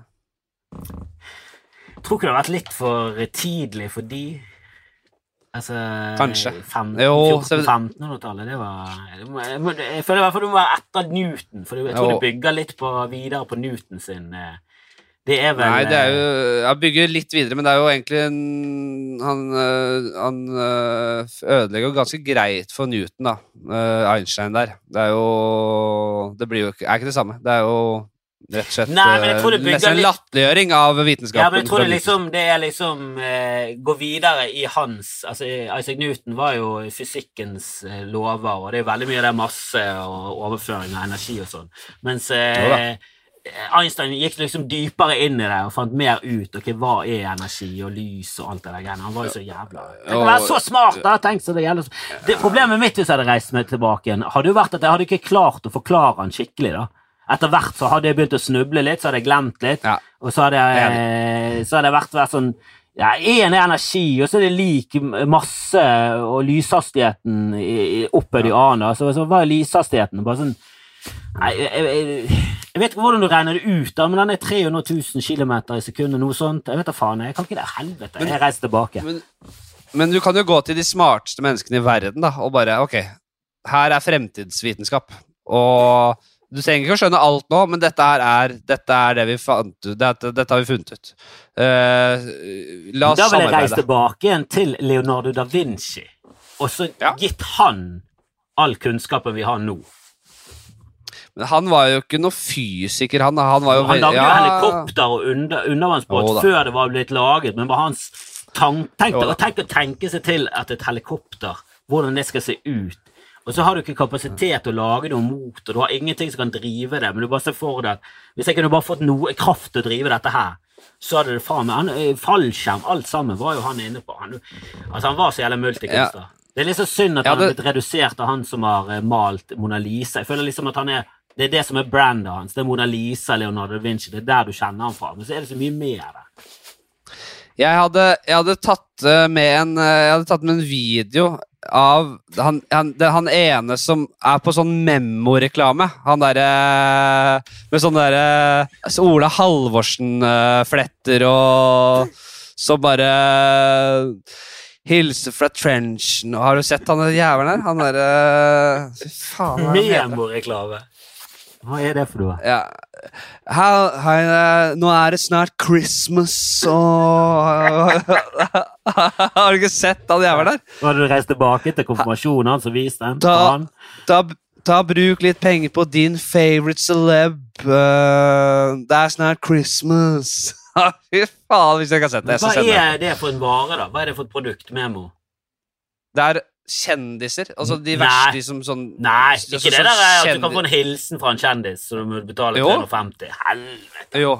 Tror 2.06 2.18
ikke 2.20 2.28
det 2.28 2.34
har 2.34 2.42
vært 2.44 2.52
litt 2.54 2.74
for 2.76 3.16
tidlig 3.34 3.88
for 3.94 4.06
de. 4.06 4.24
Altså 5.56 5.74
Kanskje. 6.20 6.52
fem- 6.68 6.98
Jo, 7.00 7.40
så- 7.42 7.62
1400-1500-tallet, 7.64 8.46
det 8.50 8.58
var 8.60 8.92
Jeg, 9.16 9.78
jeg 9.78 10.04
føler 10.04 10.20
i 10.20 10.24
hvert 10.26 10.34
fall 10.36 10.42
det 10.44 10.50
må 10.52 10.58
være 10.60 10.78
etter 10.82 11.08
Newton, 11.14 11.66
for 11.66 11.76
jeg 11.78 11.96
tror 11.96 12.10
Jo. 12.12 12.20
det 12.20 12.26
bygger 12.26 12.52
litt 12.58 12.76
på, 12.78 12.92
videre 13.10 13.46
på 13.48 13.56
Newton 13.58 14.00
sin 14.04 14.34
eh, 14.34 14.58
Det 15.26 15.40
er 15.42 15.56
vel 15.58 15.66
Nei, 15.66 15.84
det 15.90 15.98
er 15.98 16.10
jo 16.14 16.26
eh, 16.30 16.64
Jeg 16.68 16.80
bygger 16.84 17.14
litt 17.14 17.34
videre, 17.34 17.58
men 17.58 17.66
det 17.66 17.72
er 17.72 17.80
jo 17.82 17.88
egentlig 17.90 18.20
en, 18.28 18.42
Han, 19.26 19.40
øh, 19.58 20.10
han 20.22 20.42
øh, 20.54 21.38
ødelegger 21.42 21.96
ganske 21.96 22.20
greit 22.26 22.76
for 22.76 22.90
Newton, 22.90 23.32
da. 23.32 23.38
Einstein 24.14 24.54
der. 24.54 24.76
Det 24.86 25.02
er 25.02 25.16
jo 25.16 26.36
Det 26.38 26.50
blir 26.50 26.68
jo 26.68 26.74
ikke 26.76 26.86
Er 26.86 27.00
ikke 27.00 27.10
det 27.10 27.18
samme. 27.18 27.40
Det 27.42 27.56
er 27.56 27.66
jo 27.66 27.80
rett 28.54 28.70
og 28.70 28.76
slett 28.76 28.92
Nei, 28.94 29.06
nesten 29.66 29.96
en 29.96 30.02
latterliggjøring 30.04 30.74
av 30.76 31.00
vitenskapen. 31.08 31.42
Ja, 31.42 31.50
men 31.50 31.64
jeg 31.64 31.70
tror 31.70 31.84
det 31.84 31.90
liksom 31.94 32.28
Det 32.34 32.44
er 32.54 32.62
liksom 32.62 33.04
eh, 33.18 33.74
Gå 33.82 33.98
videre 34.00 34.46
i 34.52 34.68
hans 34.70 35.16
Altså, 35.28 35.48
Isaac 35.48 35.98
Newton 36.02 36.38
var 36.38 36.54
jo 36.60 36.70
fysikkens 36.94 37.70
eh, 37.90 38.04
lover, 38.06 38.68
og 38.68 38.72
det 38.74 38.84
er 38.84 38.90
veldig 38.92 39.10
mye 39.10 39.22
av 39.24 39.30
det 39.30 39.36
masse 39.42 39.84
og 40.06 40.46
overføring 40.52 40.94
av 40.94 41.08
energi 41.08 41.40
og 41.42 41.50
sånn. 41.50 41.70
Mens 42.06 42.30
eh, 42.36 42.96
Einstein 43.78 44.16
gikk 44.18 44.40
liksom 44.40 44.64
dypere 44.70 45.20
inn 45.22 45.38
i 45.38 45.46
det 45.46 45.60
og 45.68 45.74
fant 45.76 45.94
mer 45.94 46.24
ut 46.24 46.58
ok, 46.58 46.72
hva 46.82 46.96
er 47.06 47.28
energi 47.36 47.70
og 47.86 47.94
lys 47.94 48.32
og 48.42 48.56
alt 48.56 48.64
det 48.66 48.72
der 48.74 48.86
greiene. 48.88 49.06
Han 49.06 49.14
var 49.14 49.28
jo 49.28 49.34
så 49.36 49.44
jævla 49.46 49.86
Tenk 50.02 50.18
å 50.18 50.26
være 50.26 50.46
så 50.48 50.60
smart! 50.64 51.00
da, 51.06 51.16
tenk 51.22 51.46
så 51.46 51.54
det 51.54 51.66
gjelder 51.68 51.90
det, 52.26 52.40
Problemet 52.42 52.82
mitt 52.82 52.98
hvis 52.98 53.06
jeg 53.06 53.14
hadde 53.14 53.28
reist 53.30 53.54
meg 53.54 53.70
tilbake 53.70 54.10
igjen, 54.10 54.26
hadde 54.34 54.50
jo 54.50 54.58
vært 54.58 54.78
at 54.78 54.86
jeg 54.86 54.96
hadde 54.96 55.08
ikke 55.10 55.28
klart 55.30 55.70
å 55.70 55.74
forklare 55.74 56.24
han 56.24 56.34
skikkelig. 56.34 56.74
da 56.74 56.88
etter 57.36 57.50
hvert 57.50 57.78
så 57.78 57.90
hadde 57.90 58.10
jeg 58.10 58.18
begynt 58.20 58.36
å 58.38 58.42
snuble 58.42 58.84
litt, 58.86 59.02
så 59.02 59.10
hadde 59.10 59.22
jeg 59.22 59.26
glemt 59.26 59.64
litt. 59.66 59.86
Ja. 59.86 59.96
Og 60.22 60.34
så 60.34 60.46
hadde 60.46 60.62
jeg, 60.62 61.64
så 61.66 61.80
hadde 61.80 61.90
jeg 61.90 61.96
vært, 61.96 62.18
vært 62.20 62.36
sånn 62.36 62.52
ja, 62.96 63.10
Én 63.18 63.52
er 63.52 63.66
energi, 63.66 64.06
og 64.24 64.30
så 64.32 64.40
er 64.40 64.46
det 64.46 64.54
lik 64.56 64.96
masse 65.28 65.82
og 66.24 66.46
lyshastigheten 66.48 68.08
opphøyd 68.16 68.48
i 68.48 68.54
annen. 68.56 68.96
Så, 68.96 69.10
så 69.18 69.26
hva 69.28 69.42
er 69.44 69.50
lyshastigheten? 69.52 70.24
Bare 70.24 70.40
sånn 70.44 70.54
Nei, 71.36 71.52
jeg, 71.60 71.84
jeg, 71.84 72.42
jeg 72.76 72.82
vet 72.82 72.94
ikke 72.94 73.04
hvordan 73.04 73.24
du 73.24 73.28
regner 73.32 73.58
det 73.58 73.64
ut, 73.68 73.92
da, 73.98 74.08
men 74.08 74.22
den 74.22 74.34
er 74.36 74.40
300 74.42 74.84
000 74.96 75.24
km 75.26 75.54
i 75.76 75.84
sekundet, 75.84 76.20
noe 76.22 76.36
sånt. 76.38 76.72
Jeg 76.72 76.80
vet 76.80 76.90
da 76.90 76.96
faen, 76.96 77.26
jeg 77.28 77.36
kan 77.36 77.48
ikke 77.48 77.58
det. 77.60 77.68
Helvete. 77.78 78.28
Jeg 78.28 78.42
reiser 78.42 78.66
tilbake. 78.68 79.04
Men, 79.06 79.20
men 80.00 80.12
du 80.16 80.22
kan 80.24 80.36
jo 80.36 80.46
gå 80.48 80.62
til 80.68 80.80
de 80.80 80.84
smarteste 80.88 81.44
menneskene 81.46 81.82
i 81.82 81.86
verden 81.86 82.24
da, 82.24 82.34
og 82.44 82.54
bare 82.56 82.80
Ok, 82.84 82.96
her 83.72 83.96
er 83.96 84.04
fremtidsvitenskap. 84.04 85.12
Og 85.56 86.16
du 86.56 86.62
trenger 86.62 86.86
ikke 86.86 86.96
å 86.96 87.02
skjønne 87.04 87.20
alt 87.28 87.48
nå, 87.52 87.60
men 87.74 87.82
dette 87.84 88.06
er, 88.06 88.56
dette 88.64 89.00
er 89.10 89.18
det 89.20 89.26
vi 89.28 89.38
fant 89.42 89.76
ut. 89.90 89.98
Dette, 90.00 90.32
dette 90.36 90.56
har 90.56 90.64
vi 90.64 90.70
funnet 90.70 90.94
ut. 90.96 91.14
Uh, 91.60 92.92
la 92.96 93.12
oss 93.12 93.20
samarbeide. 93.20 93.20
Da 93.20 93.36
vil 93.36 93.44
jeg 93.44 93.56
reise 93.58 93.80
tilbake 93.82 94.30
igjen 94.30 94.48
til 94.56 94.76
Leonardo 94.86 95.34
da 95.36 95.44
Vinci, 95.52 96.06
og 96.64 96.72
så 96.72 96.88
Ja. 97.02 97.12
gitt 97.20 97.44
han 97.58 97.86
all 98.58 98.78
kunnskapen 98.80 99.36
vi 99.36 99.44
har 99.44 99.60
nå. 99.60 99.80
Men 101.36 101.50
han 101.52 101.70
var 101.70 101.88
jo 101.92 102.02
ikke 102.02 102.20
noe 102.24 102.32
fysiker, 102.32 103.24
han. 103.26 103.38
Han 103.38 103.66
var 103.68 103.76
jo 103.82 103.88
Han 103.90 104.00
lagde 104.00 104.16
ja, 104.22 104.28
helikopter 104.40 105.16
og 105.18 105.26
under, 105.34 105.66
undervannsbåt 105.74 106.42
før 106.42 106.60
det 106.70 106.74
var 106.78 106.92
blitt 106.94 107.12
laget, 107.12 107.58
men 107.58 107.68
bare 107.68 107.90
hans 107.90 108.06
tank, 108.56 108.94
tenk, 109.02 109.18
tenk 109.42 109.60
å 109.60 109.68
tenke 109.68 110.12
seg 110.14 110.24
til 110.24 110.48
at 110.56 110.72
et 110.72 110.86
helikopter, 110.88 111.60
hvordan 111.92 112.16
det 112.16 112.24
skal 112.30 112.42
se 112.46 112.56
ut. 112.64 113.02
Og 113.46 113.54
så 113.54 113.62
har 113.68 113.76
du 113.76 113.84
ikke 113.84 113.98
kapasitet 114.00 114.64
til 114.66 114.74
å 114.74 114.78
lage 114.80 115.12
noe 115.12 115.22
mot, 115.22 115.60
og 115.60 115.74
du 115.76 115.80
har 115.84 115.92
ingenting 115.94 116.32
som 116.34 116.46
kan 116.46 116.54
drive 116.56 116.98
det, 117.04 117.12
men 117.14 117.22
du 117.22 117.28
bare 117.30 117.44
ser 117.46 117.54
for 117.58 117.84
deg 117.86 118.00
at 118.00 118.08
hvis 118.34 118.48
jeg 118.50 118.58
kunne 118.58 118.72
bare 118.74 118.88
fått 118.88 119.04
noe 119.06 119.36
kraft 119.38 119.74
til 119.74 119.84
å 119.84 119.86
drive 119.90 120.10
dette 120.16 120.32
her, 120.34 120.56
så 121.04 121.20
hadde 121.20 121.36
det 121.36 121.44
faen 121.44 121.68
meg 121.70 121.92
eh, 122.00 122.16
Fallskjerm, 122.18 122.88
alt 122.90 123.08
sammen, 123.12 123.38
var 123.38 123.58
jo 123.60 123.62
han 123.68 123.80
inne 123.84 124.02
på. 124.02 124.16
Han, 124.22 124.40
altså, 124.40 125.06
han 125.12 125.20
var 125.20 125.36
så 125.36 125.44
jævla 125.44 125.60
multikunstner. 125.62 126.32
Det 126.56 126.64
er 126.64 126.68
litt 126.70 126.80
så 126.80 126.88
synd 126.88 127.20
at 127.20 127.28
Ja, 127.28 127.34
han 127.34 127.42
har 127.42 127.50
det- 127.50 127.56
blitt 127.58 127.68
redusert 127.68 128.20
av 128.24 128.30
han 128.32 128.44
som 128.48 128.64
har 128.64 128.90
eh, 128.96 129.02
malt 129.04 129.52
Mona 129.60 129.78
Lisa. 129.78 130.22
Jeg 130.24 130.30
føler 130.32 130.48
liksom 130.48 130.72
at 130.72 130.80
han 130.80 130.90
er 130.90 131.06
det 131.36 131.48
er 131.48 131.52
det 131.58 131.66
som 131.68 131.80
er 131.80 131.90
brandet 131.92 132.32
hans. 132.32 132.54
Det 132.56 132.62
er 132.64 132.68
Mona 132.68 132.86
Lisa, 132.88 133.36
Leonardo 133.36 133.76
da 133.76 133.84
Vinci. 133.84 134.12
Det 134.12 134.22
er 134.22 134.30
der 134.30 134.48
du 134.48 134.56
kjenner 134.56 134.88
han 134.88 134.96
fra. 134.96 135.12
Men 135.16 135.28
så 135.28 135.36
er 135.36 135.44
det 135.44 135.50
så 135.52 135.58
mye 135.60 135.74
mer. 135.76 136.22
Jeg 137.60 137.80
hadde, 137.80 138.06
jeg 138.28 138.36
hadde 138.36 138.56
tatt 138.64 139.04
eh, 139.08 139.28
med 139.32 139.52
en 139.62 139.78
eh, 139.80 140.00
Jeg 140.04 140.12
hadde 140.12 140.28
tatt 140.28 140.42
med 140.44 140.58
en 140.58 140.66
video 140.68 141.28
av 141.72 142.10
han, 142.38 142.60
han, 142.70 142.92
han 143.00 143.30
ene 143.32 143.78
som 143.80 144.04
er 144.20 144.42
på 144.44 144.54
sånn 144.54 144.74
Memmo-reklame. 144.86 145.88
Han 146.06 146.22
derre 146.22 147.42
Med 147.72 147.82
sånne 147.84 148.04
derre 148.06 148.92
så 148.92 149.08
Ola 149.08 149.32
Halvorsen-fletter 149.34 151.26
og 151.30 152.12
Så 152.60 152.78
bare 152.80 153.10
Hilse 154.86 155.32
fra 155.34 155.50
trenchen 155.50 156.36
Har 156.38 156.60
du 156.60 156.64
sett 156.64 156.88
han 156.92 157.02
jævelen 157.10 157.56
der? 157.56 157.66
Han 157.66 157.82
derre 157.82 158.10
Fy 159.00 159.10
faen. 159.10 159.66
hva 160.14 160.84
Hva 161.66 161.80
er 161.82 161.96
det 161.98 162.06
for 162.12 162.22
noe? 162.22 162.36
Ja. 162.46 162.60
Her, 163.50 163.96
her, 164.02 164.28
eh, 164.36 164.76
nå 164.78 164.90
er 164.94 165.16
det 165.16 165.20
snart 165.22 165.54
Christmas, 165.62 166.36
og 166.70 168.02
Har 169.36 169.50
du 169.50 169.58
ikke 169.58 169.70
sett 169.74 170.06
han 170.10 170.26
jævelen 170.26 170.56
der? 170.56 170.62
Nå 170.80 170.90
hadde 170.90 171.02
du 171.02 171.10
reist 171.10 171.30
tilbake 171.30 171.74
til 171.76 171.88
konfirmasjonen 171.88 172.52
hans 172.54 172.68
og 172.70 172.76
vist 172.78 173.02
den? 173.02 173.22
Da-. 173.24 173.66
Ta, 174.10 174.22
ta 174.66 174.80
Bruk 174.86 175.26
litt 175.26 175.42
penger 175.42 175.74
på 175.74 175.88
din 175.90 176.20
favorite 176.22 176.82
celeb. 176.82 177.42
Uh, 177.66 178.82
det 178.86 179.02
er 179.02 179.14
snart 179.14 179.42
Christmas. 179.46 180.54
Fy 181.10 181.26
faen, 181.50 181.80
hvis 181.82 181.94
jeg 181.94 182.02
ikke 182.02 182.10
har 182.10 182.16
sett 182.18 182.30
det. 182.30 182.42
Hva 182.44 182.54
er 182.62 183.02
det 183.02 183.14
for 183.18 183.34
en 183.34 183.42
vare, 183.42 183.78
da? 183.80 183.90
Hva 183.90 184.04
er 184.04 184.12
det 184.12 184.18
for 184.20 184.30
et 184.30 184.34
produkt? 184.34 184.70
Memo? 184.76 185.08
Det 186.16 186.30
er 186.30 186.46
kjendiser. 186.68 187.52
Altså 187.58 187.78
de 187.84 187.96
Nei. 187.98 188.06
verste 188.08 188.44
som 188.44 188.62
sånn 188.66 188.84
Nei, 189.00 189.36
ikke 189.38 189.60
så- 189.60 189.70
det 189.72 189.84
der 189.86 189.90
er 189.90 190.30
at 190.30 190.36
du 190.36 190.42
kan 190.42 190.52
få 190.56 190.64
en 190.66 190.72
hilsen 190.72 191.20
fra 191.20 191.32
en 191.32 191.38
kjendis, 191.38 191.88
så 191.88 191.98
du 192.02 192.06
må 192.06 192.22
betale 192.26 192.58
Jo. 192.58 192.68
350. 192.86 193.30
Helvete. 193.46 194.22
Jo. 194.22 194.34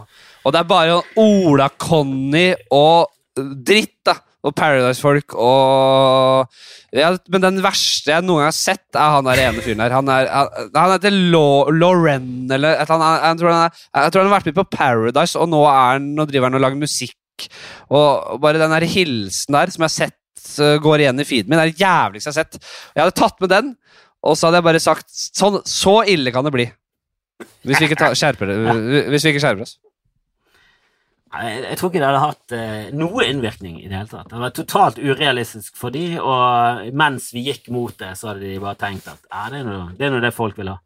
Og 0.46 0.54
det 0.54 0.60
er 0.60 0.64
bare 0.70 1.02
Ola 1.18 1.70
Conny 1.78 2.54
og 2.72 3.08
dritt, 3.36 3.98
da. 4.06 4.16
Og 4.46 4.54
Paradise-folk 4.54 5.34
og 5.34 6.48
ja, 6.94 7.18
Men 7.34 7.42
den 7.42 7.56
verste 7.64 8.12
jeg 8.14 8.22
noen 8.24 8.44
gang 8.44 8.46
har 8.46 8.52
sett, 8.54 8.86
er 8.94 9.16
han 9.16 9.26
der 9.26 9.42
ene 9.42 9.64
fyren 9.66 9.78
der. 9.82 9.90
Han, 9.90 10.08
er, 10.08 10.28
han, 10.30 10.70
han 10.76 10.92
heter 10.94 11.12
Lo- 11.32 11.66
Loren, 11.74 12.48
eller 12.52 12.76
et 12.78 12.88
eller 12.88 13.02
annet. 13.02 13.24
Jeg 13.26 13.40
tror, 13.42 13.50
han 13.52 13.66
er, 13.66 13.72
jeg 14.04 14.12
tror 14.14 14.22
han 14.22 14.30
har 14.32 14.40
vært 14.40 14.46
med 14.52 14.56
på 14.60 14.70
Paradise, 14.70 15.36
og 15.42 15.50
nå, 15.50 15.64
er 15.66 15.96
han, 15.96 16.12
nå 16.16 16.28
driver 16.30 16.46
han 16.52 16.60
og 16.60 16.62
lager 16.62 16.78
musikk. 16.78 17.48
Og 17.90 18.40
bare 18.40 18.62
den 18.62 18.70
der 18.72 18.86
hilsen 18.88 19.58
der, 19.58 19.74
som 19.74 19.82
jeg 19.82 19.90
har 19.90 19.98
sett 19.98 20.16
uh, 20.62 20.76
går 20.84 21.04
igjen 21.06 21.22
i 21.22 21.28
feeden 21.28 21.52
min, 21.52 21.62
er 21.62 21.72
det 21.72 21.82
jævligste 21.82 22.32
jeg 22.32 22.36
har 22.36 22.46
sett. 22.46 22.72
Jeg 22.96 23.04
hadde 23.04 23.18
tatt 23.20 23.42
med 23.44 23.54
den, 23.54 23.74
og 24.26 24.38
så 24.38 24.48
hadde 24.48 24.62
jeg 24.62 24.68
bare 24.70 24.84
sagt 24.84 25.10
sånn, 25.14 25.62
Så 25.70 26.00
ille 26.12 26.34
kan 26.34 26.48
det 26.48 26.54
bli. 26.56 26.70
Hvis 27.68 27.82
vi 27.82 27.90
ikke, 27.90 28.00
ta, 28.00 28.14
skjerper, 28.16 28.54
hvis 29.12 29.26
vi 29.26 29.34
ikke 29.34 29.44
skjerper 29.44 29.66
oss. 29.66 29.76
Jeg, 31.36 31.76
tror 31.76 31.90
ikke 31.92 32.00
det 32.00 32.08
hadde 32.08 32.22
hatt 32.24 32.54
eh, 32.56 32.92
noe 32.96 33.26
innvirkning 33.28 33.80
i 33.82 33.90
det 33.90 33.98
hele 33.98 34.08
tatt. 34.08 34.30
Det 34.32 34.40
var 34.40 34.54
totalt 34.56 35.02
urealistisk 35.02 35.76
for 35.80 35.92
de, 35.92 36.06
og 36.22 36.94
mens 36.96 37.28
vi 37.36 37.44
gikk 37.50 37.68
mot 37.76 37.92
det, 38.00 38.14
så 38.16 38.32
hadde 38.32 38.46
de 38.46 38.62
bare 38.64 38.80
tenkt 38.80 39.10
at 39.12 39.20
det, 39.52 39.66
er 39.66 40.14
nå 40.14 40.22
det 40.24 40.32
folk 40.36 40.56
vil 40.62 40.72
ha. 40.72 40.78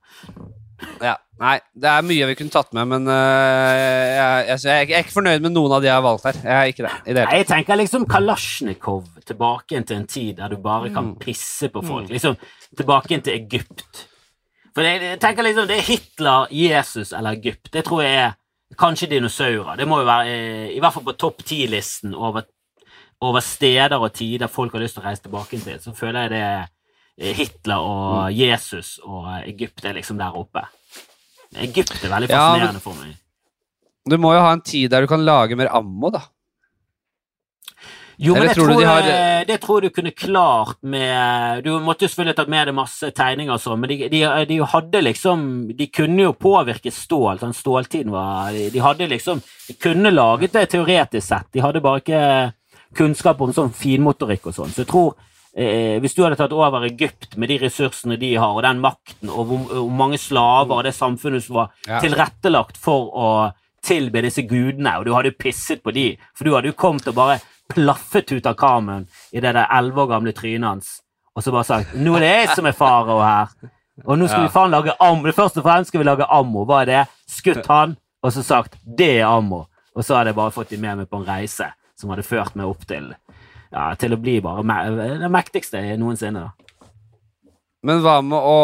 Ja, 1.04 1.18
Nei, 1.40 1.56
det 1.72 1.88
er 1.88 2.04
mye 2.04 2.26
vi 2.28 2.36
kunne 2.36 2.52
tatt 2.52 2.74
med, 2.76 2.90
men 2.92 3.06
uh, 3.08 3.16
jeg, 3.16 4.48
jeg, 4.50 4.64
jeg, 4.66 4.90
er 4.90 5.06
ikke 5.06 5.16
fornøyd 5.16 5.46
med 5.46 5.54
noen 5.56 5.72
av 5.78 5.80
de 5.80 5.88
jeg 5.88 5.96
har 5.96 6.04
valgt 6.04 6.26
her. 6.28 6.40
Jeg 6.44 6.56
er 6.56 6.72
ikke 6.74 6.84
det. 6.84 6.92
i 7.00 7.16
det 7.16 7.24
Nei. 7.24 7.38
Jeg 7.40 7.48
tenker 7.48 7.80
liksom 7.80 8.08
Kalasjnikov 8.12 9.06
tilbake 9.30 9.80
til 9.88 10.02
en 10.02 10.08
tid 10.10 10.34
der 10.42 10.52
du 10.52 10.58
bare 10.60 10.92
kan 10.92 11.14
pisse 11.22 11.70
på 11.72 11.84
folk. 11.86 12.12
Liksom 12.12 12.36
tilbake 12.76 13.22
til 13.24 13.38
Egypt. 13.38 14.04
For 14.76 14.84
jeg, 14.84 15.16
tenker 15.24 15.48
liksom 15.48 15.70
det 15.70 15.78
er 15.80 15.88
Hitler, 15.88 16.52
Jesus 16.52 17.14
eller 17.16 17.40
Egypt. 17.40 17.72
Det 17.72 17.86
tror 17.88 18.04
jeg 18.04 18.20
er 18.26 18.36
kanskje 18.80 19.10
dinosaurer. 19.16 19.78
Det 19.80 19.88
må 19.88 20.02
jo 20.02 20.10
være 20.10 20.34
eh, 20.34 20.74
i 20.76 20.82
hvert 20.84 20.98
fall 20.98 21.08
på 21.08 21.16
topp 21.24 21.46
ti-listen 21.48 22.12
over, 22.20 22.50
over 23.24 23.44
steder 23.44 23.96
og 23.96 24.12
tider 24.20 24.52
folk 24.52 24.76
har 24.76 24.84
lyst 24.84 25.00
til 25.00 25.06
å 25.06 25.08
reise 25.08 25.24
tilbake 25.24 25.64
til. 25.64 25.80
Så 25.80 25.96
føler 25.96 26.28
jeg 26.28 26.36
det 26.36 26.44
er 26.50 26.68
Hitler 27.20 27.78
og 27.84 28.32
Jesus 28.34 28.98
og 29.04 29.26
Egypt 29.44 29.86
er 29.86 29.94
liksom 30.00 30.18
der 30.18 30.36
oppe. 30.40 30.64
Egypt 31.60 31.98
er 32.04 32.10
veldig 32.14 32.30
Ja, 32.30 32.52
men- 32.54 32.62
fascinerende 32.62 32.82
for 32.82 32.94
meg. 32.96 33.16
Du 34.10 34.18
må 34.18 34.32
jo 34.34 34.40
ha 34.42 34.52
en 34.54 34.62
tid 34.62 34.90
der 34.90 35.02
du 35.02 35.08
kan 35.08 35.26
lage 35.26 35.56
mer 35.58 35.68
ammo, 35.76 36.10
da. 36.10 36.22
Jo, 38.22 38.34
men 38.36 38.48
det 38.50 38.56
tror 38.58 38.68
tror, 38.68 38.80
de 38.80 38.86
har- 38.86 39.46
det 39.46 39.62
tror 39.62 39.82
du 39.82 39.90
kunne 39.90 40.12
klart 40.12 40.76
med 40.84 41.64
Du 41.64 41.80
måtte 41.80 42.02
jo 42.04 42.08
selvfølgelig 42.10 42.36
tatt 42.36 42.50
med 42.50 42.68
deg 42.68 42.76
masse 42.76 43.12
tegninger 43.16 43.54
og 43.54 43.62
sånn, 43.62 43.80
men 43.80 43.88
de, 43.90 44.10
de, 44.10 44.46
de 44.46 44.58
hadde 44.60 45.02
liksom 45.04 45.74
De 45.78 45.88
kunne 45.88 46.20
jo 46.26 46.34
påvirke 46.34 46.92
stål. 46.92 47.40
Sånn 47.40 47.54
ståltiden 47.56 48.12
var 48.12 48.52
de, 48.52 48.70
de 48.70 48.80
hadde 48.80 49.08
liksom 49.08 49.42
De 49.70 49.74
kunne 49.80 50.12
laget 50.12 50.52
det 50.52 50.70
teoretisk 50.70 51.28
sett. 51.28 51.48
De 51.54 51.62
hadde 51.62 51.80
bare 51.82 52.02
ikke 52.02 52.54
kunnskap 52.94 53.40
om 53.40 53.54
sånn 53.54 53.72
finmotorikk 53.72 54.48
og 54.48 54.54
sånn. 54.54 54.72
Så 54.74 54.84
jeg 54.84 54.88
tror 54.88 55.16
eh, 55.60 56.00
hvis 56.00 56.14
du 56.16 56.22
hadde 56.24 56.38
tatt 56.40 56.54
over 56.56 56.86
Egypt 56.88 57.36
med 57.38 57.50
de 57.52 57.58
ressursene 57.60 58.16
de 58.22 58.34
har, 58.40 58.54
og 58.56 58.64
den 58.64 58.80
makten, 58.84 59.30
og 59.30 59.46
hvor, 59.50 59.58
hvor 59.74 59.90
mange 59.92 60.18
slaver 60.22 60.78
og 60.80 60.84
det 60.88 60.94
samfunnet 60.96 61.44
som 61.44 61.56
var 61.56 61.70
Ja. 61.88 62.00
tilrettelagt 62.00 62.78
for 62.80 63.10
å 63.12 63.30
tilbe 63.84 64.22
disse 64.26 64.42
gudene, 64.48 64.98
og 65.00 65.06
du 65.06 65.14
hadde 65.16 65.32
pisset 65.38 65.84
på 65.84 65.92
de, 65.96 66.18
for 66.36 66.44
du 66.48 66.54
hadde 66.56 66.72
jo 66.72 66.78
kommet 66.80 67.08
og 67.08 67.16
bare 67.16 67.40
plaffet 67.70 68.32
ut 68.32 68.46
av 68.50 68.56
Carmen 68.60 69.06
i 69.34 69.40
det 69.44 69.54
der 69.54 69.68
elleve 69.72 70.02
år 70.06 70.10
gamle 70.16 70.34
trynet 70.34 70.68
hans, 70.68 71.02
og 71.36 71.44
så 71.44 71.52
bare 71.52 71.64
sagt 71.68 71.94
'Nå 71.96 72.16
er 72.16 72.20
det 72.20 72.32
jeg 72.48 72.56
som 72.56 72.66
er 72.66 72.72
farao 72.72 73.20
her', 73.22 73.70
og 74.06 74.18
nå 74.18 74.28
skal 74.28 74.42
Ja. 74.42 74.48
vi 74.48 74.54
faen 74.54 74.72
lage 74.72 74.94
ammo. 75.00 75.32
Først 75.32 75.58
og 75.58 75.64
fremst 75.64 75.88
skal 75.90 76.00
vi 76.00 76.06
lage 76.06 76.26
ammo. 76.30 76.66
Hva 76.66 76.82
er 76.82 76.86
det? 76.86 77.08
Skutt 77.28 77.68
han, 77.68 77.98
og 78.24 78.32
så 78.32 78.44
sagt 78.44 78.78
'det 78.86 79.20
er 79.22 79.26
ammo'. 79.26 79.66
Og 79.96 80.04
så 80.04 80.16
hadde 80.16 80.28
jeg 80.28 80.36
bare 80.36 80.52
fått 80.52 80.70
de 80.70 80.78
med 80.78 80.98
meg 80.98 81.10
på 81.10 81.18
en 81.18 81.26
reise 81.26 81.72
som 81.98 82.10
hadde 82.10 82.24
ført 82.24 82.56
meg 82.56 82.66
opp 82.66 82.86
til 82.88 83.14
ja, 83.72 83.90
til 84.02 84.16
å 84.16 84.20
bli 84.22 84.40
bare 84.42 84.64
me 84.66 84.78
det 85.22 85.30
mektigste 85.32 85.82
noensinne. 86.02 86.48
da. 86.50 86.52
Men 87.86 88.02
hva 88.04 88.18
med 88.26 88.36
å, 88.40 88.58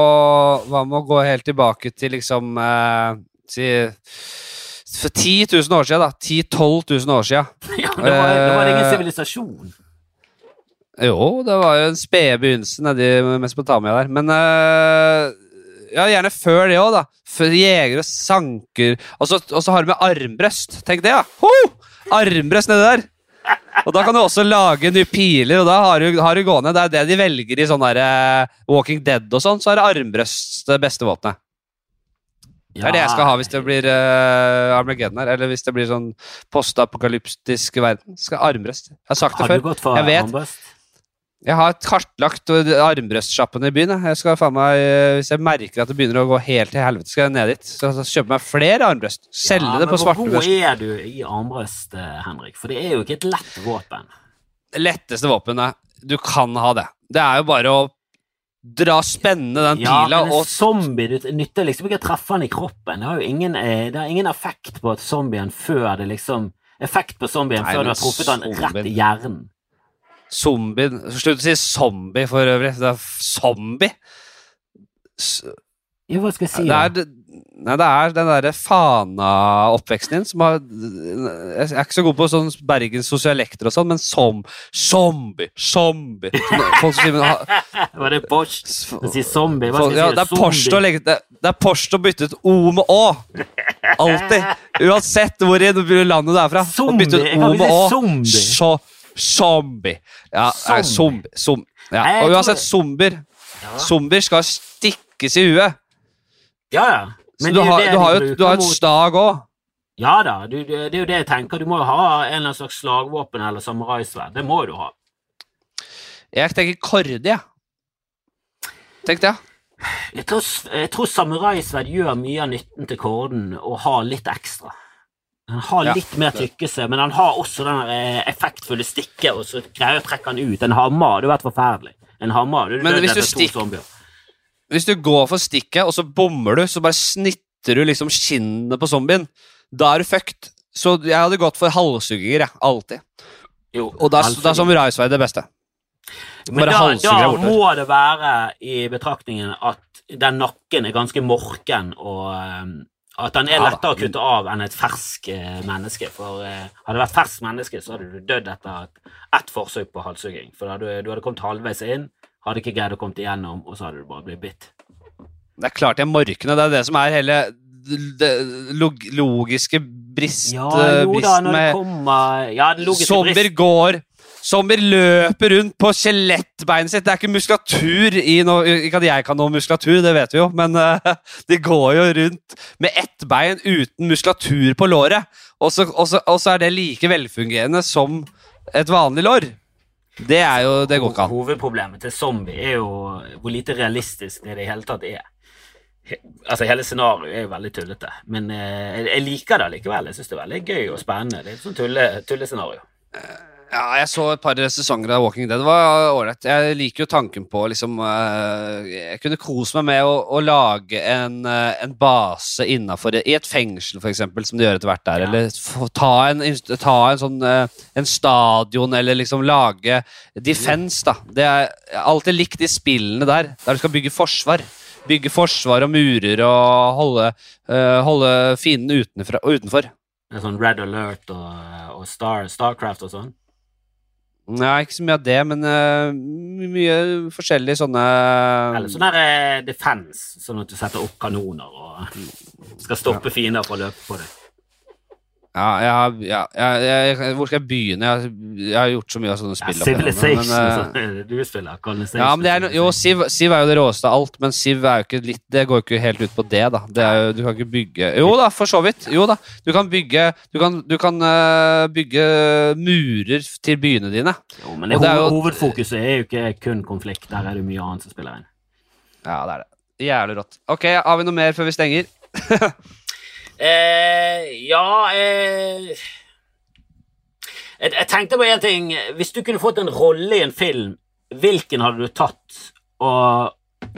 hva 0.68 0.82
med 0.88 0.98
å 1.00 1.06
gå 1.08 1.22
helt 1.24 1.46
tilbake 1.48 1.92
til 1.96 2.12
liksom 2.18 2.58
eh, 2.60 3.16
si, 3.48 3.70
For 4.96 5.10
10 5.12 5.54
000 5.54 5.78
år 5.78 5.88
siden, 5.88 6.04
da. 6.04 6.12
10 6.20 6.50
000-12 6.52 7.06
000 7.06 7.16
år 7.20 7.24
siden. 7.30 7.46
Ja, 7.86 7.92
det 7.96 8.12
var, 8.12 8.30
det- 8.34 8.56
var 8.58 8.70
ingen 8.74 8.84
Eh, 8.86 8.92
sivilisasjon. 8.92 9.74
Jo, 11.06 11.42
det 11.44 11.56
var 11.60 11.74
jo 11.80 11.88
en 11.90 11.98
spede 12.00 12.38
begynnelse 12.40 12.84
nedi 12.86 13.08
Mesopotamia 13.44 13.96
der. 13.98 14.12
Men 14.16 14.30
eh, 14.32 15.34
ja, 15.96 16.06
gjerne 16.12 16.32
før 16.32 16.70
det 16.72 16.78
òg, 16.80 16.94
da. 16.96 17.02
Før 17.36 17.52
jegere 17.56 18.04
sanker 18.08 18.96
og 19.20 19.28
så 19.28 19.74
har 19.76 19.84
du 19.84 19.92
med 19.92 20.00
armbrøst. 20.06 20.78
Tenk 20.88 21.04
det, 21.04 21.12
ja! 21.12 21.24
Ho! 21.44 21.52
Armbrøst 22.16 22.72
nedi 22.72 22.86
der! 22.86 23.04
Og 23.86 23.94
da 23.94 24.02
kan 24.06 24.16
du 24.16 24.22
også 24.22 24.46
lage 24.46 24.90
nye 24.94 25.08
piler, 25.10 25.62
og 25.62 25.68
da 25.68 25.80
har 25.84 26.02
du, 26.02 26.20
har 26.24 26.38
du 26.38 26.46
gående. 26.48 26.74
Det 26.74 26.84
er 26.86 26.94
det 26.94 27.04
de 27.12 27.18
velger 27.20 27.62
i 27.62 27.68
sånn 27.70 27.84
der 27.84 28.00
uh, 28.02 28.62
Walking 28.72 29.04
Dead 29.06 29.28
og 29.30 29.44
sånn, 29.44 29.62
så 29.62 29.74
er 29.74 29.80
det 29.80 29.90
armbrøst 29.92 30.72
det 30.72 30.80
beste 30.82 31.08
våpenet. 31.08 31.42
Det 32.76 32.84
er 32.84 32.92
det 32.92 33.00
jeg 33.06 33.12
skal 33.14 33.28
ha 33.30 33.36
hvis 33.40 33.52
det 33.54 33.60
blir 33.64 33.86
uh, 33.88 34.76
Armageddon 34.76 35.22
her, 35.22 35.30
eller 35.38 35.48
hvis 35.48 35.64
det 35.64 35.72
blir 35.78 35.88
sånn 35.88 36.10
postapokalyptisk 36.52 37.78
verden. 37.80 38.18
Skal 38.20 38.42
armbrøst. 38.50 38.92
Jeg 38.92 39.14
har 39.14 39.20
sagt 39.22 39.40
det 39.40 39.48
Har 39.48 39.62
før. 39.80 40.00
Jeg 40.02 40.10
vet. 40.10 40.24
armbrøst? 40.26 40.75
Jeg 41.46 41.58
har 41.60 41.76
kartlagt 41.78 42.50
armbrøstsjappene 42.50 43.70
i 43.70 43.74
byen. 43.76 43.94
jeg. 44.02 44.18
Skal 44.18 44.38
faen 44.40 44.56
meg, 44.56 44.80
uh, 44.82 45.18
Hvis 45.20 45.30
jeg 45.30 45.44
merker 45.46 45.84
at 45.84 45.92
det 45.92 45.98
begynner 45.98 46.24
å 46.24 46.30
gå 46.32 46.40
helt 46.48 46.74
til 46.74 46.82
helvete, 46.82 47.12
skal 47.12 47.28
jeg 47.28 47.36
ned 47.36 47.52
dit. 47.54 47.70
Så 47.70 47.92
kjøpe 48.02 48.34
meg 48.34 48.42
flere 48.42 48.88
armbrøst. 48.90 49.30
Selge 49.30 49.70
Ja, 49.70 49.82
det 49.84 49.90
på 49.92 50.00
Hvor 50.02 50.18
god 50.18 50.40
Hvor 50.40 50.50
er 50.50 50.80
du 50.80 50.88
i 50.98 51.22
armbrøst, 51.22 51.94
eh, 51.94 52.16
Henrik? 52.26 52.58
For 52.58 52.74
det 52.74 52.82
er 52.82 52.96
jo 52.98 53.04
ikke 53.06 53.20
et 53.20 53.30
lett 53.30 53.60
våpen. 53.66 54.10
Det 54.74 54.82
letteste 54.82 55.30
våpenet 55.30 55.78
du 56.02 56.18
kan 56.18 56.56
ha 56.58 56.74
det. 56.74 56.88
Det 57.14 57.22
er 57.22 57.38
jo 57.40 57.48
bare 57.48 57.70
å 57.72 57.86
dra 58.66 58.98
spennende 59.06 59.62
den 59.62 59.84
Ja, 59.86 60.06
pila 60.06 60.24
men 60.24 60.32
en 60.32 60.40
og 60.40 60.48
zombie 60.50 61.08
du 61.08 61.32
nytter 61.38 61.68
liksom 61.68 61.86
ikke 61.86 62.00
å 62.02 62.06
treffe 62.08 62.34
han 62.34 62.46
i 62.46 62.50
kroppen. 62.50 63.00
Det 63.00 63.06
har 63.06 63.22
jo 63.22 63.28
ingen, 63.28 63.56
eh, 63.56 63.92
det 63.92 64.00
har 64.02 64.10
ingen 64.10 64.28
effekt 64.28 64.82
på 64.82 64.98
zombien 64.98 65.54
før 65.54 65.98
det 66.02 66.10
liksom 66.10 66.52
Effekt 66.76 67.16
på 67.20 67.28
zombien 67.32 67.64
Nei, 67.64 67.72
før 67.72 67.86
du 67.86 67.90
har 67.94 67.96
truffet 67.96 68.28
han 68.28 68.42
rett 68.44 68.86
i 68.86 68.92
hjernen. 68.98 69.36
Zombien 70.34 71.00
Slutt 71.14 71.40
å 71.40 71.46
si 71.46 71.56
zombie 71.60 72.28
for 72.30 72.48
øvrig. 72.50 72.74
Det 72.80 72.92
er 72.94 73.04
zombie. 73.24 73.92
Jo, 76.12 76.22
hva 76.22 76.32
skal 76.36 76.46
jeg 76.46 76.52
si? 76.54 76.64
Det 76.70 76.76
er, 76.76 77.06
nei, 77.66 77.76
det 77.80 77.86
er 77.88 78.14
den 78.14 78.28
derre 78.30 78.52
Fana-oppveksten 78.54 80.20
din 80.20 80.28
som 80.28 80.44
har 80.44 80.58
Jeg 80.60 81.72
er 81.72 81.86
ikke 81.86 81.98
så 81.98 82.04
god 82.06 82.18
på 82.20 82.28
sånn 82.30 82.52
Bergens 82.68 83.10
sosialekter 83.10 83.72
og 83.72 83.74
sånn, 83.74 83.88
men 83.90 84.02
som 84.02 84.44
zombie, 84.70 85.50
zombie 85.58 86.30
Folk 86.36 86.94
som 86.94 87.00
sier 87.00 87.16
men, 87.16 87.24
ha- 87.26 87.88
Var 88.04 88.18
det 88.18 88.22
Bosch 88.30 88.60
som 88.70 89.08
sier 89.08 89.26
zombie? 89.26 89.72
Hva 89.74 89.88
skal 89.88 89.98
jeg 89.98 90.04
ja, 90.04 90.10
si? 90.12 90.20
Det 90.20 90.26
er 90.28 90.44
Porst 90.44 90.78
å 90.78 90.84
legge 90.84 91.02
det, 91.08 91.18
det 91.42 91.52
er 91.54 91.58
Porsche 91.66 91.98
å 91.98 92.04
bytte 92.06 92.30
ut 92.30 92.36
O 92.44 92.56
med 92.76 92.92
Å. 92.92 93.02
Alltid. 94.02 94.46
Uansett 94.86 95.42
hvor 95.46 95.62
i 95.62 95.72
landet 95.72 96.34
du 96.36 96.40
er 96.42 96.52
fra. 96.52 96.66
Zombie, 96.68 97.08
jeg 97.10 97.40
kan 97.40 97.48
O 97.48 97.56
ikke 97.56 97.64
med 97.64 97.72
si 97.72 97.96
zombie. 97.96 98.95
Zombie. 99.18 100.00
Ja, 100.32 100.52
nei, 100.70 100.82
Zombie. 100.84 101.30
zombie. 101.32 101.32
Som, 101.36 101.66
ja. 101.92 102.04
Og 102.24 102.34
uansett, 102.36 102.60
zombier. 102.60 103.22
Ja. 103.62 103.78
Zombier 103.80 104.22
skal 104.26 104.44
stikkes 104.44 105.38
i 105.40 105.46
huet. 105.50 105.78
Ja, 106.76 106.86
ja. 106.92 107.04
Så 107.40 107.52
du 107.52 107.62
har, 107.62 107.84
du 107.92 107.98
har 108.00 108.16
jo 108.16 108.36
du 108.36 108.46
har 108.46 108.60
et 108.60 108.64
stag 108.64 109.16
òg. 109.20 109.44
Ja 110.00 110.18
da, 110.28 110.42
du, 110.52 110.58
det 110.68 110.92
er 110.92 111.02
jo 111.02 111.08
det 111.08 111.22
jeg 111.22 111.28
tenker. 111.30 111.60
Du 111.60 111.70
må 111.72 111.80
jo 111.80 111.88
ha 111.88 112.26
en 112.26 112.28
eller 112.28 112.38
annen 112.42 112.58
slags 112.58 112.82
slagvåpen 112.82 113.44
eller 113.44 113.64
samuraisverd. 113.64 114.34
Det 114.36 114.44
må 114.44 114.60
du 114.68 114.74
ha. 114.76 114.90
Jeg 116.36 116.52
tenker 116.56 116.80
korde, 116.84 117.20
jeg. 117.24 117.40
Tenk 119.08 119.22
det. 119.24 119.36
Jeg 120.16 120.26
tror, 120.28 120.44
jeg 120.72 120.90
tror 120.92 121.08
samuraisverd 121.12 121.92
gjør 121.92 122.16
mye 122.20 122.42
av 122.44 122.52
nytten 122.52 122.90
til 122.90 123.00
korden 123.00 123.46
og 123.60 123.80
har 123.86 124.04
litt 124.08 124.28
ekstra. 124.32 124.74
Han 125.50 125.60
har 125.62 125.86
Ja, 125.86 125.94
litt 125.94 126.16
mer 126.18 126.34
tykkelse, 126.34 126.88
men 126.90 127.00
han 127.00 127.12
har 127.14 127.38
også 127.38 127.66
den 127.68 127.92
eh, 127.94 128.22
effektfulle 128.32 128.86
stikket, 128.86 129.30
og 129.36 129.44
så 129.46 129.62
greier 129.76 130.02
å 130.02 130.06
trekke 130.06 130.32
han 130.32 130.42
ut. 130.42 130.64
En 130.66 130.74
hammer 130.74 131.20
hadde 131.20 131.30
vært 131.30 131.46
forferdelig. 131.46 131.94
En 132.26 132.34
hammer, 132.34 132.72
du 132.74 132.86
Men 132.86 132.98
hvis 133.04 133.14
du 133.14 133.22
stikk-. 133.22 133.60
Hvis 134.74 134.88
du 134.88 134.96
går 134.98 135.28
for 135.30 135.38
stikket, 135.38 135.84
og 135.86 135.94
så 135.94 136.02
bommer 136.02 136.58
du, 136.58 136.64
så 136.66 136.82
bare 136.82 136.98
snitter 136.98 137.78
du 137.78 137.84
liksom 137.86 138.10
skinnet 138.10 138.80
på 138.82 138.90
zombien. 138.90 139.28
Da 139.70 139.94
er 139.94 140.02
du 140.02 140.10
fucked. 140.10 140.50
Så 140.76 140.98
jeg 141.06 141.16
hadde 141.16 141.38
gått 141.40 141.60
for 141.60 141.72
halshugginger, 141.72 142.48
jeg. 142.48 142.58
Alltid. 142.66 143.06
Jo, 143.76 143.92
Og 144.00 144.10
da, 144.12 144.24
da 144.42 144.50
er 144.52 144.58
samuraisverd 144.58 145.14
det 145.14 145.22
beste. 145.22 145.46
Men 146.50 146.62
bare 146.64 146.74
da, 146.74 146.82
halshugger 146.82 147.38
da 147.38 147.46
må 147.46 147.70
det 147.78 147.86
være 147.90 148.34
i 148.62 148.82
betraktningen 148.92 149.54
at 149.62 150.04
den 150.10 150.38
nakken 150.42 150.86
er 150.86 150.94
ganske 150.94 151.22
morken, 151.26 151.94
og 151.98 152.28
eh, 152.34 152.66
at 153.18 153.34
den 153.38 153.48
er 153.48 153.62
lettere 153.64 153.96
å 153.96 153.98
kutte 154.00 154.20
av 154.20 154.48
enn 154.52 154.62
et 154.66 154.74
fersk 154.76 155.30
eh, 155.32 155.62
menneske. 155.68 156.10
For 156.12 156.44
eh, 156.44 156.66
hadde 156.86 156.98
det 156.98 157.04
vært 157.06 157.16
ferskt 157.16 157.44
menneske, 157.46 157.82
så 157.84 157.96
hadde 157.96 158.10
du 158.12 158.20
dødd 158.28 158.50
etter 158.52 158.88
et- 159.40 159.52
forsøk 159.56 159.92
på 159.96 160.04
halshugging. 160.04 160.50
For 160.56 160.68
da 160.68 160.76
hadde, 160.76 161.04
du 161.06 161.12
hadde 161.14 161.24
kommet 161.24 161.44
halvveis 161.46 161.82
inn, 161.86 162.10
hadde 162.46 162.62
ikke 162.64 162.74
greid 162.76 162.96
å 162.96 163.00
komme 163.00 163.16
igjennom, 163.16 163.62
og 163.66 163.78
så 163.78 163.88
hadde 163.88 164.04
du 164.04 164.10
bare 164.10 164.26
blitt 164.28 164.42
bitt. 164.42 164.70
Det 165.56 165.70
er 165.70 165.76
klart 165.76 165.98
de 166.02 166.06
morkene. 166.10 166.56
Det 166.60 166.66
er 166.66 166.74
det 166.74 166.86
som 166.90 166.98
er 167.00 167.14
hele 167.16 167.38
det 168.20 168.32
log 168.76 168.98
logiske 169.14 169.80
brist, 170.16 170.54
Ja, 170.56 170.66
jo 170.72 170.74
da, 170.74 171.06
bristen 171.12 171.44
når 171.46 171.52
det 171.52 171.54
med 171.54 171.74
kommer 171.76 172.54
Ja, 172.56 172.70
Zombier 172.98 173.36
brist 173.44 173.56
går 173.60 174.00
Zombier 174.46 174.82
løper 174.82 175.56
rundt 175.56 175.74
på 175.82 175.90
skjelettbeinet 175.96 176.94
sitt. 176.94 177.06
Det 177.06 177.14
er 177.14 177.18
ikke 177.18 177.34
muskulatur 177.34 178.18
i 178.20 178.36
noe 178.46 178.78
Ikke 178.86 179.00
at 179.02 179.08
jeg 179.08 179.26
kan 179.26 179.40
noe 179.40 179.54
muskulatur, 179.54 180.04
det 180.06 180.14
vet 180.14 180.36
vi 180.36 180.42
jo, 180.42 180.50
men 180.54 180.78
uh, 180.82 181.16
de 181.50 181.58
går 181.66 181.88
jo 181.98 182.06
rundt 182.20 182.58
med 182.84 183.00
ett 183.02 183.26
bein 183.30 183.62
uten 183.64 184.12
muskulatur 184.12 184.76
på 184.78 184.90
låret. 184.92 185.26
Og 185.64 185.72
så, 185.74 186.52
er 186.52 186.62
det 186.62 186.74
like 186.76 187.10
velfungerende 187.10 187.82
som 187.86 188.22
et 188.74 188.90
vanlig 188.92 189.24
lår. 189.26 189.48
Det 190.16 190.40
er 190.40 190.62
jo 190.64 190.76
Det 190.86 191.00
går 191.02 191.12
ikke 191.12 191.26
an. 191.26 191.34
Hovedproblemet 191.34 192.06
til 192.06 192.14
zombie 192.14 192.54
er 192.56 192.78
jo 192.78 192.90
hvor 193.42 193.52
lite 193.52 193.74
realistisk 193.76 194.44
det 194.44 194.54
i 194.54 194.60
det 194.62 194.70
hele 194.70 194.86
tatt 194.88 195.04
er. 195.10 195.26
He, 196.06 196.20
altså 196.46 196.68
Hele 196.70 196.86
scenarioet 196.86 197.34
er 197.34 197.48
jo 197.48 197.50
veldig 197.50 197.72
tullete, 197.74 198.12
men 198.30 198.52
eh, 198.54 199.00
jeg, 199.00 199.08
jeg 199.10 199.26
liker 199.26 199.64
det 199.64 199.72
likevel. 199.74 200.12
Jeg 200.12 200.20
syns 200.20 200.30
det 200.30 200.38
er 200.38 200.44
veldig 200.44 200.62
gøy 200.70 200.94
og 200.94 201.02
spennende. 201.02 201.42
Det 201.42 201.52
er 201.52 201.58
et 201.58 201.66
sånt 201.66 201.82
tulle, 201.82 202.08
tullescenario. 202.30 202.86
Ja, 203.76 203.98
jeg 204.00 204.08
så 204.08 204.26
et 204.32 204.40
par 204.40 204.60
sesonger 204.72 205.12
av 205.18 205.26
Walking 205.26 205.50
Dead. 205.50 205.60
Det 205.60 205.68
var 205.68 206.14
ålreit. 206.14 206.46
Jeg 206.48 206.78
liker 206.80 207.04
jo 207.04 207.10
tanken 207.12 207.44
på 207.52 207.66
liksom 207.74 207.98
eh, 208.00 208.88
Jeg 208.88 209.20
kunne 209.24 209.40
kose 209.42 209.76
meg 209.82 209.88
med 209.90 210.08
å, 210.08 210.14
å 210.38 210.40
lage 210.40 211.02
en, 211.02 211.42
eh, 211.50 211.74
en 211.84 211.96
base 212.00 212.64
innafor 212.72 213.18
I 213.20 213.36
et 213.36 213.50
fengsel, 213.50 214.00
eksempel, 214.00 214.48
som 214.48 214.60
de 214.60 214.64
gjør 214.64 214.80
etter 214.80 214.92
hvert 214.94 215.06
der. 215.12 215.26
Ja. 215.26 215.28
Eller 215.28 215.92
ta 216.00 216.14
en, 216.30 216.46
ta 216.80 216.96
en 217.10 217.22
sånn 217.26 217.38
eh, 217.44 217.84
En 218.00 218.08
stadion, 218.08 218.96
eller 218.96 219.20
liksom 219.20 219.44
lage 219.44 220.00
defense, 220.40 221.04
da. 221.04 221.18
Det 221.36 221.44
er 221.44 221.68
jeg 221.68 222.00
har 222.00 222.10
alltid 222.16 222.40
likt 222.40 222.60
de 222.62 222.72
spillene 222.72 223.28
der, 223.28 223.54
der 223.60 223.76
du 223.76 223.84
skal 223.84 223.94
bygge 223.94 224.12
forsvar. 224.14 224.64
Bygge 225.10 225.30
forsvar 225.34 225.84
og 225.86 225.92
murer 225.94 226.42
og 226.48 227.00
holde, 227.00 227.30
uh, 227.70 228.00
holde 228.08 228.32
fienden 228.58 229.04
utenfor. 229.04 229.92
Det 230.32 230.40
er 230.40 230.44
sånn 230.44 230.58
Red 230.60 230.82
Alert 230.82 231.30
og, 231.32 231.50
og 231.94 232.08
Star, 232.10 232.50
Starcraft 232.52 233.06
og 233.06 233.14
sånn. 233.14 233.34
Nei, 234.46 234.84
ikke 234.86 234.94
så 234.94 235.06
mye 235.08 235.16
av 235.18 235.24
det, 235.26 235.38
men 235.50 235.66
uh, 235.66 236.14
mye 236.14 236.98
forskjellige 237.34 237.80
sånne 237.80 238.02
Eller 238.78 238.92
sånn 238.94 239.06
der 239.08 239.18
eh, 239.18 239.62
defense, 239.66 240.38
sånn 240.44 240.62
at 240.62 240.70
du 240.70 240.76
setter 240.78 241.02
opp 241.02 241.16
kanoner 241.22 241.66
og 241.66 242.20
skal 242.84 243.00
stoppe 243.00 243.34
fiender 243.34 243.66
fra 243.66 243.74
å 243.74 243.82
løpe 243.88 244.06
på 244.06 244.20
deg. 244.22 244.45
Ja, 245.56 245.66
jeg, 245.80 245.92
har- 245.96 246.16
ja, 246.28 246.40
jeg, 246.52 247.18
jeg, 247.18 247.34
hvor 247.38 247.48
skal 247.48 247.62
jeg 247.62 247.68
begynne? 247.70 248.04
Jeg, 248.04 248.12
har- 248.12 248.66
jeg 248.66 248.76
har 248.76 248.90
gjort 248.92 249.14
så 249.16 249.20
mye 249.24 249.30
av 249.32 249.38
sånne 249.40 249.56
spill. 249.56 249.78
opp 249.80 249.88
igjennom, 249.88 250.18
Civilization, 250.20 250.90
men, 250.92 251.06
eh, 251.20 251.24
du 251.30 251.44
spiller. 251.48 251.78
Colonization. 251.86 252.20
ja, 252.26 252.32
men 252.36 252.44
det 252.44 252.52
er, 252.52 252.60
no- 252.66 252.72
jo, 252.76 252.88
Siv, 252.92 253.22
Siv 253.32 253.54
er 253.56 253.62
jo 253.64 253.70
det 253.70 253.78
råeste 253.80 254.10
av 254.10 254.18
alt, 254.18 254.36
men 254.44 254.52
Siv 254.52 254.84
er 254.84 254.98
jo 255.00 255.06
ikke 255.08 255.22
litt, 255.30 255.42
det 255.56 255.64
går 255.70 255.80
jo 255.80 255.86
ikke 255.86 256.02
helt 256.04 256.20
ut 256.26 256.34
på 256.36 256.44
det. 256.52 256.64
da 256.76 256.82
det 256.98 257.06
er 257.06 257.20
jo, 257.22 257.30
Du 257.38 257.40
kan 257.46 257.56
ikke 257.56 257.70
bygge 257.78 258.10
Jo 258.20 258.34
da, 258.42 258.50
for 258.52 258.66
så 258.68 258.82
vidt. 258.84 259.08
Jo 259.16 259.24
da, 259.32 259.38
Du 259.66 259.72
kan 259.72 259.88
bygge 259.96 260.26
Du 260.52 260.60
kan, 260.60 260.82
du 260.92 260.98
kan 261.00 261.22
eh, 261.24 261.86
bygge 261.96 262.26
murer 262.76 263.48
til 263.64 263.78
byene 263.78 264.12
dine. 264.12 264.36
Jo, 264.60 264.76
men 264.76 264.90
det, 264.92 264.98
Og 265.00 265.02
det 265.08 265.10
er 265.14 265.22
jo- 265.24 265.30
hovedfokuset 265.38 265.98
er 266.02 266.18
jo 266.18 266.28
ikke 266.28 266.44
kun 266.68 266.84
konflikt. 266.84 267.30
Der 267.32 267.48
er 267.48 267.54
det 267.56 267.64
mye 267.64 267.80
annet 267.80 268.04
som 268.04 268.12
spiller 268.12 268.42
inn. 268.42 268.46
Ja, 269.26 269.40
det 269.48 269.54
er 269.56 269.64
det. 269.64 269.72
Jævlig 270.10 270.36
rått. 270.42 270.58
Ok, 270.68 270.84
Har 271.00 271.16
vi 271.18 271.24
noe 271.24 271.34
mer 271.40 271.54
før 271.56 271.64
vi 271.72 271.72
stenger? 271.80 272.06
Eh, 273.60 274.68
ja 274.68 274.88
eh, 275.16 275.92
jeg, 277.80 277.92
jeg 277.92 278.08
tenkte 278.08 278.38
på 278.38 278.44
en 278.44 278.64
ting. 278.64 278.94
Hvis 279.16 279.32
du 279.32 279.42
kunne 279.44 279.60
fått 279.60 279.80
en 279.80 279.90
rolle 279.90 280.40
i 280.40 280.44
en 280.44 280.56
film, 280.56 280.98
hvilken 281.36 281.82
hadde 281.82 282.04
du 282.04 282.08
tatt? 282.08 282.74
Og 283.00 283.54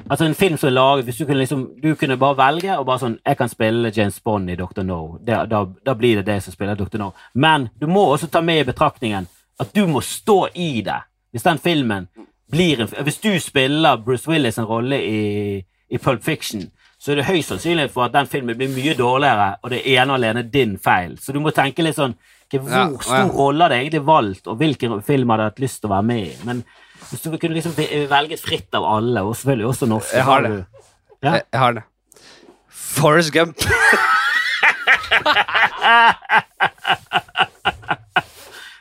Altså 0.09 0.25
En 0.25 0.35
film 0.35 0.57
som 0.57 0.67
er 0.67 0.73
laget 0.73 1.05
Hvis 1.05 1.15
du 1.15 1.25
kunne 1.25 1.39
liksom 1.39 1.69
Du 1.83 1.95
kunne 1.95 2.17
bare 2.17 2.37
velge 2.37 2.77
og 2.77 2.85
bare 2.85 2.99
sånn 2.99 3.17
Jeg 3.25 3.37
kan 3.37 3.49
spille 3.49 3.91
James 3.95 4.19
Bond 4.19 4.49
i 4.49 4.55
Dr. 4.55 4.83
No. 4.83 5.17
Det, 5.21 5.37
da, 5.49 5.63
da 5.85 5.93
blir 5.93 6.19
det 6.19 6.25
det 6.25 6.41
som 6.43 6.53
spiller 6.53 6.75
Dr. 6.75 6.97
No. 6.97 7.11
Men 7.33 7.69
du 7.79 7.87
må 7.87 8.03
også 8.11 8.27
ta 8.27 8.41
med 8.41 8.59
i 8.59 8.67
betraktningen 8.67 9.27
at 9.59 9.71
du 9.73 9.87
må 9.89 10.03
stå 10.05 10.49
i 10.53 10.83
det. 10.85 10.99
Hvis 11.31 11.43
den 11.43 11.57
filmen 11.57 12.07
blir 12.51 12.81
en 12.81 12.91
Hvis 13.03 13.19
du 13.23 13.39
spiller 13.39 13.97
Bruce 13.97 14.29
Willis 14.29 14.57
en 14.57 14.65
rolle 14.69 14.99
i, 15.01 15.63
i 15.89 15.97
Pulp 15.97 16.23
Fiction, 16.23 16.67
så 17.07 17.13
er 17.13 17.21
det 17.21 17.27
høyst 17.29 17.53
sannsynlig 17.53 17.85
for 17.93 18.03
at 18.09 18.11
den 18.17 18.27
filmen 18.27 18.57
blir 18.59 18.67
mye 18.73 18.91
dårligere, 18.99 19.45
og 19.63 19.71
det 19.71 19.77
ene 19.87 20.11
og 20.11 20.17
alene 20.17 20.41
din 20.51 20.73
feil. 20.83 21.13
Så 21.23 21.31
du 21.31 21.39
må 21.39 21.53
tenke 21.55 21.85
litt 21.85 21.95
sånn 21.95 22.17
Hvor 22.51 22.67
Ja, 22.71 22.81
stor 22.99 23.15
ja. 23.15 23.23
rolle 23.31 23.63
har 23.63 23.69
det 23.71 23.77
egentlig 23.79 24.03
valgt, 24.07 24.47
og 24.51 24.57
hvilken 24.59 24.99
film 25.07 25.29
hadde 25.31 25.43
jeg 25.47 25.51
hatt 25.53 25.63
lyst 25.63 25.79
til 25.81 25.87
å 25.89 25.93
være 25.95 26.05
med 26.09 26.21
i? 26.25 26.35
Men 26.47 26.59
hvis 27.09 27.23
du 27.23 27.29
kunne 27.37 27.55
liksom 27.55 27.73
velget 28.11 28.39
fritt 28.43 28.75
av 28.75 28.83
alle, 28.97 29.23
og 29.23 29.35
selvfølgelig 29.39 29.67
også 29.71 29.87
norske 29.91 30.15
Jeg 30.19 30.23
har 30.27 30.41
det. 30.43 30.51
du- 30.51 30.65
Ja. 31.23 31.31
Jeg, 31.33 31.43
jeg 31.53 31.59
har 31.59 31.73
det. 31.79 31.83
Forrest 32.69 33.31
Gump. 33.33 33.55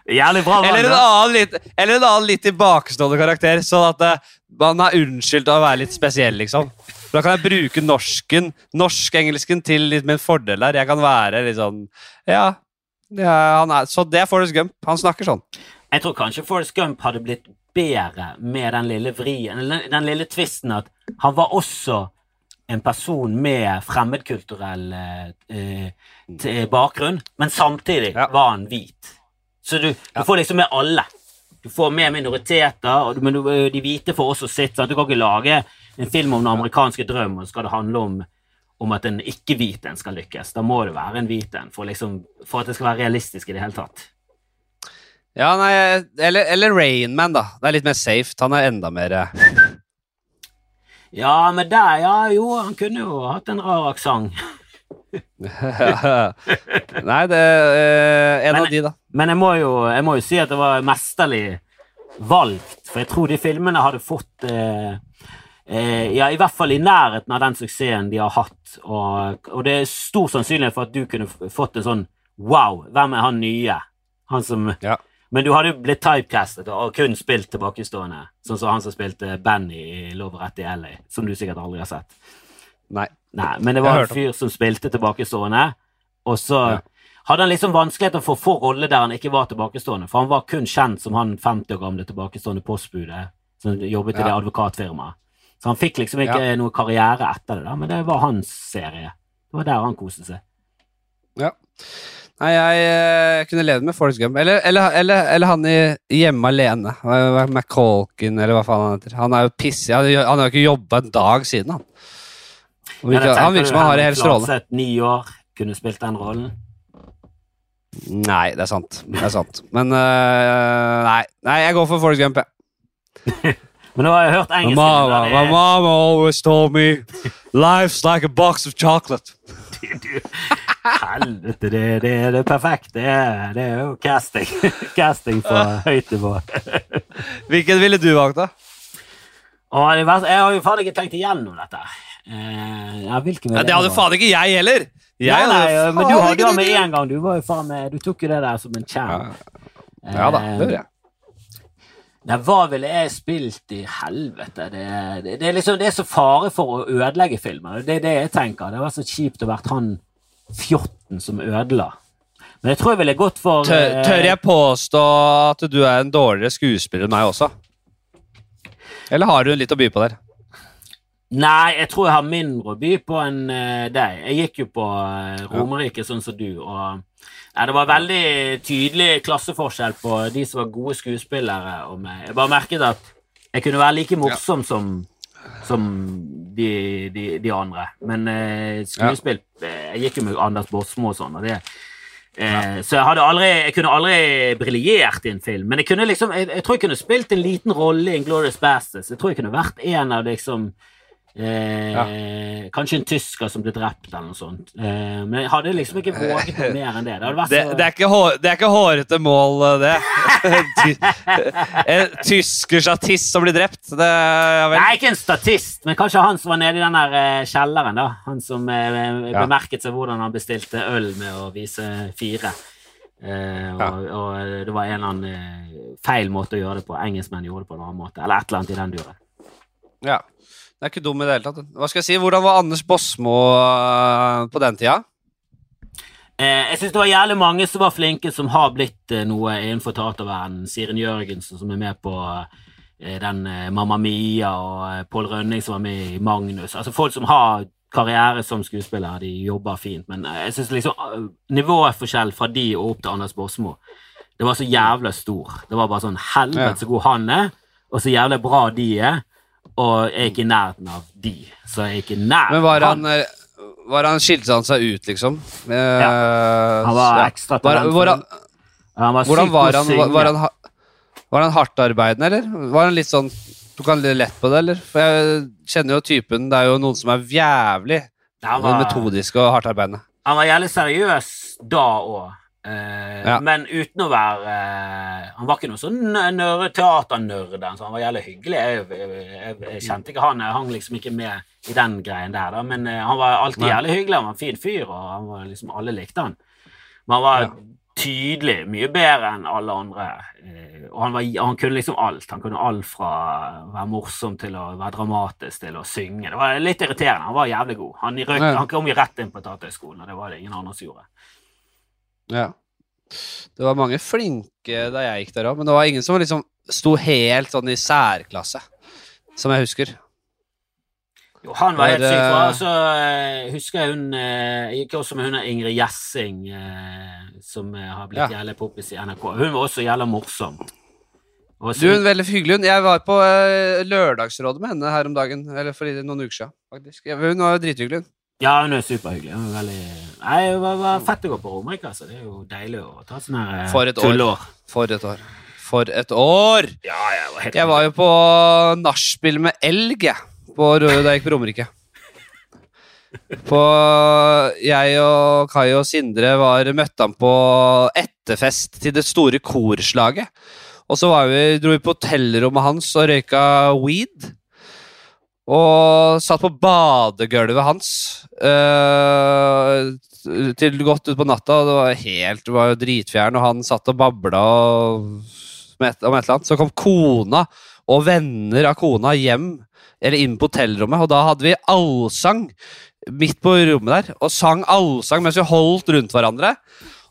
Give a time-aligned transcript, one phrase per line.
[0.06, 0.60] Jævlig bra.
[0.64, 4.94] Eller en annen litt, eller en annen litt tilbakestående karakter, sånn at eh, man er
[5.00, 6.70] unnskyldt av å være litt spesiell, liksom.
[7.12, 10.78] Da kan jeg bruke norsken, norsk-engelsken til litt min fordel der.
[10.80, 11.86] Jeg kan være litt sånn
[12.28, 12.54] Ja,
[13.10, 14.74] ja han er, så det er Forrest Gump.
[14.86, 15.42] Han snakker sånn.
[15.92, 20.24] Jeg tror kanskje Forrest Gump hadde blitt bedre med den lille vrien, den, den lille
[20.24, 20.86] tvisten at
[21.22, 22.06] han var også
[22.72, 28.26] en person med fremmedkulturell eh, eh, bakgrunn, men samtidig Ja.
[28.32, 29.12] var han hvit.
[29.62, 31.04] Så du, du får liksom med alle.
[31.66, 33.34] Du får med minoriteter, men
[33.74, 34.76] de hvite får også sitt.
[34.76, 34.86] Sant?
[34.86, 35.56] Du kan ikke lage
[35.96, 38.20] en film om den amerikanske drøm, og så skal det handle om,
[38.78, 40.52] om at en ikke-hvit en skal lykkes.
[40.54, 43.50] Da må det være en hvit en for, liksom, for at det skal være realistisk
[43.50, 44.04] i det hele tatt.
[45.34, 45.72] Ja, nei,
[46.28, 47.42] eller, eller Rainman, da.
[47.58, 48.38] Det er litt mer safe.
[48.44, 49.42] Han er enda mer eh,
[51.18, 54.38] Ja, men der, ja, jo, han kunne jo hatt en rar aksent.
[57.06, 58.92] Nei, det er en Men- av de, da.
[59.16, 61.58] Men jeg må, jo, jeg må jo si at det var mesterlig
[62.18, 64.94] valgt, for jeg tror de filmene hadde fått eh,
[65.68, 69.64] eh, Ja, i hvert fall i nærheten av den suksessen de har hatt, og, og
[69.66, 72.06] det er stor sannsynlighet for at du kunne fått en sånn
[72.36, 73.76] Wow, hvem er han nye?
[74.32, 74.98] Han som Ja.
[75.32, 79.34] Men du hadde jo blitt typecastet og kun spilt tilbakestående, sånn som han som spilte
[79.42, 82.14] Benny i Love Rett i LA, som du sikkert aldri har sett.
[82.90, 83.06] Nei.
[83.36, 85.74] Nei, men det var en fyr som spilte tilbakestående,
[86.26, 86.80] og så Ja.
[87.28, 90.28] hadde han liksom vanskeligheter for å få rolle der han ikke var tilbakestående, for han
[90.28, 93.28] var kun kjent som han 50 år gamle tilbakestående postbudet
[93.58, 94.38] som jobbet i det Ja.
[94.40, 95.14] advokatfirmaet.
[95.60, 99.12] Så han fikk liksom ikke noe karriere etter det, da, men det var hans serie.
[99.50, 100.40] Det var der han koste seg.
[101.36, 101.50] Ja.
[102.38, 102.80] Nei, jeg,
[103.40, 104.36] jeg kunne levd med Forrest Gump.
[104.36, 106.92] Eller, eller, eller, eller han i Hjemme alene.
[107.48, 109.16] McCalkin, eller hva faen han heter.
[109.16, 109.94] Han er jo pissig.
[109.96, 111.84] Han han har jo ikke jobba en dag siden, han.
[113.02, 114.60] Han Ja, virker, han virker som han har det helt strålende.
[114.70, 115.28] Ni år,
[115.58, 116.50] kunne spilt den rollen.
[118.06, 119.02] Nei, det er sant.
[119.08, 119.62] Det er sant.
[119.72, 121.22] Men uh, nei.
[121.46, 122.42] nei, jeg går for Forrest Gump.
[122.42, 123.56] jeg.
[123.96, 124.76] Men nå har jeg hørt engelsk.
[124.76, 127.04] mama, my mama always told me
[127.56, 129.32] life's like a box of chocolate.
[130.86, 132.92] Helvete, det, det, det er perfekt.
[132.94, 134.46] Det er, det er jo casting.
[134.98, 136.34] casting på høyt nivå.
[137.48, 138.50] Hvilken ville du valgt, da?
[139.72, 141.80] Jeg har jo faen ikke tenkt igjennom dette.
[142.26, 144.86] Eh, ja, hvilken Ja, det hadde faen ikke jeg heller!
[145.22, 147.08] Jeg Nei, nei, hadde men du hadde jo med en gang.
[147.08, 149.36] Du var jo faen med Du tok jo det der som en Ja, champ.
[150.04, 150.86] ja da, det gjør jeg.
[152.26, 154.66] Nei, hva ville jeg spilt i helvete?
[154.72, 154.82] Det,
[155.22, 157.84] det, det, er liksom, det er så fare for å ødelegge filmer.
[157.86, 158.74] Det er det jeg tenker.
[158.74, 159.92] Det var så kjipt å være han
[160.58, 161.92] fjotten som ødela.
[162.60, 165.04] Men jeg tror jeg ville gått for Tør, eh, tør jeg påstå
[165.52, 167.48] at du er en dårligere skuespiller enn meg også?
[169.14, 170.16] Eller har du litt å by på der?
[171.34, 174.20] Nei, jeg tror jeg har mindre å by på enn eh, deg.
[174.28, 177.02] Jeg gikk jo på uh, Romerike, sånn som du, og
[177.56, 178.22] ja, det var veldig
[178.62, 182.28] tydelig klasseforskjell på de som var gode skuespillere, og meg.
[182.28, 183.12] Jeg bare merket at
[183.56, 184.90] jeg kunne være like morsom som,
[185.66, 185.90] som
[186.54, 186.70] de,
[187.14, 187.88] de, de andre.
[188.06, 189.70] Men eh, skuespill ja.
[189.96, 193.48] Jeg gikk jo med Anders Båtsmo og sånn, og det eh, Så jeg, hadde aldri,
[193.48, 194.18] jeg kunne aldri
[194.60, 195.70] briljert i en film.
[195.70, 198.60] Men jeg, kunne liksom, jeg, jeg tror jeg kunne spilt en liten rolle i Glorious
[198.60, 199.08] Bastards.
[199.10, 200.68] Jeg tror jeg kunne vært en av liksom
[201.38, 202.04] Eh, ja.
[202.72, 204.70] Kanskje en tysker som ble drept, eller noe sånt.
[204.78, 207.16] Eh, men jeg hadde liksom ikke våget mer enn det.
[207.20, 207.74] Det, det, så...
[207.76, 209.94] det, er, ikke hår, det er ikke hårete mål, det.
[211.96, 213.82] en tysker statist som blir drept.
[213.90, 217.18] Det, ja, Nei, ikke en statist, men kanskje han som var nede i den der
[217.18, 218.00] uh, kjelleren.
[218.00, 221.84] da Han som eh, bemerket seg hvordan han bestilte øl med å vise
[222.16, 222.54] fire.
[223.20, 224.32] Eh, og, og,
[224.68, 226.96] det var en eller annen feil måte å gjøre det på.
[226.96, 228.24] Engelskmenn gjorde det på en annen måte.
[228.24, 229.20] Eller et eller annet i den duren.
[230.06, 230.18] Ja.
[230.76, 231.68] Det er ikke dum i det hele tatt.
[231.72, 232.16] Hva skal jeg si?
[232.20, 234.98] Hvordan var Anders Bosmo uh, på den tida?
[236.36, 239.54] Eh, jeg syns det var jævlig mange som var flinke, som har blitt eh, noe
[239.62, 240.68] innenfor teaterverdenen.
[240.68, 245.64] Siren Jørgensen, som er med på eh, den eh, Mamma Mia, og eh, Pål Rønning,
[245.64, 246.76] som var med i Magnus.
[246.76, 247.64] Altså Folk som har
[247.96, 253.00] karriere som skuespiller, de jobber fint, men jeg syns liksom nivåforskjell fra de og opp
[253.00, 253.78] til Anders Bosmo
[254.36, 255.52] det var så jævlig stor.
[255.68, 257.46] Det var bare sånn Helvete så god han er,
[257.88, 259.22] og så jævlig bra de er
[259.74, 261.34] og jeg er ikke i nærheten av de.
[261.66, 263.44] Så jeg er ikke nær Men var han, han eh,
[263.90, 265.38] var han skilte han seg ut, liksom?
[265.70, 266.10] Ja.
[266.86, 267.94] Han var ekstra talentfull.
[267.96, 268.24] Hvordan,
[269.28, 269.92] hvordan var han?
[270.14, 270.48] Var, han,
[271.30, 272.72] var han hardtarbeidende, eller?
[272.72, 273.30] Var han litt sånn
[273.76, 274.78] Tok han litt lett på det, eller?
[274.80, 279.40] For jeg kjenner jo typen Det er jo noen som er jævlig ja, var, metodiske
[279.40, 280.00] og hardtarbeidende.
[280.26, 281.28] Han var jævlig seriøs
[281.60, 282.30] da òg.
[282.66, 283.36] Uh, ja.
[283.44, 286.16] Men uten å være uh, Han var ikke noe sånn
[286.74, 287.54] teaternerd.
[287.78, 288.58] Så han var jævlig hyggelig.
[288.58, 292.34] Jeg, jeg, jeg, jeg, kjente ikke han, jeg hang liksom ikke med i den greien
[292.34, 292.64] der, da.
[292.66, 294.18] Men uh, han var alltid jævlig hyggelig.
[294.18, 296.36] Han var en fin fyr, og han var liksom, alle likte han.
[297.06, 297.52] Men han var ja.
[298.02, 300.08] tydelig mye bedre enn alle andre.
[300.90, 302.26] og han, var, han, kunne liksom alt.
[302.34, 303.12] Han kunne alt fra
[303.62, 306.32] å være morsom til å være dramatisk til å synge.
[306.32, 307.28] Det var litt irriterende.
[307.28, 307.98] Han var jævlig god.
[308.02, 308.54] Han, røk, ja.
[308.58, 311.06] han kom jo rett inn på Tatøyskolen, og det var det ingen andre som gjorde.
[312.32, 312.50] Ja.
[313.56, 316.42] Det var mange flinke da jeg gikk der òg, men det var ingen som liksom
[316.66, 318.60] sto helt sånn i særklasse,
[319.38, 319.92] som jeg husker.
[321.46, 322.16] Jo, han var helt syk.
[322.18, 322.70] Så altså,
[323.54, 328.24] husker jeg hun eh, Jeg gikk også med hun Ingrid Gjessing, eh, som har blitt
[328.24, 328.40] ja.
[328.40, 329.22] jævlig poppis i NRK.
[329.22, 330.58] Hun var også jævla morsom.
[331.56, 332.58] Også, du, veldig hyggelig.
[332.66, 333.14] Jeg var på
[333.86, 335.46] Lørdagsrådet med henne her om dagen.
[335.54, 337.06] Eller for noen uker siden, faktisk.
[337.14, 338.02] Hun var drithyggelig.
[338.44, 339.32] Ja, hun er superhyggelig.
[339.32, 339.82] Hun er veldig...
[340.20, 341.88] Nei, det var, var fett å gå på Romerike.
[341.88, 342.04] Altså.
[342.08, 344.42] Det er jo deilig å ta sånn her eh, For et år.
[344.68, 345.22] For et år.
[345.66, 346.68] For et år!
[346.84, 348.10] Ja, jeg, var helt jeg var jo på
[348.82, 351.66] nachspiel med elg, jeg, da jeg gikk på Romerike.
[353.48, 353.58] På
[354.60, 357.30] Jeg og Kai og Sindre var møtte han på
[357.96, 360.28] etterfest til det store korslaget.
[360.92, 363.46] Og så vi, dro vi på hotellrommet hans og røyka
[363.80, 364.28] weed.
[365.46, 367.90] Og satt på badegulvet hans
[368.42, 369.94] uh,
[370.58, 371.60] til godt utpå natta.
[371.60, 376.02] Og det var helt, det var jo dritfjern, og han satt og babla om et,
[376.02, 376.48] eller annet.
[376.48, 377.44] Så kom kona
[377.86, 379.52] og venner av kona hjem,
[380.02, 382.48] eller inn på hotellrommet, og da hadde vi allsang
[383.14, 386.56] midt på rommet der, og sang allsang mens vi holdt rundt hverandre.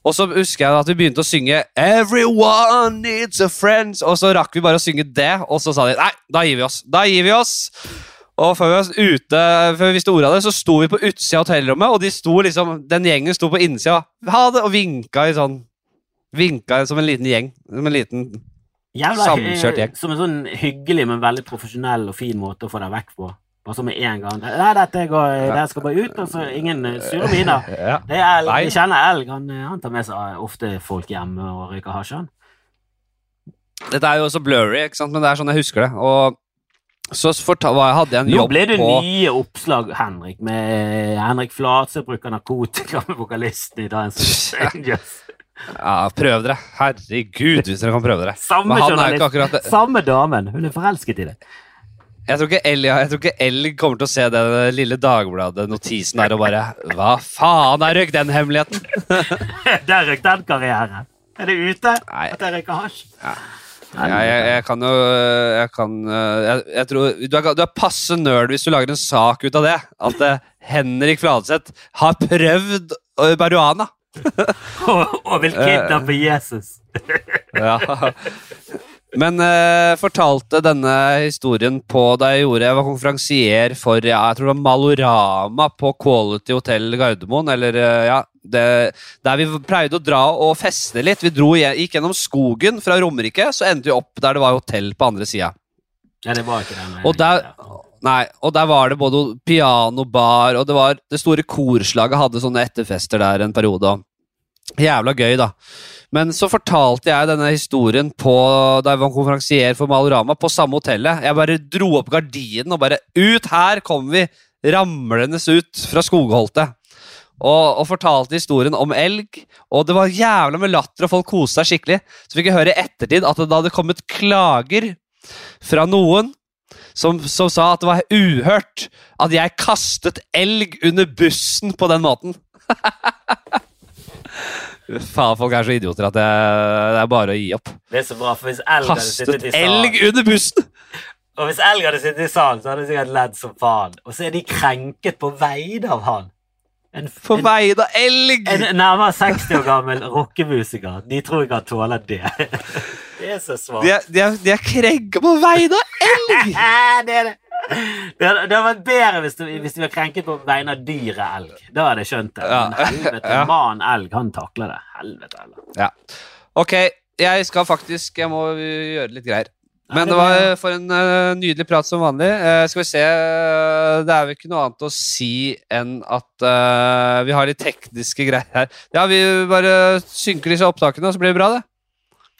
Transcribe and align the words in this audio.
Og 0.05 0.13
så 0.13 0.27
husker 0.29 0.67
jeg 0.67 0.81
at 0.83 0.89
vi 0.91 0.97
begynte 0.99 1.23
å 1.23 1.25
synge 1.25 1.63
'Everyone 1.73 2.99
needs 3.01 3.39
a 3.41 3.47
friend', 3.49 4.03
og 4.05 4.19
så 4.19 4.35
rakk 4.35 4.53
vi 4.53 4.61
bare 4.61 4.77
å 4.77 4.83
synge 4.83 5.07
det, 5.07 5.39
og 5.47 5.63
så 5.63 5.73
sa 5.73 5.87
de 5.87 5.95
'nei, 5.95 6.11
da 6.29 6.43
gir 6.43 6.59
vi 6.59 6.67
oss'. 6.67 6.83
Da 6.85 7.05
gir 7.07 7.23
vi 7.23 7.31
oss. 7.31 7.71
Og 8.35 8.57
før 8.57 8.67
vi 8.67 8.75
var 8.75 9.13
ute, 9.13 9.43
før 9.79 9.87
vi 9.87 9.95
visste 9.95 10.11
ordet 10.11 10.27
av 10.27 10.35
det, 10.35 10.41
så 10.43 10.51
sto 10.51 10.81
vi 10.81 10.89
på 10.91 10.99
utsida 10.99 11.39
av 11.39 11.45
hotellrommet, 11.45 11.93
og 11.93 12.01
de 12.03 12.11
sto 12.11 12.33
liksom, 12.43 12.81
den 12.89 13.07
gjengen 13.07 13.37
sto 13.37 13.47
på 13.51 13.61
innsida 13.63 14.01
ha 14.31 14.43
det, 14.51 14.63
og 14.65 14.73
vinka 14.75 15.29
i 15.29 15.37
sånn 15.37 15.61
Vinka 16.35 16.81
som 16.83 16.99
en 16.99 17.05
liten 17.07 17.27
gjeng. 17.29 17.45
Som 17.69 17.87
en 17.87 17.93
liten 17.95 18.27
Jævla, 18.95 19.23
samkjørt 19.27 19.79
gjeng. 19.79 19.95
Som 19.95 20.11
en 20.11 20.19
sånn 20.19 20.35
hyggelig, 20.51 21.05
men 21.07 21.21
veldig 21.23 21.45
profesjonell 21.47 22.09
og 22.11 22.15
fin 22.17 22.35
måte 22.39 22.67
å 22.67 22.71
få 22.71 22.79
deg 22.83 22.91
vekk 22.91 23.15
på. 23.15 23.29
Bare 23.65 23.77
som 23.77 23.87
med 23.87 23.97
en 23.97 24.21
gang. 24.21 24.43
Nei, 24.43 24.71
dette 24.77 25.07
går, 25.09 25.35
det 25.55 25.63
skal 25.71 25.83
bare 25.87 26.03
ut, 26.05 26.19
og 26.21 26.29
så 26.29 26.43
ingen 26.53 26.85
eh, 26.85 26.99
sure 27.01 27.31
miner. 27.31 27.65
Ja. 27.89 27.97
Det 28.05 28.19
er 28.19 28.25
elg, 28.43 28.51
Vi 28.67 28.75
kjenner 28.75 29.09
elg. 29.09 29.31
Han, 29.31 29.49
eh, 29.49 29.65
han, 29.65 29.81
tar 29.81 29.93
med 29.95 30.05
seg 30.07 30.43
ofte 30.45 30.75
folk 30.85 31.09
hjemme 31.09 31.47
og 31.49 31.73
røyker 31.73 31.95
hasj, 31.95 32.19
han. 32.19 32.29
Dette 33.89 34.07
er 34.07 34.21
jo 34.21 34.29
også 34.29 34.41
blurry, 34.43 34.85
ikke 34.85 34.99
sant? 34.99 35.15
men 35.15 35.23
det 35.23 35.31
er 35.31 35.39
sånn 35.39 35.51
jeg 35.51 35.63
husker 35.63 35.87
det. 35.87 35.91
Og 35.97 36.37
så 37.11 37.29
hadde 37.29 38.15
jeg 38.15 38.23
en 38.23 38.31
jobb 38.33 38.39
på 38.39 38.41
Nå 38.41 38.47
ble 38.49 38.63
det 38.71 38.77
på... 38.81 38.87
nye 39.05 39.29
oppslag, 39.29 39.91
Henrik, 39.99 40.39
med 40.41 41.19
Henrik 41.21 41.53
Flatse 41.53 42.01
bruker 42.07 42.33
narkotika 42.33 43.03
med 43.07 43.19
vokalisten 43.19 43.85
i 43.85 43.91
Dance 43.91 44.57
Angels. 44.71 45.21
Ja, 45.75 46.09
prøv 46.15 46.43
dere. 46.43 46.57
Herregud, 46.79 47.67
hvis 47.67 47.79
dere 47.81 47.93
kan 47.95 48.03
prøve 48.03 48.25
dere. 48.25 48.35
Samme 48.39 48.79
akkurat... 48.79 49.55
samme 49.69 50.01
damen. 50.05 50.49
Hun 50.53 50.67
er 50.67 50.73
forelsket 50.75 51.21
i 51.23 51.29
det. 51.31 51.35
Jeg 52.25 52.41
tror, 52.41 52.53
Elg, 52.65 52.87
jeg 52.89 53.09
tror 53.09 53.19
ikke 53.21 53.45
Elg 53.45 53.75
kommer 53.77 53.99
til 54.01 54.07
å 54.07 54.09
se 54.09 54.23
den 54.33 54.53
lille 54.73 54.97
Dagbladet-notisen 54.97 56.23
der 56.23 56.33
og 56.33 56.39
bare 56.41 56.61
Hva 56.95 57.11
faen, 57.21 57.83
der 57.83 57.99
røk 57.99 58.13
den 58.15 58.31
hemmeligheten! 58.33 58.81
der 59.91 60.09
røk 60.09 60.23
den 60.25 60.47
karrieren. 60.47 61.05
Er 61.37 61.51
det 61.51 61.57
ute 61.59 61.93
Nei. 62.07 62.25
at 62.33 62.41
jeg 62.41 62.55
røyker 62.55 62.81
hasj? 62.81 63.05
Ja. 63.21 63.35
Ja, 63.95 64.19
jeg, 64.27 64.39
jeg, 64.51 64.63
kan 64.67 64.81
jo 64.83 64.93
Jeg 65.55 65.69
kan 65.71 65.93
jeg, 66.09 66.63
jeg 66.75 66.87
tror, 66.89 67.11
du, 67.15 67.37
er, 67.39 67.49
du 67.55 67.61
er 67.63 67.75
passe 67.79 68.17
nerd 68.19 68.51
hvis 68.51 68.67
du 68.67 68.71
lager 68.73 68.91
en 68.91 68.99
sak 68.99 69.45
ut 69.47 69.59
av 69.61 69.67
det. 69.67 69.77
At 70.09 70.23
uh, 70.23 70.41
Henrik 70.71 71.21
Fladseth 71.23 71.71
har 72.01 72.17
prøvd 72.19 72.95
uh, 73.21 73.35
marihuana. 73.39 73.89
og, 74.91 75.15
og 75.25 75.41
vil 75.43 75.55
kidnappe 75.55 76.15
Jesus. 76.19 76.77
ja. 77.55 77.79
Men 79.19 79.39
uh, 79.39 79.95
fortalte 79.99 80.59
denne 80.63 80.93
historien 81.23 81.79
på 81.87 82.03
da 82.19 82.33
jeg 82.33 82.45
gjorde 82.45 82.67
Jeg 82.67 82.77
var 82.77 82.87
konferansier 82.87 83.75
for 83.79 84.03
ja, 84.03 84.19
jeg 84.29 84.37
tror 84.37 84.49
det 84.49 84.53
var 84.53 84.63
Malorama 84.65 85.67
på 85.71 85.93
Quality 86.03 86.55
Hotel 86.55 86.97
Gardermoen. 86.99 87.51
Eller 87.53 87.79
uh, 87.79 88.05
ja, 88.09 88.19
det, 88.43 88.65
der 89.25 89.39
vi 89.39 89.47
pleide 89.67 89.99
å 89.99 90.03
dra 90.03 90.23
og 90.33 90.57
feste 90.59 91.03
litt. 91.05 91.23
Vi 91.23 91.33
dro, 91.33 91.53
gikk 91.55 91.97
gjennom 91.97 92.15
skogen 92.17 92.81
fra 92.83 92.99
Romerike, 93.01 93.51
så 93.55 93.69
endte 93.69 93.91
vi 93.91 93.95
opp 93.95 94.13
der 94.21 94.37
det 94.37 94.43
var 94.43 94.57
hotell 94.57 94.91
på 94.97 95.09
andre 95.13 95.29
sida. 95.29 95.53
Ja, 96.25 96.33
det 96.33 96.45
var 96.47 96.65
ikke 96.65 96.77
den. 96.77 96.97
Og 97.05 97.15
der, 97.19 97.43
nei, 98.05 98.23
og 98.41 98.53
der 98.55 98.67
var 98.69 98.91
det 98.91 98.97
både 98.99 99.23
pianobar, 99.45 100.57
og 100.57 100.67
det 100.67 100.75
var 100.77 100.97
det 100.99 101.21
store 101.21 101.45
korslaget 101.45 102.17
hadde 102.19 102.41
sånne 102.41 102.65
etterfester 102.65 103.21
der 103.21 103.45
en 103.45 103.53
periode. 103.55 103.99
Jævla 104.73 105.13
gøy, 105.13 105.35
da. 105.39 105.51
Men 106.15 106.31
så 106.33 106.47
fortalte 106.49 107.11
jeg 107.11 107.29
denne 107.29 107.51
historien 107.53 108.09
på, 108.09 108.33
da 108.83 108.95
jeg 108.95 109.01
var 109.03 109.13
konferansier 109.13 109.77
for 109.77 109.91
Malorama, 109.91 110.35
på 110.39 110.49
samme 110.51 110.79
hotellet. 110.79 111.21
Jeg 111.25 111.37
bare 111.37 111.59
dro 111.77 111.91
opp 111.99 112.09
gardinen 112.13 112.73
og 112.73 112.81
bare 112.81 113.01
Ut 113.13 113.51
her 113.51 113.83
kommer 113.85 114.19
vi! 114.19 114.25
Ramlende 114.65 115.37
ut 115.37 115.81
fra 115.91 116.01
skogholtet. 116.01 116.73
Og, 117.35 117.81
og, 117.81 117.83
fortalte 117.85 118.37
historien 118.37 118.73
om 118.73 118.95
elg. 118.95 119.43
Og 119.69 119.85
det 119.85 119.93
var 119.97 120.09
jævla 120.09 120.57
med 120.57 120.71
latter, 120.73 121.05
og 121.05 121.11
folk 121.11 121.27
koste 121.29 121.61
seg 121.61 121.75
skikkelig. 121.75 121.99
Så 122.25 122.39
fikk 122.39 122.49
jeg 122.49 122.57
høre 122.57 122.73
i 122.73 122.79
ettertid 122.85 123.27
at 123.27 123.41
det 123.43 123.51
hadde 123.51 123.73
kommet 123.75 124.01
klager 124.09 124.95
fra 125.61 125.85
noen 125.89 126.31
som, 126.95 127.19
som, 127.27 127.51
sa 127.51 127.73
at 127.73 127.83
det 127.83 127.89
var 127.89 128.03
uhørt 128.13 128.87
at 129.21 129.35
jeg 129.35 129.55
kastet 129.59 130.23
elg 130.35 130.79
under 130.85 131.05
bussen 131.19 131.75
på 131.77 131.91
den 131.91 132.05
måten. 132.07 132.37
Faen, 134.85 135.33
folk 135.39 135.53
er 135.57 135.65
så 135.65 135.73
idioter 135.73 136.05
at 136.11 136.13
det, 136.13 136.25
det, 136.93 137.01
er 137.01 137.09
bare 137.09 137.33
å 137.33 137.39
gi 137.39 137.49
opp. 137.57 137.71
Det 137.89 138.03
er 138.03 138.05
så 138.05 138.17
bra, 138.19 138.35
for 138.37 138.51
hvis 138.51 138.61
elg 138.61 138.91
hadde 138.93 139.05
sittet 139.07 139.47
i 139.49 139.53
salen 139.55 139.87
elg 139.87 139.97
under 140.09 140.27
bussen! 140.27 140.67
Og 141.35 141.49
hvis 141.49 141.59
elg 141.59 141.87
hadde 141.87 141.99
sittet 142.03 142.27
i 142.27 142.31
salen, 142.31 142.61
så 142.61 142.71
hadde 142.71 142.85
de 142.85 142.91
sikkert 142.93 143.15
ledd 143.15 143.33
som 143.39 143.55
faen. 143.59 143.97
Og 144.05 144.15
så 144.15 144.27
er 144.27 144.35
de 144.35 144.43
krenket 144.47 145.17
på 145.19 145.33
vegne 145.39 145.89
av 145.91 146.05
han. 146.05 146.29
En, 146.95 147.09
på 147.25 147.39
vegne 147.43 147.83
av 147.83 147.97
elg! 147.99 148.45
En 148.53 148.67
nærmere 148.77 149.15
60 149.17 149.57
år 149.57 149.65
gammel 149.65 150.05
rockemusiker. 150.13 151.01
De 151.09 151.19
tror 151.25 151.43
ikke 151.43 151.59
han 151.59 151.67
tåler 151.67 152.05
det. 152.07 152.21
Det 153.15 153.29
er 153.31 153.39
så 153.39 153.55
svakt. 153.57 153.85
De 153.87 154.19
de 154.19 154.23
de 154.43 154.51
er 154.51 154.61
krenka 154.61 155.21
på 155.23 155.33
vegne 155.41 155.79
av 155.79 156.07
elg! 156.11 156.55
det 157.07 157.15
er 157.15 157.29
det. 157.31 157.35
Det 158.19 158.27
hadde, 158.29 158.59
vært 158.67 158.83
bedre 158.87 159.23
hvis 159.25 159.35
du, 159.39 159.43
hvis 159.63 159.75
du 159.75 159.81
var 159.83 159.91
krenket 159.93 160.27
på 160.27 160.37
vegne 160.47 160.75
av 160.75 160.85
dyret 160.87 161.25
elg. 161.25 161.65
Da 161.75 161.89
hadde 161.89 162.05
jeg 162.05 162.11
skjønt 162.13 162.35
det. 162.37 162.45
Men 162.51 162.77
helvete, 162.79 163.33
ja. 163.33 163.41
man 163.49 163.83
elg, 163.95 164.13
han 164.15 164.31
takler 164.35 164.71
det. 164.71 164.79
Helvete 164.99 165.41
heller. 165.41 165.65
Ja. 165.79 165.89
Ok, 166.55 166.73
jeg 167.19 167.45
skal 167.47 167.67
faktisk 167.67 168.19
Jeg 168.19 168.31
må 168.31 168.45
gjøre 168.55 169.11
litt 169.11 169.27
greier. 169.27 169.51
Men 169.93 170.09
det 170.09 170.15
var 170.17 170.55
for 170.57 170.73
en 170.73 170.89
uh, 170.89 171.35
nydelig 171.37 171.67
prat 171.69 171.85
som 171.85 172.01
vanlig. 172.01 172.25
Uh, 172.25 172.63
skal 172.71 172.81
vi 172.81 172.87
se 172.89 173.03
uh, 173.05 174.01
Det 174.07 174.15
er 174.15 174.23
vel 174.25 174.33
ikke 174.33 174.49
noe 174.49 174.63
annet 174.65 174.85
å 174.87 174.89
si 174.93 175.53
enn 175.69 175.99
at 176.01 176.45
vi 177.27 177.35
har 177.35 177.47
litt 177.47 177.61
tekniske 177.61 178.25
greier 178.27 178.49
her. 178.55 178.71
Ja, 178.95 179.05
vi 179.09 179.19
bare 179.49 180.01
synker 180.09 180.53
disse 180.53 180.67
opptakene, 180.67 181.09
og 181.09 181.15
så 181.15 181.21
blir 181.21 181.31
det 181.31 181.37
bra, 181.37 181.51
det. 181.53 181.61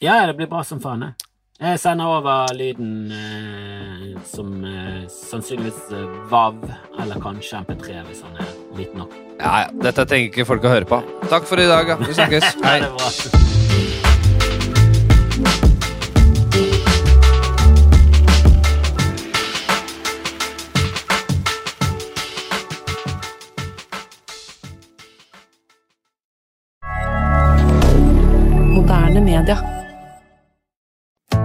Ja, 0.04 0.18
det 0.28 0.36
blir 0.40 0.50
bra 0.52 0.64
som 0.68 0.82
faen. 0.84 1.14
Jeg 1.62 1.80
sender 1.80 2.06
over 2.06 2.54
lyden 2.54 3.12
eh, 3.16 4.22
som 4.28 4.66
eh, 4.68 5.06
sannsynligvis 5.08 5.88
eh, 5.96 6.04
VAV, 6.32 6.58
eller 7.00 7.16
kanskje 7.24 7.62
MP3 7.64 8.02
hvis 8.10 8.22
han 8.28 8.36
er 8.44 8.50
liten 8.76 9.00
nok. 9.00 9.16
Ja, 9.40 9.64
ja. 9.64 9.70
Dette 9.88 10.04
trenger 10.04 10.28
ikke 10.34 10.50
folk 10.52 10.68
å 10.68 10.74
høre 10.76 10.88
på. 10.90 11.00
Takk 11.32 11.48
for 11.48 11.56
i 11.64 11.70
dag. 11.72 11.88
Ja. 11.88 11.96
Vi 12.04 12.12
snakkes. 12.20 12.44
Hei. 12.60 12.80
det 12.84 12.92
er 12.92 13.00
bra. 29.56 29.75